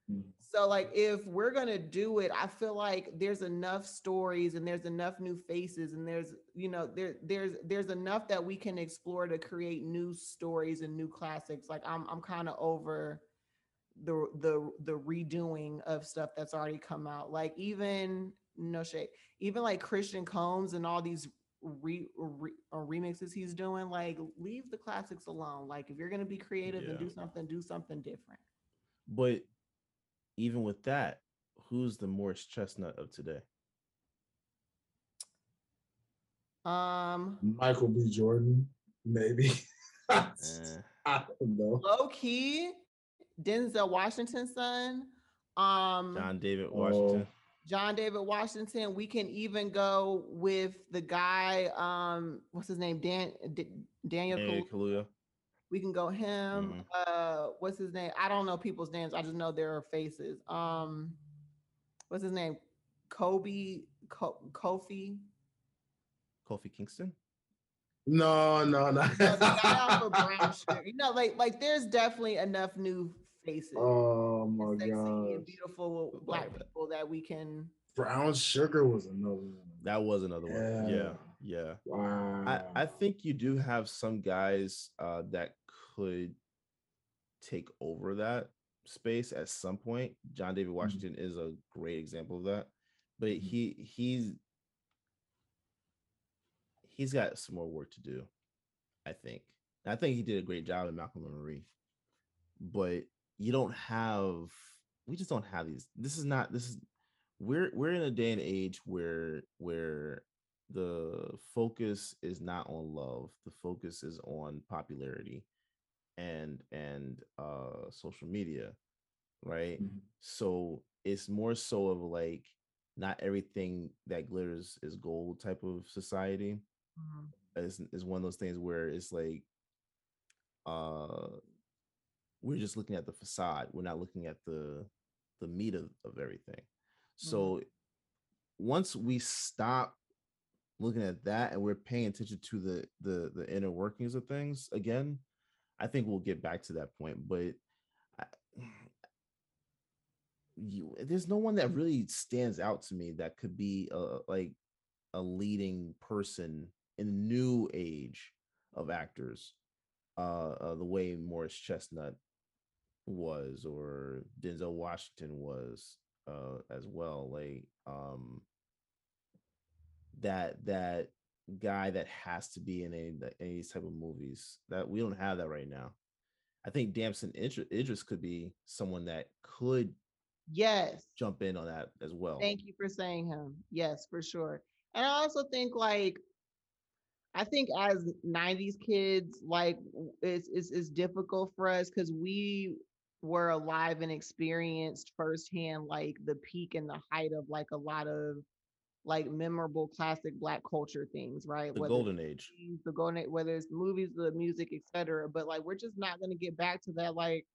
[0.10, 0.24] Mm.
[0.54, 4.68] So like if we're going to do it, I feel like there's enough stories and
[4.68, 8.80] there's enough new faces and there's you know there there's there's enough that we can
[8.80, 11.70] explore to create new stories and new classics.
[11.70, 13.22] Like I'm I'm kind of over
[14.04, 17.32] the the the redoing of stuff that's already come out.
[17.32, 19.10] Like even no shade,
[19.40, 21.28] even like Christian Combs and all these
[21.62, 25.68] re, re or remixes he's doing, like leave the classics alone.
[25.68, 28.40] Like if you're gonna be creative and do something, do something different.
[29.08, 29.42] But
[30.40, 31.20] even with that,
[31.70, 33.40] who's the Morris Chestnut of today?
[36.66, 38.68] Um, michael b jordan
[39.06, 39.50] maybe
[40.10, 40.26] Eh,
[41.06, 42.72] i don't know low key,
[43.42, 45.08] Denzel Washington's son.
[45.56, 46.76] Um, John David Oh.
[46.80, 47.28] Washington.
[47.66, 48.94] John David Washington.
[48.96, 51.70] We can even go with the guy.
[51.78, 53.00] Um, what's his name?
[53.00, 53.68] Dan D-
[54.08, 54.38] Daniel.
[54.40, 55.06] Daniel Kalu- Kaluuya.
[55.72, 56.74] We can go him.
[56.74, 56.86] Mhm.
[57.08, 58.12] Uh, what's his name?
[58.20, 59.14] I don't know people's names.
[59.14, 60.42] I just know their faces.
[60.48, 61.14] Um,
[62.08, 62.58] what's his name?
[63.10, 65.18] Kobe, Ko- Kofi.
[66.50, 67.12] Kofi Kingston.
[68.08, 69.02] No, no, no.
[69.02, 70.82] No, they got out for brown sugar.
[70.86, 73.14] You know, like like there's definitely enough new
[73.46, 73.74] faces.
[73.78, 75.28] oh and my sexy god.
[75.28, 79.54] and beautiful black people that we can Brown sugar was another one.
[79.84, 80.56] That was another one.
[80.56, 81.14] Yeah, Yeah.
[81.44, 81.74] yeah.
[81.86, 82.44] Wow.
[82.48, 85.56] I, I think you do have some guys uh, that
[86.00, 86.36] could
[87.42, 88.50] take over that
[88.86, 90.14] space at some point.
[90.34, 92.70] John David Washington is a great example of that.
[93.20, 93.42] But Mhm.
[93.42, 94.34] he he's
[96.88, 98.28] he's got some more work to do,
[99.06, 99.44] I think.
[99.86, 101.66] I think he did a great job in Malcolm and Marie.
[102.60, 103.06] But
[103.38, 104.52] you don't have
[105.06, 105.88] we just don't have these.
[105.96, 106.78] This is not this is
[107.40, 110.24] we're we're in a day and age where where
[110.70, 115.44] the focus is not on love the focus is on popularity
[116.20, 118.72] and and uh social media
[119.44, 119.82] right?
[119.82, 120.02] Mhm.
[120.20, 122.44] so it's more so of like
[122.98, 126.60] not everything that glitters is gold type of society.
[127.56, 129.44] Is is one of those things where it's like
[130.66, 131.30] uh
[132.42, 133.68] we're just looking at the facade.
[133.72, 134.86] We're not looking at the
[135.42, 136.62] the meat of, of everything.
[137.16, 137.62] So
[138.58, 139.96] once we stop
[140.80, 144.70] looking at that and we're paying attention to the the the inner workings of things
[144.74, 145.18] again
[145.80, 147.54] i think we'll get back to that point but
[148.20, 148.26] I,
[150.56, 154.52] you, there's no one that really stands out to me that could be a, like
[155.14, 158.34] a leading person in the new age
[158.76, 159.54] of actors
[160.18, 162.16] uh, uh the way morris chestnut
[163.06, 165.98] was or denzel washington was
[166.28, 168.42] uh as well like um
[170.22, 171.10] that that
[171.50, 175.38] guy that has to be in any any type of movies that we don't have
[175.38, 175.92] that right now
[176.66, 179.94] i think damson Idris, Idris could be someone that could
[180.52, 183.56] yes jump in on that as well Thank you for saying him.
[183.72, 184.62] Yes, for sure.
[184.94, 186.18] And I also think like
[187.36, 189.78] I think as 90s kids, like
[190.22, 192.76] it's it's, it's difficult for us because we
[193.22, 198.08] were alive and experienced firsthand like the peak and the height of like a lot
[198.08, 198.38] of
[199.06, 201.74] like memorable classic black culture things, right?
[201.74, 205.30] the Whether golden age movies, the golden age, whether it's movies, the music, etc.
[205.30, 207.46] But like we're just not gonna get back to that like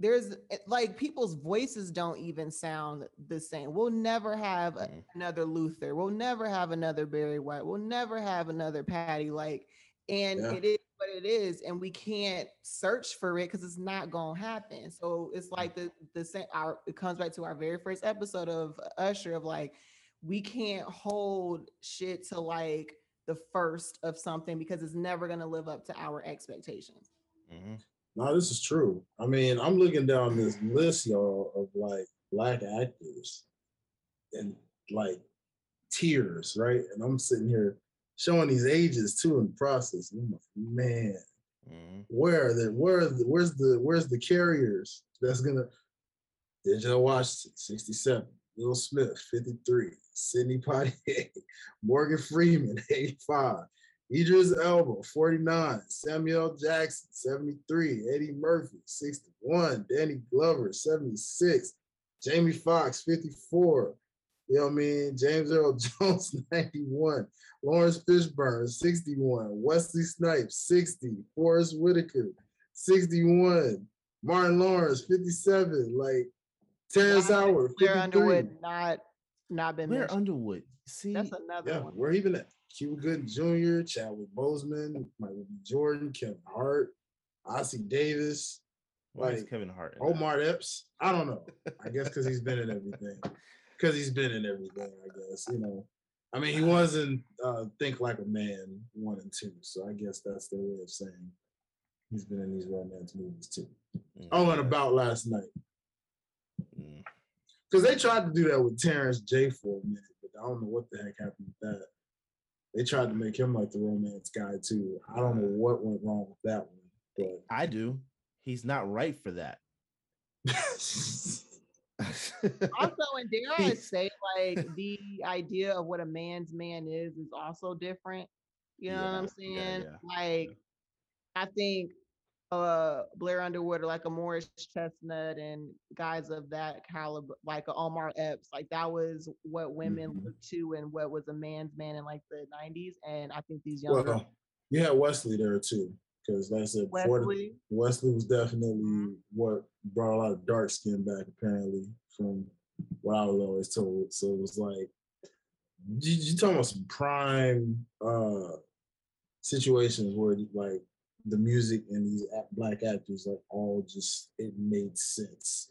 [0.00, 3.72] there's eh, like people's voices don't even sound the same.
[3.72, 5.04] We'll never have Mhm.
[5.14, 5.94] another Luther.
[5.94, 7.64] We'll never have another Barry White.
[7.64, 9.30] We'll never have another Patty.
[9.30, 9.68] Like,
[10.08, 10.52] and Yeah.
[10.52, 14.38] it is what it is, and we can't search for it because it's not gonna
[14.38, 14.90] happen.
[14.90, 16.44] So it's like the the same.
[16.52, 19.74] Our it comes back to our very first episode of Usher of like
[20.22, 22.94] we can't hold shit to like
[23.26, 27.10] the first of something because it's never gonna live up to our expectations.
[27.52, 27.82] Mhm.
[28.16, 29.04] No, this is true.
[29.18, 33.44] I mean, I'm looking down this list, y'all, of like black actors
[34.32, 34.54] and
[34.90, 35.20] like
[35.90, 36.82] tears right?
[36.92, 37.76] And I'm sitting here
[38.16, 40.12] showing these ages too in the process.
[40.12, 41.16] Like, man,
[41.68, 42.04] Mhm.
[42.08, 45.68] where are the where are the where's the where's the carriers that's gonna
[46.66, 48.26] Denzel Washington, 67,
[48.56, 50.94] Will Smith, 53, Sidney Poitier,
[51.82, 53.66] Morgan Freeman, 85,
[54.14, 61.72] Idris Elba, 49, Samuel Jackson, 73, Eddie Murphy, 61, Danny Glover, 76,
[62.22, 63.94] Jamie Foxx, 54.
[64.54, 65.16] You know what I mean?
[65.16, 67.26] James Earl Jones, 91.
[67.64, 69.48] Laurence Fishburne, 61.
[69.50, 71.10] Wesley Snipes, 60.
[71.34, 72.28] Forest Whitaker,
[72.74, 73.84] 61.
[74.22, 75.98] Martin Lawrence, 57.
[75.98, 76.28] Like
[76.92, 78.00] Terrence Why has Howard, Claire 53.
[78.20, 78.98] Underwood not
[79.50, 80.18] not been Blair mentioned.
[80.18, 81.92] underwood see That's another Yeah, one.
[81.96, 82.46] we're even at
[82.78, 85.56] Cuba Gooding Jr., Chadwick Boseman, Michael B.
[85.64, 86.94] Jordan, Kevin Hart,
[87.44, 88.60] Ossie Davis,
[89.14, 90.14] why is like, kevin hart in that?
[90.14, 90.86] Omar Epps.
[91.00, 91.42] I don't know.
[91.84, 93.18] I guess because he's been in everything.
[93.78, 95.46] Because he's been in everything, I guess.
[95.50, 95.86] You know,
[96.32, 99.52] I mean, he was in uh, Think Like a Man one and two.
[99.60, 101.30] So I guess that's their way of saying
[102.10, 103.68] he's been in these romance movies too.
[104.18, 105.50] Mm, Oh, and about last night.
[106.80, 107.02] Mm.
[107.70, 110.62] Because they tried to do that with Terrence J for a minute, but I don't
[110.62, 111.86] know what the heck happened with that.
[112.74, 115.00] They tried to make him like the romance guy too.
[115.12, 116.68] I don't know what went wrong with that one,
[117.16, 117.98] but i do
[118.44, 119.58] he's not right for that
[122.80, 127.28] also, and dare I say, like the idea of what a man's man is is
[127.32, 128.28] also different.
[128.78, 129.82] You know what I'm Yeah, yeah, saying?
[129.82, 129.96] yeah.
[130.48, 130.56] Like,
[131.36, 131.92] I think
[132.52, 137.74] uh Blair Underwood or like a Morris Chestnut and guys of that caliber, like a
[137.74, 140.24] Omar Epps, like that was what women Mhm.
[140.24, 142.94] looked to and what was a man's man in like the 90s.
[143.06, 144.36] And I think these younger well,
[144.70, 145.92] you had Wesley there too,
[146.26, 150.46] because like I said, before the- Wesley, Wesley was definitely what brought a lot of
[150.46, 151.84] dark skin back, apparently,
[152.16, 152.46] from
[153.02, 154.12] what I was always told.
[154.12, 154.88] So it was like
[156.00, 158.56] you, you talking about some prime uh
[159.42, 160.82] situations where like
[161.26, 165.70] the music and these black actors like all just it made sense,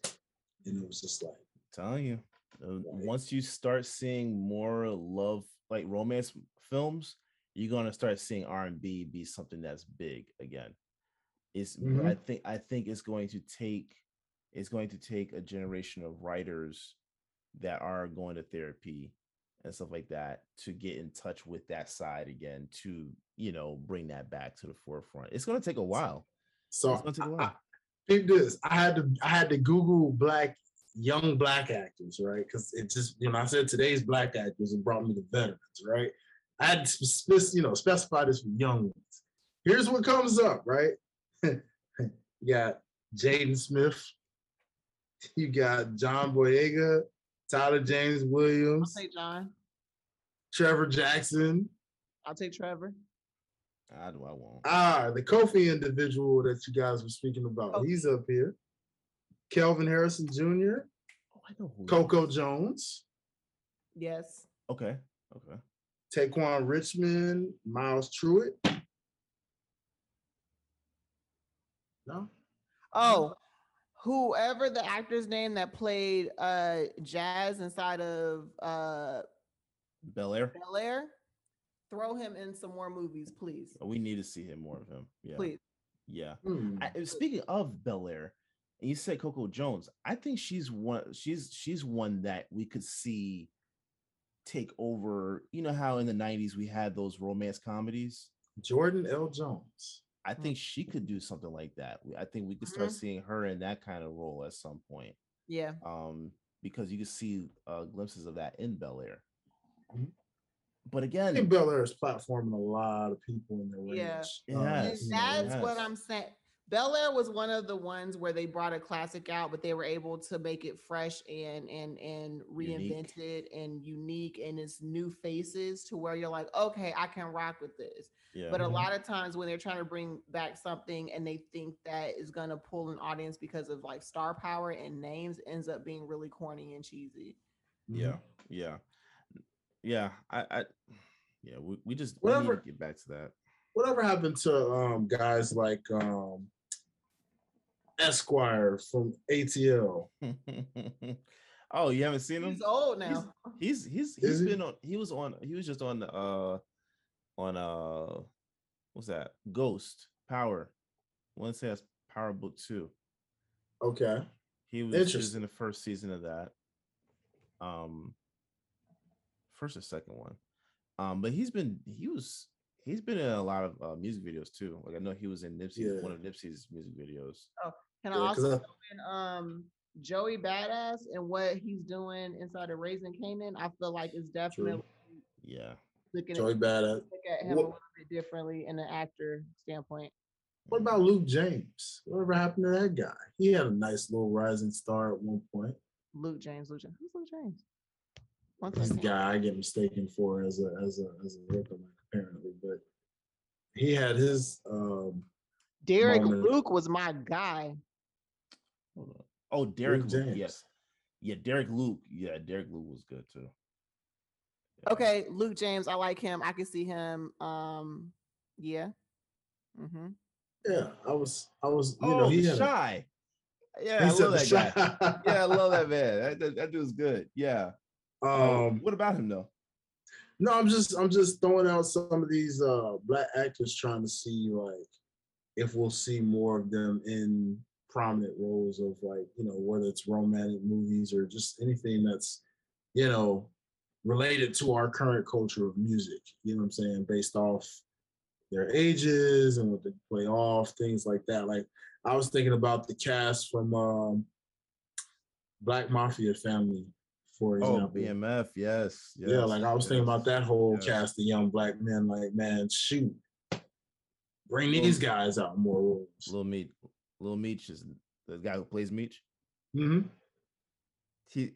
[0.66, 1.34] and it was just like
[1.74, 2.20] telling you
[2.64, 3.06] uh, Right.
[3.06, 6.32] once you start seeing more love like romance
[6.70, 7.16] films
[7.54, 10.74] you're going to start seeing r&b be something that's big again
[11.54, 12.20] it's i Mhm.
[12.26, 13.96] think i think it's going to take
[14.54, 16.96] it's going to take a generation of writers
[17.60, 19.14] that are going to therapy
[19.64, 23.76] and stuff like that to get in touch with that side again to you know
[23.86, 26.26] bring that back to the forefront it's going to take a while
[26.70, 26.94] so.
[26.94, 27.56] it's going to take a I- while I-
[28.06, 28.58] Think this.
[28.66, 30.58] I had to I had to Google black
[30.94, 32.44] young black actors, right?
[32.46, 35.82] Because it just you know I said today's black actors and brought me the veterans,
[35.88, 36.12] right?
[36.60, 39.22] I had to you know specify this for young ones.
[39.66, 40.92] Here's what comes up, right?
[41.44, 41.60] you
[42.48, 42.80] got
[43.16, 44.02] Jaden Smith,
[45.36, 47.02] you got John Boyega,
[47.50, 48.94] Tyler James Williams.
[48.96, 49.50] I'll take John.
[50.54, 51.70] Trevor Jackson.
[52.26, 52.94] I'll take Trevor.
[54.00, 57.74] i do i won't Ah, the Kofi individual that you guys were speaking about.
[57.74, 57.88] Kofi.
[57.88, 58.56] He's up here.
[59.52, 60.86] Kelvin Harrison Jr.,
[61.36, 62.36] oh, I know who Coco is.
[62.36, 63.04] Jones,
[63.96, 64.48] Yes.
[64.70, 64.96] okay
[65.36, 65.60] okay
[66.15, 68.52] Tequan Richmond, Myles Truitt.
[72.06, 72.27] No?
[72.94, 73.34] Oh,
[74.03, 79.22] whoever the actor's name that played uh Jazz inside of uh
[80.03, 81.06] bel air Bel Air,
[81.90, 83.77] throw him in some more movies, please.
[83.81, 85.60] we need to see him more of him yeah Please.
[86.10, 86.77] yeah Hmm.
[86.81, 88.34] I, speaking of Bel Air,
[88.81, 91.14] and you said Coco Jones, I think she's one.
[91.14, 93.48] She's she's one that we could see
[94.45, 95.44] take over.
[95.52, 98.30] You know how in the '90s we had those romance comedies.
[98.61, 99.30] Jordan L.
[99.30, 100.02] Jones.
[100.26, 101.99] I think she could do something like that.
[102.18, 102.94] I think we could start Mhm.
[102.94, 105.15] seeing her in that kind of role at some point.
[105.48, 105.74] Yeah.
[105.86, 109.22] Um, because you can see uh, glimpses of that in Bel Air.
[109.94, 110.11] Mhm.
[110.91, 113.98] But again, think Bel Air is platforming a lot of people in their range.
[113.98, 114.20] Yeah.
[114.48, 115.02] It has.
[115.02, 115.78] And you know, that's what.
[115.80, 116.34] I'm saying.
[116.69, 119.73] Bel Air was one of the ones where they brought a classic out, but they
[119.73, 124.81] were able to make it fresh and and and reinvent it and unique and its
[124.81, 128.10] new faces to where you're like, okay, I can rock with this.
[128.34, 128.72] yeah, But a Mhm.
[128.72, 132.31] lot of times when they're trying to bring back something and they think that is
[132.31, 136.30] gonna pull an audience because of like star power and names, ends up being really
[136.30, 137.38] corny and cheesy.
[137.88, 138.18] yeah,
[138.49, 138.77] yeah,
[139.81, 140.11] yeah.
[140.30, 140.64] I, I
[141.44, 143.31] yeah, we, we just we need to get back to that.
[143.74, 146.48] Whatever happened to um, guys like um,
[148.00, 150.10] Esquire from ATL?
[151.74, 152.52] oh, you haven't seen him?
[152.52, 153.34] He's old now.
[153.60, 154.45] He's he's Is he's he?
[154.45, 154.74] been on.
[154.82, 155.36] He was on.
[155.41, 156.58] He was just on the uh
[157.38, 158.22] on uh
[158.94, 159.32] what's that?
[159.52, 160.70] Ghost Power.
[161.36, 161.82] One says
[162.14, 162.90] Power Book Two.
[163.82, 164.24] Okay.
[164.72, 166.50] He was, he was in the first season of that.
[167.62, 168.14] Um,
[169.54, 170.36] first or second one.
[171.00, 172.48] Um, but he's been he was
[172.85, 174.80] he's been in a lot of uh, music videos too.
[174.85, 177.45] Like I know he was in Nipsey one of Nipsey's music videos.
[177.64, 177.72] Oh,
[178.03, 179.64] can Yeah, I 'cause also I- throw in um
[180.01, 183.53] Joey Badass and what he's doing inside of Raising Kanan?
[183.57, 184.81] I feel like it's definitely
[185.43, 185.73] Yeah.
[186.14, 186.95] looking Joey at, Badass.
[186.95, 190.11] look at him a little bit differently in an actor standpoint.
[190.68, 192.01] What about Luke James?
[192.05, 193.14] Whatever happened to that guy?
[193.38, 195.76] He had a nice little rising star at one point.
[196.14, 196.69] Luke James.
[196.69, 196.95] Luke James.
[196.99, 197.64] Who's Luke James?
[198.60, 201.81] One This guy I get mistaken for as a as a as a lookalike
[202.14, 202.80] apparently, but
[203.76, 205.23] he had his um
[205.85, 206.44] Derek moment.
[206.44, 207.76] Luke was my guy.
[208.95, 209.23] Hold on.
[209.52, 210.26] Oh, Derek Luke Luke.
[210.26, 210.38] James.
[210.38, 210.64] Yes.
[211.22, 211.99] Yeah, Derek Luke.
[212.10, 213.48] Yeah, Derek Luke was good too.
[214.84, 214.94] Yeah.
[214.94, 215.88] Okay, Luke James.
[215.88, 216.41] I like him.
[216.44, 217.31] I can see him.
[217.40, 218.11] Um,
[218.57, 218.90] yeah.
[219.80, 220.10] Mm-hmm.
[220.69, 223.06] yeah, I was I was you oh, know he had a, shy.
[223.81, 225.15] Yeah, he I love the that guy.
[225.26, 226.22] Yeah, I love that man.
[226.22, 227.27] That, that, that dude's good.
[227.34, 227.72] Yeah.
[228.22, 229.49] Um, um what about him though?
[230.44, 234.10] No, I'm just I'm just throwing out some of these uh black actors trying to
[234.10, 234.90] see like
[235.56, 237.57] if we'll see more of them in
[237.90, 242.41] prominent roles of like, you know, whether it's romantic movies or just anything that's,
[242.94, 243.48] you know,
[244.03, 246.20] related to our current culture of music.
[246.44, 247.06] You know what I'm saying?
[247.07, 247.65] Based off
[248.52, 251.48] their ages and what they play off, things like that.
[251.48, 251.65] Like
[252.06, 254.26] I was thinking about the cast from um
[255.61, 256.86] Black Mafia family,
[257.38, 257.88] for Oh.
[257.93, 258.49] BMF.
[258.55, 259.14] Yes.
[259.18, 260.85] yes Yeah, like I was thinking about that whole yes.
[260.85, 262.07] cast of young black men.
[262.07, 263.14] Like, man, shoot,
[264.47, 266.07] bring Well- these guys out more roles.
[266.31, 266.69] Lil Meech.
[267.19, 267.85] Lil Meech is
[268.27, 269.23] the guy who plays Meech.
[269.73, 270.01] hmm
[271.27, 271.51] He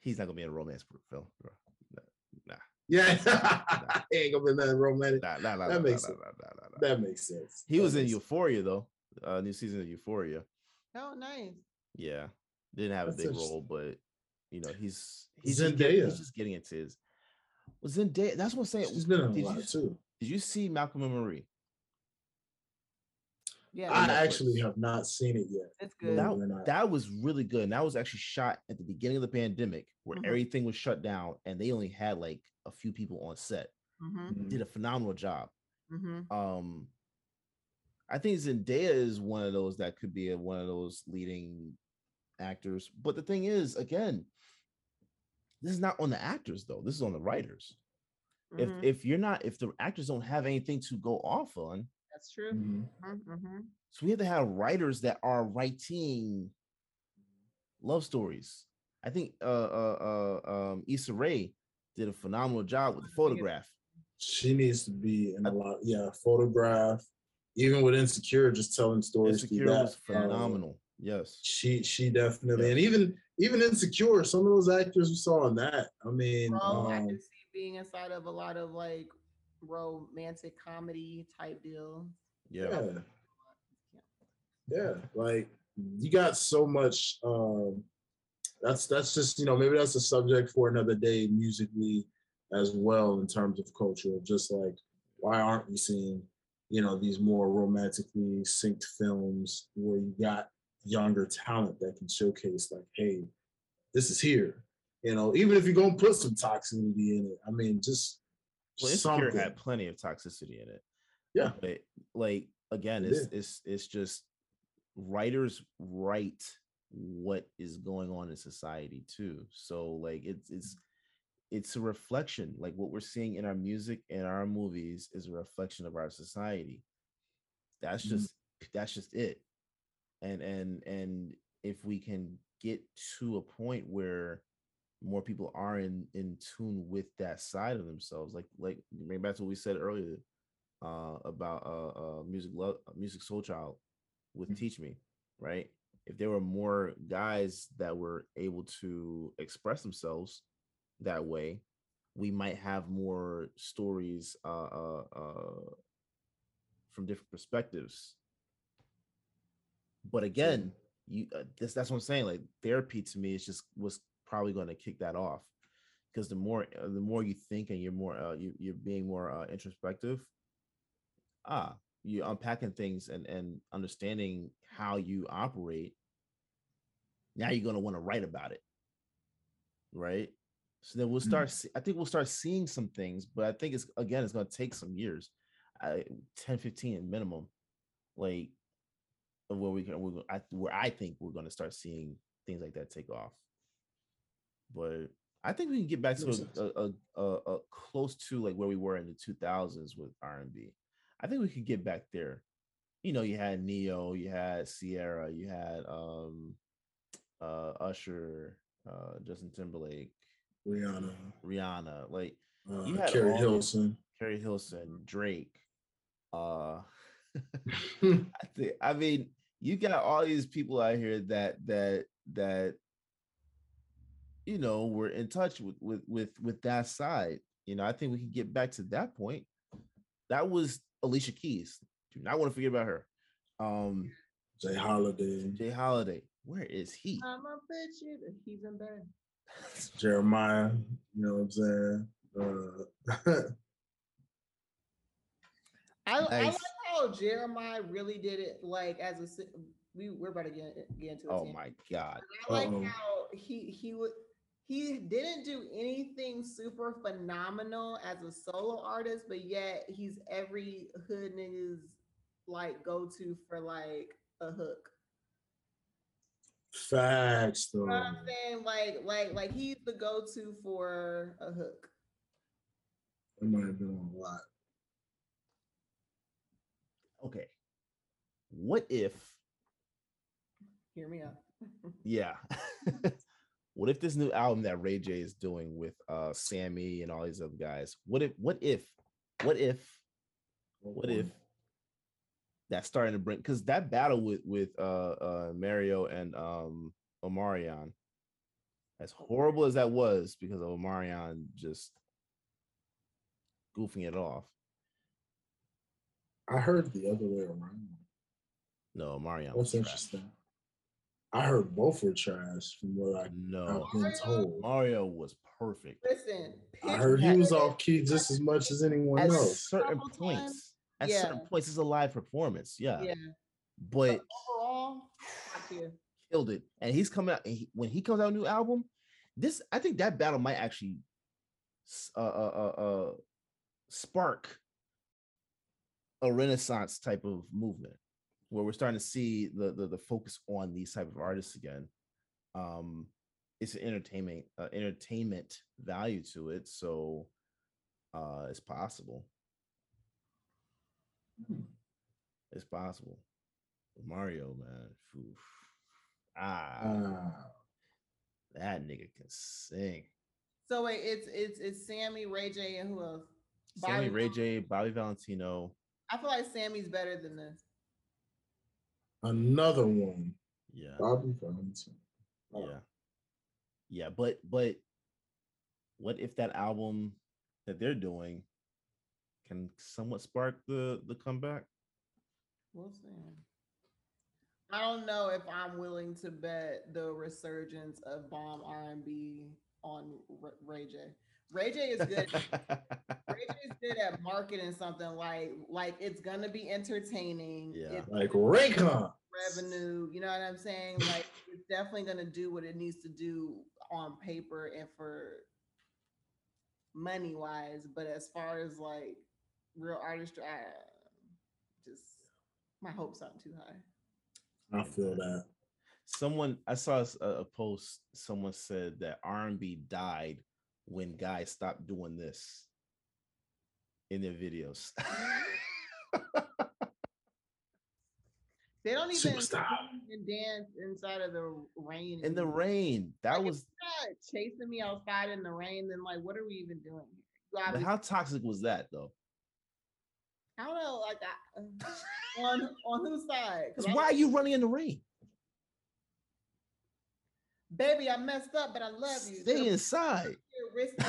[0.00, 1.24] he's not gonna be in a romance film.
[1.42, 1.52] Bro.
[2.46, 2.54] Nah,
[2.88, 3.14] Yeah,
[4.10, 5.22] he ain't gonna be that romantic.
[5.22, 6.18] nah, nah, nah, That nah, makes nah, sense.
[6.20, 6.78] nah, nah, nah, nah.
[6.88, 7.64] That makes sense.
[7.68, 8.22] He That was in makes sense.
[8.22, 8.86] Euphoria though.
[9.22, 10.42] Uh, new season of Euphoria.
[10.96, 11.52] Oh, nice.
[11.96, 12.28] Yeah,
[12.74, 13.96] didn't have a big role, but
[14.50, 16.04] you know he's he's, he get- Zendaya.
[16.04, 16.96] he's just getting into his.
[17.82, 18.36] Was Zendaya?
[18.36, 18.88] That's what I'm saying.
[18.88, 19.96] She's been in a lot you, too.
[20.20, 21.46] Did you see Malcolm and Marie?
[23.72, 25.70] Yeah, I actually have not seen it yet.
[25.78, 26.18] it's good.
[26.18, 27.62] That- That, We're not- that was really good.
[27.64, 30.26] And that was actually shot at the beginning of the pandemic where Mhm.
[30.26, 33.72] everything was shut down and they only had like a few people on set.
[34.02, 35.50] mm-hmm, Did a phenomenal job.
[35.92, 36.30] mm-hmm.
[36.32, 36.88] Um
[38.08, 41.76] I think Zendaya is one of those that could be a, one of those leading
[42.40, 42.88] actors.
[43.00, 44.26] But the thing is, again,
[45.62, 46.82] this is not on the actors though.
[46.84, 47.76] This is on the writers.
[48.58, 48.84] If mhm.
[48.84, 52.52] if you're not if the actors don't have anything to go off on, That's true.
[52.52, 52.88] Mhm.
[53.04, 53.58] Mm-hmm.
[53.90, 56.50] So we have to have writers that are writing
[57.82, 58.66] love stories.
[59.04, 61.52] I think uh uh uh um Issa Rae
[61.96, 63.66] did a phenomenal job with the photograph.
[64.18, 65.78] She needs to be in a lot.
[65.82, 67.04] Yeah, photograph.
[67.56, 69.40] Even with insecure, just telling stories.
[69.40, 69.82] through Insecure that.
[69.82, 70.78] was Um, phenomenal.
[70.98, 71.38] Yes.
[71.42, 74.22] she she definitely, and even even insecure.
[74.22, 75.88] Some of those actors we saw in that.
[76.06, 79.08] I mean, Bro, I um, can see being inside of a lot of like
[79.66, 82.06] romantic comedy type deal.
[82.50, 82.68] Yeah.
[82.70, 82.98] yeah,
[84.70, 84.92] yeah.
[85.14, 87.18] Like you got so much.
[87.24, 87.82] um
[88.62, 92.04] That's that's just you know maybe that's a subject for another day musically
[92.52, 94.18] as well in terms of culture.
[94.22, 94.76] Just like
[95.16, 96.22] why aren't we seeing
[96.68, 100.48] you know these more romantically synced films where you got
[100.84, 103.22] younger talent that can showcase like hey
[103.92, 104.62] this is here
[105.02, 108.20] you know even if you're gonna put some toxicity in it i mean just
[108.82, 110.82] Well, Insecure had plenty of toxicity in it.
[111.34, 111.78] yeah But
[112.14, 114.24] like again, It it's it's it's just
[114.96, 116.42] writers write
[116.90, 119.44] what is going on in society too.
[119.50, 119.76] So
[120.06, 120.76] like it's it's
[121.50, 122.54] it's a reflection.
[122.58, 126.10] Like what we're seeing in our music and our movies is a reflection of our
[126.10, 126.80] society.
[127.82, 128.10] That's Mhm.
[128.10, 128.34] just
[128.72, 129.40] that's just it.
[130.22, 131.32] And and and
[131.62, 132.80] if we can get
[133.18, 134.42] to a point where
[135.02, 139.34] more people are in in tune with that side of themselves like like maybe back
[139.34, 140.18] to what we said earlier
[140.82, 141.88] uh about uh,
[142.20, 143.76] uh music love Musiq Soulchild
[144.34, 144.56] with Mhm.
[144.58, 144.96] teach me
[145.38, 145.70] right
[146.06, 150.42] if there were more guys that were able to express themselves
[151.00, 151.62] that way
[152.14, 155.70] we might have more stories uh uh, uh
[156.92, 158.16] from different perspectives
[160.10, 160.72] but again
[161.08, 164.52] you uh, this that's what i'm saying like therapy to me is just was probably
[164.52, 165.42] going to kick that off
[166.12, 169.06] because the more uh, the more you think and you're more uh, you, you're being
[169.06, 170.24] more uh, introspective
[171.46, 175.94] ah you're unpacking things and and understanding how you operate
[177.36, 178.62] now you're going to want to write about it.
[179.92, 180.30] Right?
[180.82, 181.28] So then we'll Mm.
[181.28, 184.32] start see- i think we'll start seeing some things but i think it's again it's
[184.32, 185.30] going to take some years
[185.82, 186.04] I,
[186.36, 187.46] 10 15 minimum
[188.16, 188.50] like
[189.50, 192.16] of where we can we're, I, where i think we're going to start seeing
[192.46, 193.32] things like that take off.
[194.74, 195.08] But
[195.44, 198.68] i think we can get back to a, a, a, a, close to like where
[198.68, 200.72] we were in the 2000s with r&b
[201.20, 202.42] i think we could get back there.
[203.02, 206.54] You know you had Ne-Yo you had Ciara you had um
[207.40, 210.12] uh usher uh justin timberlake
[210.68, 211.10] rihanna.
[211.44, 212.36] Rihanna like
[212.70, 213.96] uh, You had Keri Hilson.
[214.18, 215.54] Keri Hilson, Drake.
[216.32, 216.80] Uh
[218.02, 219.28] I think I mean
[219.60, 222.74] you got all these people out here that that that
[224.46, 227.40] you know were in touch with with with with that side.
[227.66, 229.44] You know, I think we can get back to that point.
[230.28, 231.78] That was Alicia Keys.
[232.14, 233.06] Do not want to forget about her.
[233.58, 234.10] Um
[234.60, 234.74] J.
[234.74, 235.70] Holiday J.
[235.70, 236.22] Holiday.
[236.44, 237.22] Where is he?
[237.24, 238.32] I'm a bitch.
[238.44, 239.06] He's in bed.
[239.98, 240.78] Jeremih
[241.14, 242.08] you know what i'm saying
[242.38, 242.84] uh
[246.06, 246.56] I, I like
[246.92, 247.00] Nice.
[247.00, 248.58] how Jeremih really did it.
[248.62, 249.42] Like as a
[249.94, 251.24] we we're about to get, get into.
[251.28, 251.54] it, Oh Sam.
[251.54, 252.20] my god.
[252.48, 252.84] I like Uh-oh.
[252.84, 254.12] how he he would
[254.66, 261.32] he didn't do anything super phenomenal as a solo artist, but yet he's every hood
[261.36, 261.80] nigga's
[262.46, 264.10] like go to for like
[264.40, 264.90] a hook.
[266.88, 268.62] facts though You know what I'm saying?
[268.64, 271.88] Like like like he's the go to for a hook.
[273.42, 274.40] it might have been on a lot
[277.26, 277.46] Okay.
[278.60, 279.14] What if
[280.94, 281.34] Hear me out.
[282.04, 282.34] Yeah.
[283.74, 287.24] what if this new album that Ray J is doing with uh Sammie and all
[287.24, 287.96] these other guys?
[288.06, 288.82] What if what if
[289.42, 289.76] what if
[290.80, 291.26] what if
[292.70, 296.92] that's starting to bring because that battle with with uh uh Mario and um
[297.22, 297.92] Omarion,
[299.00, 301.92] as horrible as that was because of Omarion just
[303.78, 304.44] goofing it off.
[306.48, 307.88] i heard the other way around
[308.94, 309.78] No, Omarion That's was trash.
[309.78, 310.22] interesting.
[311.32, 314.60] I heard both were trash from what I, No, I've been told.
[314.60, 316.04] Mario was perfect.
[316.08, 319.32] Listen, I heard he was off key just as much as anyone else.
[319.32, 319.68] At else.
[319.70, 321.22] certain Couple points, times, at yeah.
[321.22, 322.76] certain points, it's a live performance.
[322.80, 323.14] Yeah, Yeah,
[323.90, 325.02] but overall,
[326.32, 326.62] killed it.
[326.80, 328.84] And he's coming out and he, when he comes out a new album.
[329.36, 330.96] This I think that battle might actually
[332.16, 333.10] uh, uh, uh, uh,
[333.88, 334.58] spark
[336.22, 337.94] a renaissance type of movement
[338.50, 341.88] where we're starting to see the the, the focus on these type of artists again.
[342.54, 343.06] Um,
[343.60, 347.26] it's an entertainment uh, entertainment value to it, so
[348.14, 349.24] uh, it's possible.
[352.52, 353.18] It's possible.
[354.06, 354.88] Mario, man.
[355.12, 355.34] Phew.
[356.36, 357.46] Ah, Ah,
[358.54, 360.04] that nigga can sing.
[360.68, 363.24] So wait, it's it's it's Sammie, Ray J, and who else?
[363.76, 365.72] Sammie Bobby Ray Val- J, Bobby Valentino.
[366.10, 367.62] I feel like Sammie's better than this.
[369.22, 370.34] Another one.
[370.72, 371.94] Yeah, Bobby Valentine.
[372.54, 372.68] Oh.
[372.68, 372.78] yeah,
[373.88, 374.08] yeah.
[374.08, 374.76] But but
[375.98, 377.12] what if that album
[377.66, 378.42] that they're doing
[379.48, 381.64] can somewhat spark the the comeback?
[382.72, 383.08] We'll see.
[384.72, 389.48] I don't know if I'm willing to bet the resurgence of bomb R&B
[389.82, 390.98] on R- Ray J.
[391.52, 392.32] Ray J is good.
[392.32, 397.74] Ray J is good at marketing something like like it's gonna be entertaining.
[397.76, 397.98] Yeah.
[397.98, 399.12] It's Like Raycon.
[399.56, 400.08] revenue.
[400.12, 400.98] You know what I'm saying?
[401.00, 403.56] Like it's definitely gonna do what it needs to do
[403.90, 405.32] on paper and for
[406.94, 407.86] money wise.
[407.94, 409.16] But as far as like
[409.76, 410.60] real artistry, I
[411.88, 412.04] just
[412.80, 414.78] my hopes aren't too high.
[414.80, 415.44] I feel that.
[416.06, 418.00] someone I saw a post.
[418.14, 420.38] Someone said that R and B died
[420.90, 422.64] when guys stop doing this
[424.10, 424.90] in their videos.
[428.82, 429.34] They don't even
[430.26, 432.24] dance inside of the rain.
[432.24, 433.66] in the rain, that Like, was.
[434.32, 435.88] chasing me outside in the rain.
[435.88, 437.80] Then like, what are we even doing here?
[437.84, 439.12] How toxic was that though?
[440.58, 443.72] I don't know, like I, uh, on on whose side?
[443.76, 445.00] Because why are you running in the rain?
[447.76, 449.36] baby, I messed up, but I love you.
[449.42, 450.36] Stay inside.
[450.74, 451.04] Risking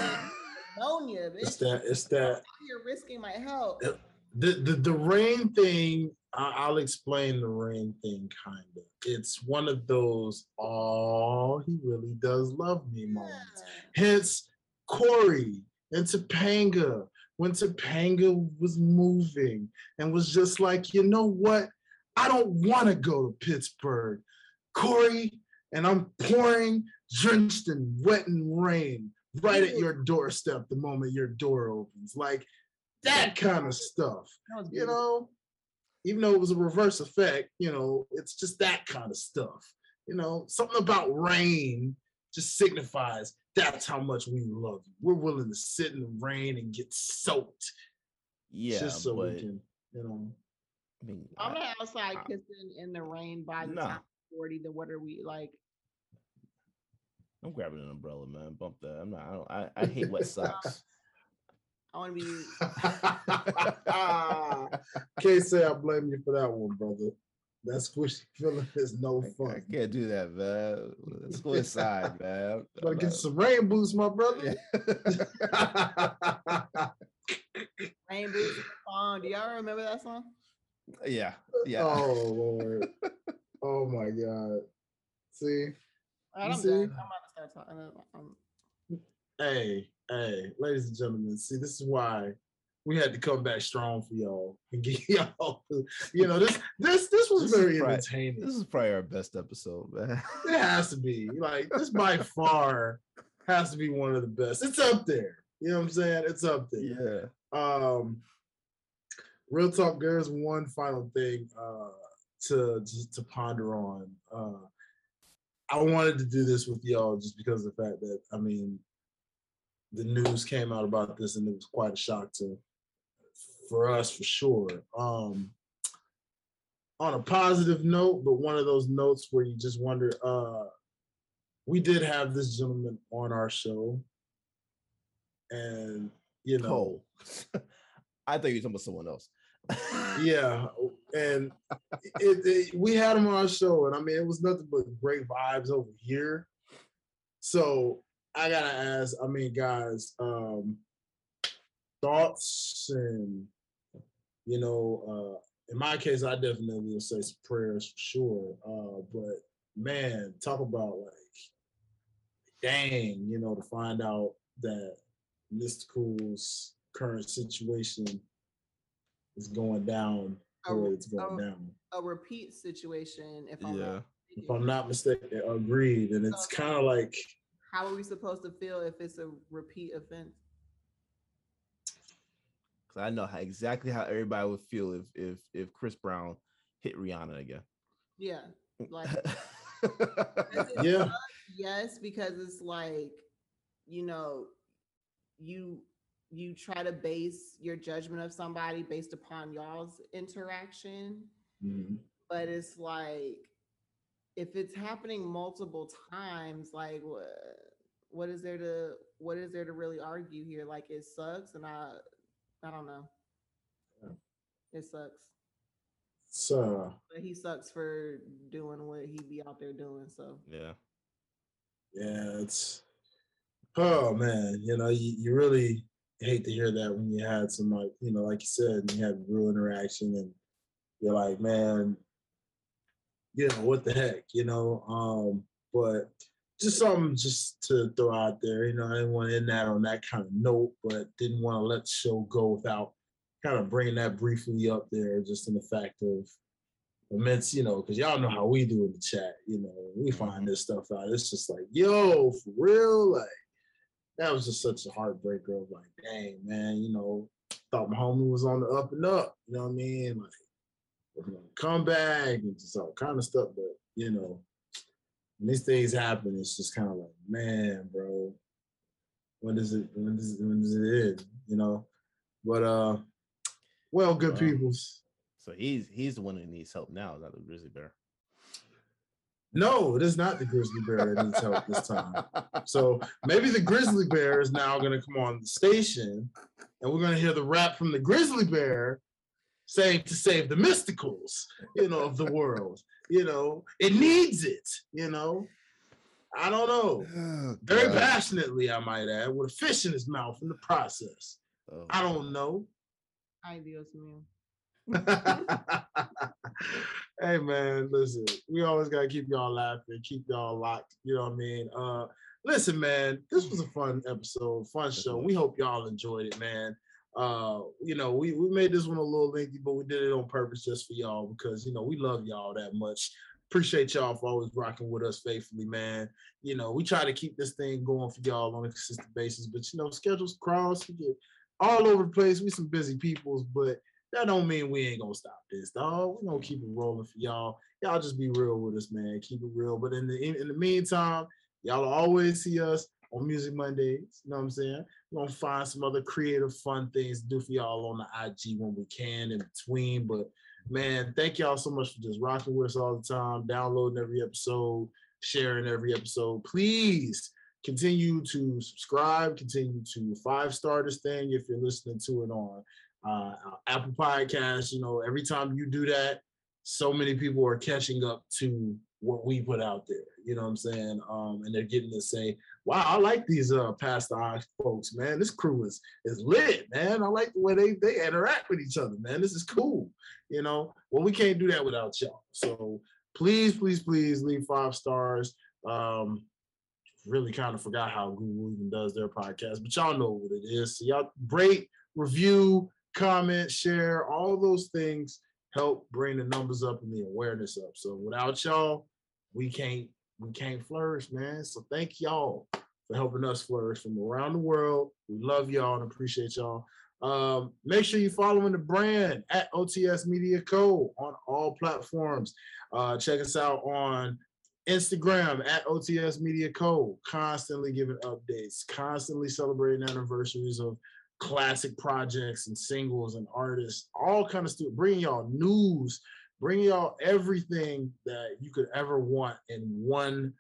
[0.77, 1.41] pneumonia, bitch.
[1.41, 1.81] It's that.
[1.85, 2.41] It's that.
[2.67, 3.79] You're risking my health.
[3.81, 6.11] The the, the rain thing.
[6.33, 8.29] I'll explain the rain thing.
[8.45, 8.83] Kind of.
[9.05, 10.45] It's one of those.
[10.57, 13.63] Oh, he really does love me moments.
[13.95, 14.47] Hence,
[14.87, 15.55] Cory
[15.91, 17.07] and Topanga.
[17.37, 19.67] When Topanga was moving
[19.97, 21.69] and was just like, you know what?
[22.15, 24.21] I don't want to go to Pittsburgh.
[24.75, 25.33] Cory,
[25.73, 29.11] and I'm pouring, drenched in wet and rain
[29.41, 32.13] right at your doorstep the moment your door opens.
[32.15, 32.45] Like
[33.03, 34.27] that kind of stuff.
[34.71, 35.29] You know,
[36.03, 39.65] even though it was a reverse effect, you know, it's just that kind of stuff.
[40.07, 41.95] You know, something about rain
[42.33, 44.93] just signifies that's how much we love you.
[45.01, 47.71] We're willing to sit in the rain and get soaked
[48.51, 49.61] Yeah, just so but we can,
[49.93, 50.31] you know.
[51.03, 53.87] I mean, I'm I- outside I- kissing in the rain by the Nah.
[53.87, 53.99] time
[54.33, 54.59] 40.
[54.63, 55.51] Then what are we like?
[57.43, 58.55] I'm grabbing an umbrella, man.
[58.59, 58.99] Bump that.
[59.01, 59.21] I'm not.
[59.21, 60.83] I, don't, I, I hate wet socks.
[61.93, 62.43] I want to be.
[65.21, 67.11] Can't say I blame you for that one, brother.
[67.65, 70.93] That squishy feeling is no I, I can't do that, man.
[71.21, 72.65] Let's go inside, man.
[72.75, 74.55] Better I'm get some rain boots, my brother.
[78.09, 79.21] Rain Boots song.
[79.21, 80.23] Do y'all remember that song?
[81.05, 81.33] yeah,
[81.67, 81.83] yeah.
[81.83, 82.87] Oh Lord.
[83.61, 84.61] oh my God.
[85.33, 85.73] See, All
[86.37, 86.69] right, I'm see?
[86.69, 86.81] done.
[86.81, 88.99] I'm about to start talking.
[89.37, 92.31] Hey, hey, ladies and gentlemen, see, this is why
[92.85, 95.63] we had to come back strong for y'all and get y'all.
[96.13, 97.93] You know, this this this was This very right.
[97.93, 98.41] entertaining.
[98.41, 100.21] This is probably our best episode, man.
[100.47, 102.99] It has to be like this by far
[103.47, 104.63] has to be one of the best.
[104.63, 105.37] It's up there.
[105.59, 106.23] You know what I'm saying?
[106.27, 107.31] It's up there.
[107.53, 107.59] yeah.
[107.59, 108.21] Um,
[109.49, 109.99] real talk.
[109.99, 111.89] There's one final thing uh,
[112.47, 114.09] to, to to ponder on.
[114.35, 114.65] Uh,
[115.71, 118.77] I wanted to do this with y'all just because of the fact that I mean,
[119.93, 122.57] the news came out about this and it was quite a shock to
[123.69, 124.83] for us for sure.
[124.97, 125.51] Um,
[126.99, 130.11] on a positive note, but one of those notes where you just wonder.
[130.23, 130.65] Uh,
[131.65, 133.99] we did have this gentleman on our show,
[135.49, 136.11] and
[136.43, 136.67] you know.
[136.67, 137.05] Cole.
[138.27, 139.29] I thought you were talking about someone else.
[140.21, 140.67] Yeah
[141.13, 141.51] and
[142.19, 144.83] it, it- we had him on our show and i mean it was nothing but
[145.01, 146.47] great vibes over here.
[147.39, 148.03] So
[148.35, 150.77] i gotta ask i mean guys um
[152.01, 153.45] thoughts and
[154.45, 155.39] you know uh
[155.69, 159.41] in my case i definitely will say some prayers for sure uh but
[159.77, 161.13] man, talk about like,
[162.61, 164.97] dang, you know, to find out that
[165.53, 168.05] Mystikal's current situation
[169.37, 170.37] is going down
[170.67, 171.71] the way it's going a- down.
[171.93, 173.47] A repeat situation.
[173.49, 173.85] If I'm Yeah.
[173.85, 174.55] not If mistaken.
[174.55, 176.11] I'm not mistaken, agreed.
[176.11, 177.13] And it's kind of like,
[177.73, 180.35] How are we supposed to feel if it's a repeat offense?
[182.87, 186.35] Because I know how, exactly how everybody would feel if if if Chris Brown
[186.81, 187.61] hit Rihanna again.
[188.17, 188.41] Yeah.
[188.89, 189.09] Like
[190.83, 191.09] yeah,
[191.55, 193.11] yes, because it's like,
[193.87, 194.47] you know,
[195.39, 195.79] you
[196.31, 201.29] you try to base your judgment of somebody based upon y'all's interaction,
[201.63, 201.97] Mhm.
[202.29, 203.49] but it's like
[204.37, 207.27] if it's happening multiple times, like what
[208.09, 210.65] what is there to what is there to really argue here?
[210.65, 211.97] Like it sucks and I
[212.63, 213.09] I don't know.
[214.73, 215.17] It sucks.
[216.29, 220.07] so But he sucks for doing what he be out there doing.
[220.07, 220.73] So yeah.
[221.93, 222.83] yeah, it's
[223.75, 225.85] oh man, you know, you, you really
[226.25, 229.03] hate to hear that when you had some like, you know, like you said, you
[229.03, 230.31] had real interaction and
[230.99, 231.97] you're like, man,
[233.33, 234.83] you know, what the heck, you know?
[234.87, 235.43] Um,
[235.73, 236.11] but
[236.59, 239.67] just something just to throw out there, you know, I didn't want to end that
[239.67, 242.93] on that kind of note, but didn't want to let the show go without
[243.43, 246.27] kind of bringing that briefly up there, just in the fact of
[247.09, 250.11] immense, you know, because y'all know how we do in the chat, you know, we
[250.11, 251.09] find this stuff out.
[251.09, 253.27] It's just like, yo, for real, like
[254.17, 257.29] that was just such a heartbreaker of like, dang, man, you know,
[257.71, 260.19] thought my homie was on the up and up, you know what I mean?
[260.19, 260.31] Like,
[261.15, 264.39] was gonna come back and just all kind of stuff, but you know,
[265.39, 268.33] when these things happen, it's just kind of like, man, bro,
[269.39, 271.25] when does it when does it, when does it end?
[271.47, 271.85] You know?
[272.45, 272.97] But uh
[273.91, 274.39] well, good Wow.
[274.39, 275.01] peoples.
[275.39, 277.93] So he's he's the one that needs help now, not the grizzly bear.
[279.53, 282.23] No, it is not the grizzly bear that needs help this time.
[282.65, 286.29] So maybe the grizzly bear is now going to come on the station,
[286.81, 289.01] and we're going to hear the rap from the grizzly bear
[289.65, 291.45] saying to save the Mystikals,
[291.75, 292.81] you know, of the world.
[293.09, 294.67] You know, it needs it.
[294.93, 295.45] You know,
[296.37, 297.05] I don't know.
[297.17, 301.39] Oh, Very passionately, I might add, with a fish in his mouth in the process.
[301.71, 302.65] Oh, I don't know.
[303.43, 304.21] Ay, Dios mío.
[307.21, 310.95] hey man, listen, we always gotta keep y'all laughing, keep y'all locked.
[311.03, 311.69] You know what I mean?
[311.75, 312.05] Uh
[312.45, 315.17] listen, man, this was a fun episode, fun show.
[315.17, 316.75] We hope y'all enjoyed it, man.
[317.15, 320.13] Uh, you know, we, we made this one a little lengthy, but we did it
[320.13, 323.11] on purpose just for y'all because you know we love y'all that much.
[323.49, 326.09] Appreciate y'all for always rocking with us faithfully, man.
[326.41, 329.47] You know, we try to keep this thing going for y'all on a consistent basis,
[329.47, 331.17] but you know, schedules cross, we get
[331.59, 332.39] all over the place.
[332.39, 333.81] We some busy peoples, but
[334.13, 336.17] that don't mean we ain't gonna stop this, dog.
[336.21, 337.59] We gonna keep it rolling for y'all.
[337.81, 339.19] Y'all just be real with us, man.
[339.21, 339.77] Keep it real.
[339.77, 341.27] But in the in, the meantime,
[341.63, 344.21] y'all always see us on Music Mondays.
[344.23, 344.85] You know what I'm saying?
[345.11, 348.59] We're gonna find some other creative, fun things to do for y'all on the IG
[348.59, 350.07] when we can in between.
[350.07, 350.29] But
[350.69, 354.21] man, thank y'all so much for just rocking with us all the time, downloading every
[354.21, 354.89] episode,
[355.21, 356.43] sharing every episode.
[356.43, 357.31] Please
[357.63, 362.63] continue to subscribe, continue to five star this thing if you're listening to it on
[363.03, 363.33] uh,
[363.67, 364.71] Apple Podcasts.
[364.71, 366.21] You know, every time you do that,
[366.63, 369.97] so many people are catching up to what we put out there.
[370.23, 371.01] You know what I'm saying?
[371.09, 375.19] Um, and they're getting to say, "Wow, I like these uh past the folks, man.
[375.19, 377.03] This crew is is lit, man.
[377.03, 379.21] I like the way they they interact with each other, man.
[379.21, 379.89] This is cool."
[380.29, 382.23] You know, well, we can't do that without y'all.
[382.31, 382.81] So
[383.15, 385.33] please, please, please leave five stars.
[385.67, 386.23] Um,
[387.05, 390.45] really kind of forgot how Google even does their podcast, but y'all know what it
[390.45, 390.77] is.
[390.77, 395.19] So y'all rate, review, comment, share, all those things
[395.53, 397.71] help bring the numbers up and the awareness up.
[397.75, 398.87] So without y'all,
[399.33, 399.87] we can't
[400.19, 401.43] we can't flourish, man.
[401.43, 404.91] So thank y'all for helping us flourish from around the world.
[405.07, 406.65] We love y'all and appreciate y'all.
[407.01, 410.93] Um, make sure you're following the brand at OTS Media Co.
[410.97, 412.35] on all platforms.
[412.71, 414.19] Uh, check us out on
[414.69, 416.99] Instagram at OTS Media Co.
[417.07, 420.77] Constantly giving updates, constantly celebrating anniversaries of
[421.21, 424.67] classic projects and singles and artists, all kind of stuff.
[424.73, 426.01] Bringing y'all news,
[426.41, 430.33] bringing y'all everything that you could ever want in one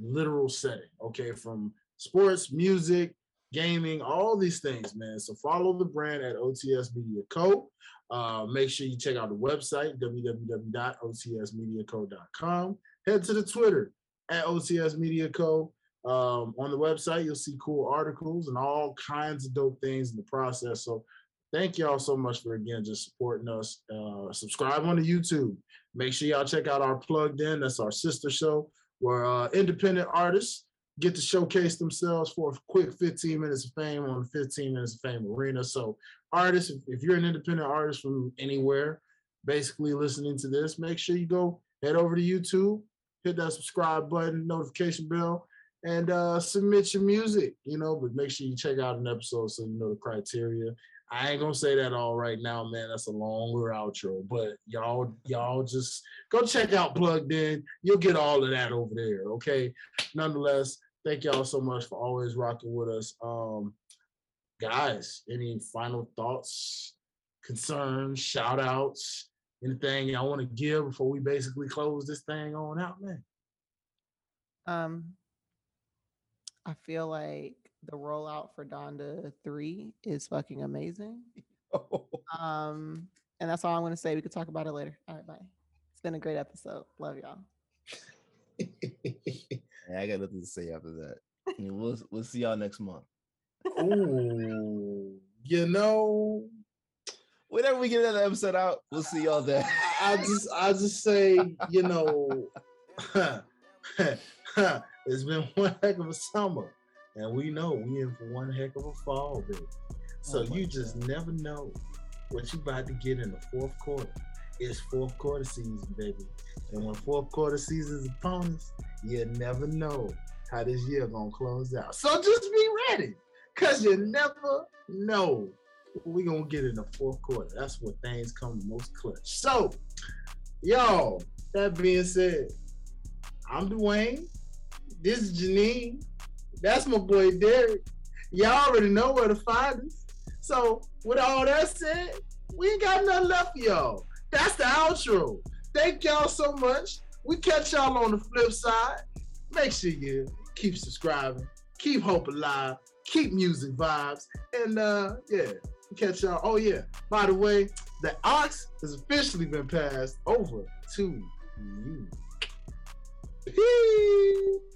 [0.00, 0.88] literal setting.
[1.00, 3.14] Okay, from sports, music,
[3.52, 5.20] gaming, all these things, man.
[5.20, 7.68] So follow the brand at OTS Media Co.
[8.10, 12.78] Uh, make sure you check out the website www.otsmediaco.com.
[13.06, 13.92] Head to the Twitter
[14.30, 15.74] at OTS Media Co.
[16.04, 20.16] Um, on the website, you'll see cool articles and all kinds of dope things in
[20.16, 20.84] the process.
[20.84, 21.04] So
[21.52, 23.82] thank y'all so much for again just supporting us.
[23.92, 25.56] Uh, subscribe on the YouTube.
[25.94, 27.60] Make sure y'all check out our plugged in.
[27.60, 30.64] That's our sister show where uh, independent artists
[31.00, 34.94] get to showcase themselves for a quick 15 minutes of fame on the 15 minutes
[34.94, 35.62] of fame arena.
[35.64, 35.96] So,
[36.32, 39.00] artists, if you're an independent artist from anywhere,
[39.44, 42.82] basically listening to this, make sure you go head over to YouTube,
[43.24, 45.46] hit that subscribe button, notification bell,
[45.84, 47.54] and uh, submit your music.
[47.64, 50.74] You know, but make sure you check out an episode so you know the criteria.
[51.10, 52.88] I ain't gonna say that all right now, man.
[52.88, 57.62] That's a longer outro, but y'all, y'all just go check out Plugged In.
[57.82, 59.24] You'll get all of that over there.
[59.32, 59.74] Okay.
[60.14, 63.14] Nonetheless, thank y'all so much for always rocking with us.
[63.22, 63.74] Um,
[64.58, 66.94] guys, any final thoughts,
[67.44, 69.28] concerns, shout outs,
[69.62, 73.22] anything y'all want to give before we basically close this thing on out, man?
[74.66, 75.04] Um,
[76.64, 81.20] I feel like the rollout for Donda 3 is fucking amazing.
[82.38, 83.08] Um,
[83.40, 84.14] and that's all I'm gonna say.
[84.14, 84.98] We could talk about it later.
[85.06, 85.38] All right, bye.
[85.92, 86.84] It's been a great episode.
[86.98, 87.38] Love y'all.
[89.90, 91.16] Yeah, I got nothing to say after that.
[91.58, 93.04] We'll we'll see y'all next month.
[93.80, 96.44] Ooh, you know,
[97.52, 99.68] Whenever we get another episode out, we'll see y'all there.
[100.00, 102.48] I just I just say, you know,
[105.06, 106.72] it's been one heck of a summer,
[107.16, 109.66] and we know we in for one heck of a fall, baby.
[110.22, 111.72] So Oh you just never know
[112.30, 114.12] what you about to get in the fourth quarter.
[114.60, 116.26] It's fourth quarter season, baby.
[116.72, 118.72] And when fourth quarter season is upon us,
[119.02, 120.08] you never know
[120.50, 121.94] how this year gonna close out.
[121.94, 123.14] So just be ready,
[123.56, 125.48] cause you never know
[126.04, 127.50] we gonna get in the fourth quarter.
[127.54, 129.18] That's where things come most clutch.
[129.24, 129.70] So,
[130.62, 131.22] y'all,
[131.54, 132.48] that being said,
[133.50, 134.26] I'm Dwayne.
[135.02, 136.04] This is Janine.
[136.62, 137.84] That's my boy Derek.
[138.30, 140.06] Y'all already know where to find us.
[140.40, 142.14] So, with all that said,
[142.56, 144.06] we ain't got nothing left for y'all.
[144.30, 145.40] That's the outro.
[145.74, 147.00] Thank y'all so much.
[147.24, 149.02] We catch y'all on the flip side.
[149.52, 151.46] Make sure you keep subscribing,
[151.78, 155.52] keep hope alive, keep music vibes, and uh, yeah,
[155.96, 156.40] catch y'all.
[156.44, 157.68] Oh yeah, by the way,
[158.02, 158.48] the aux
[158.80, 160.64] has officially been passed over
[160.94, 161.22] to
[161.58, 162.08] you.
[163.44, 164.72] Peace.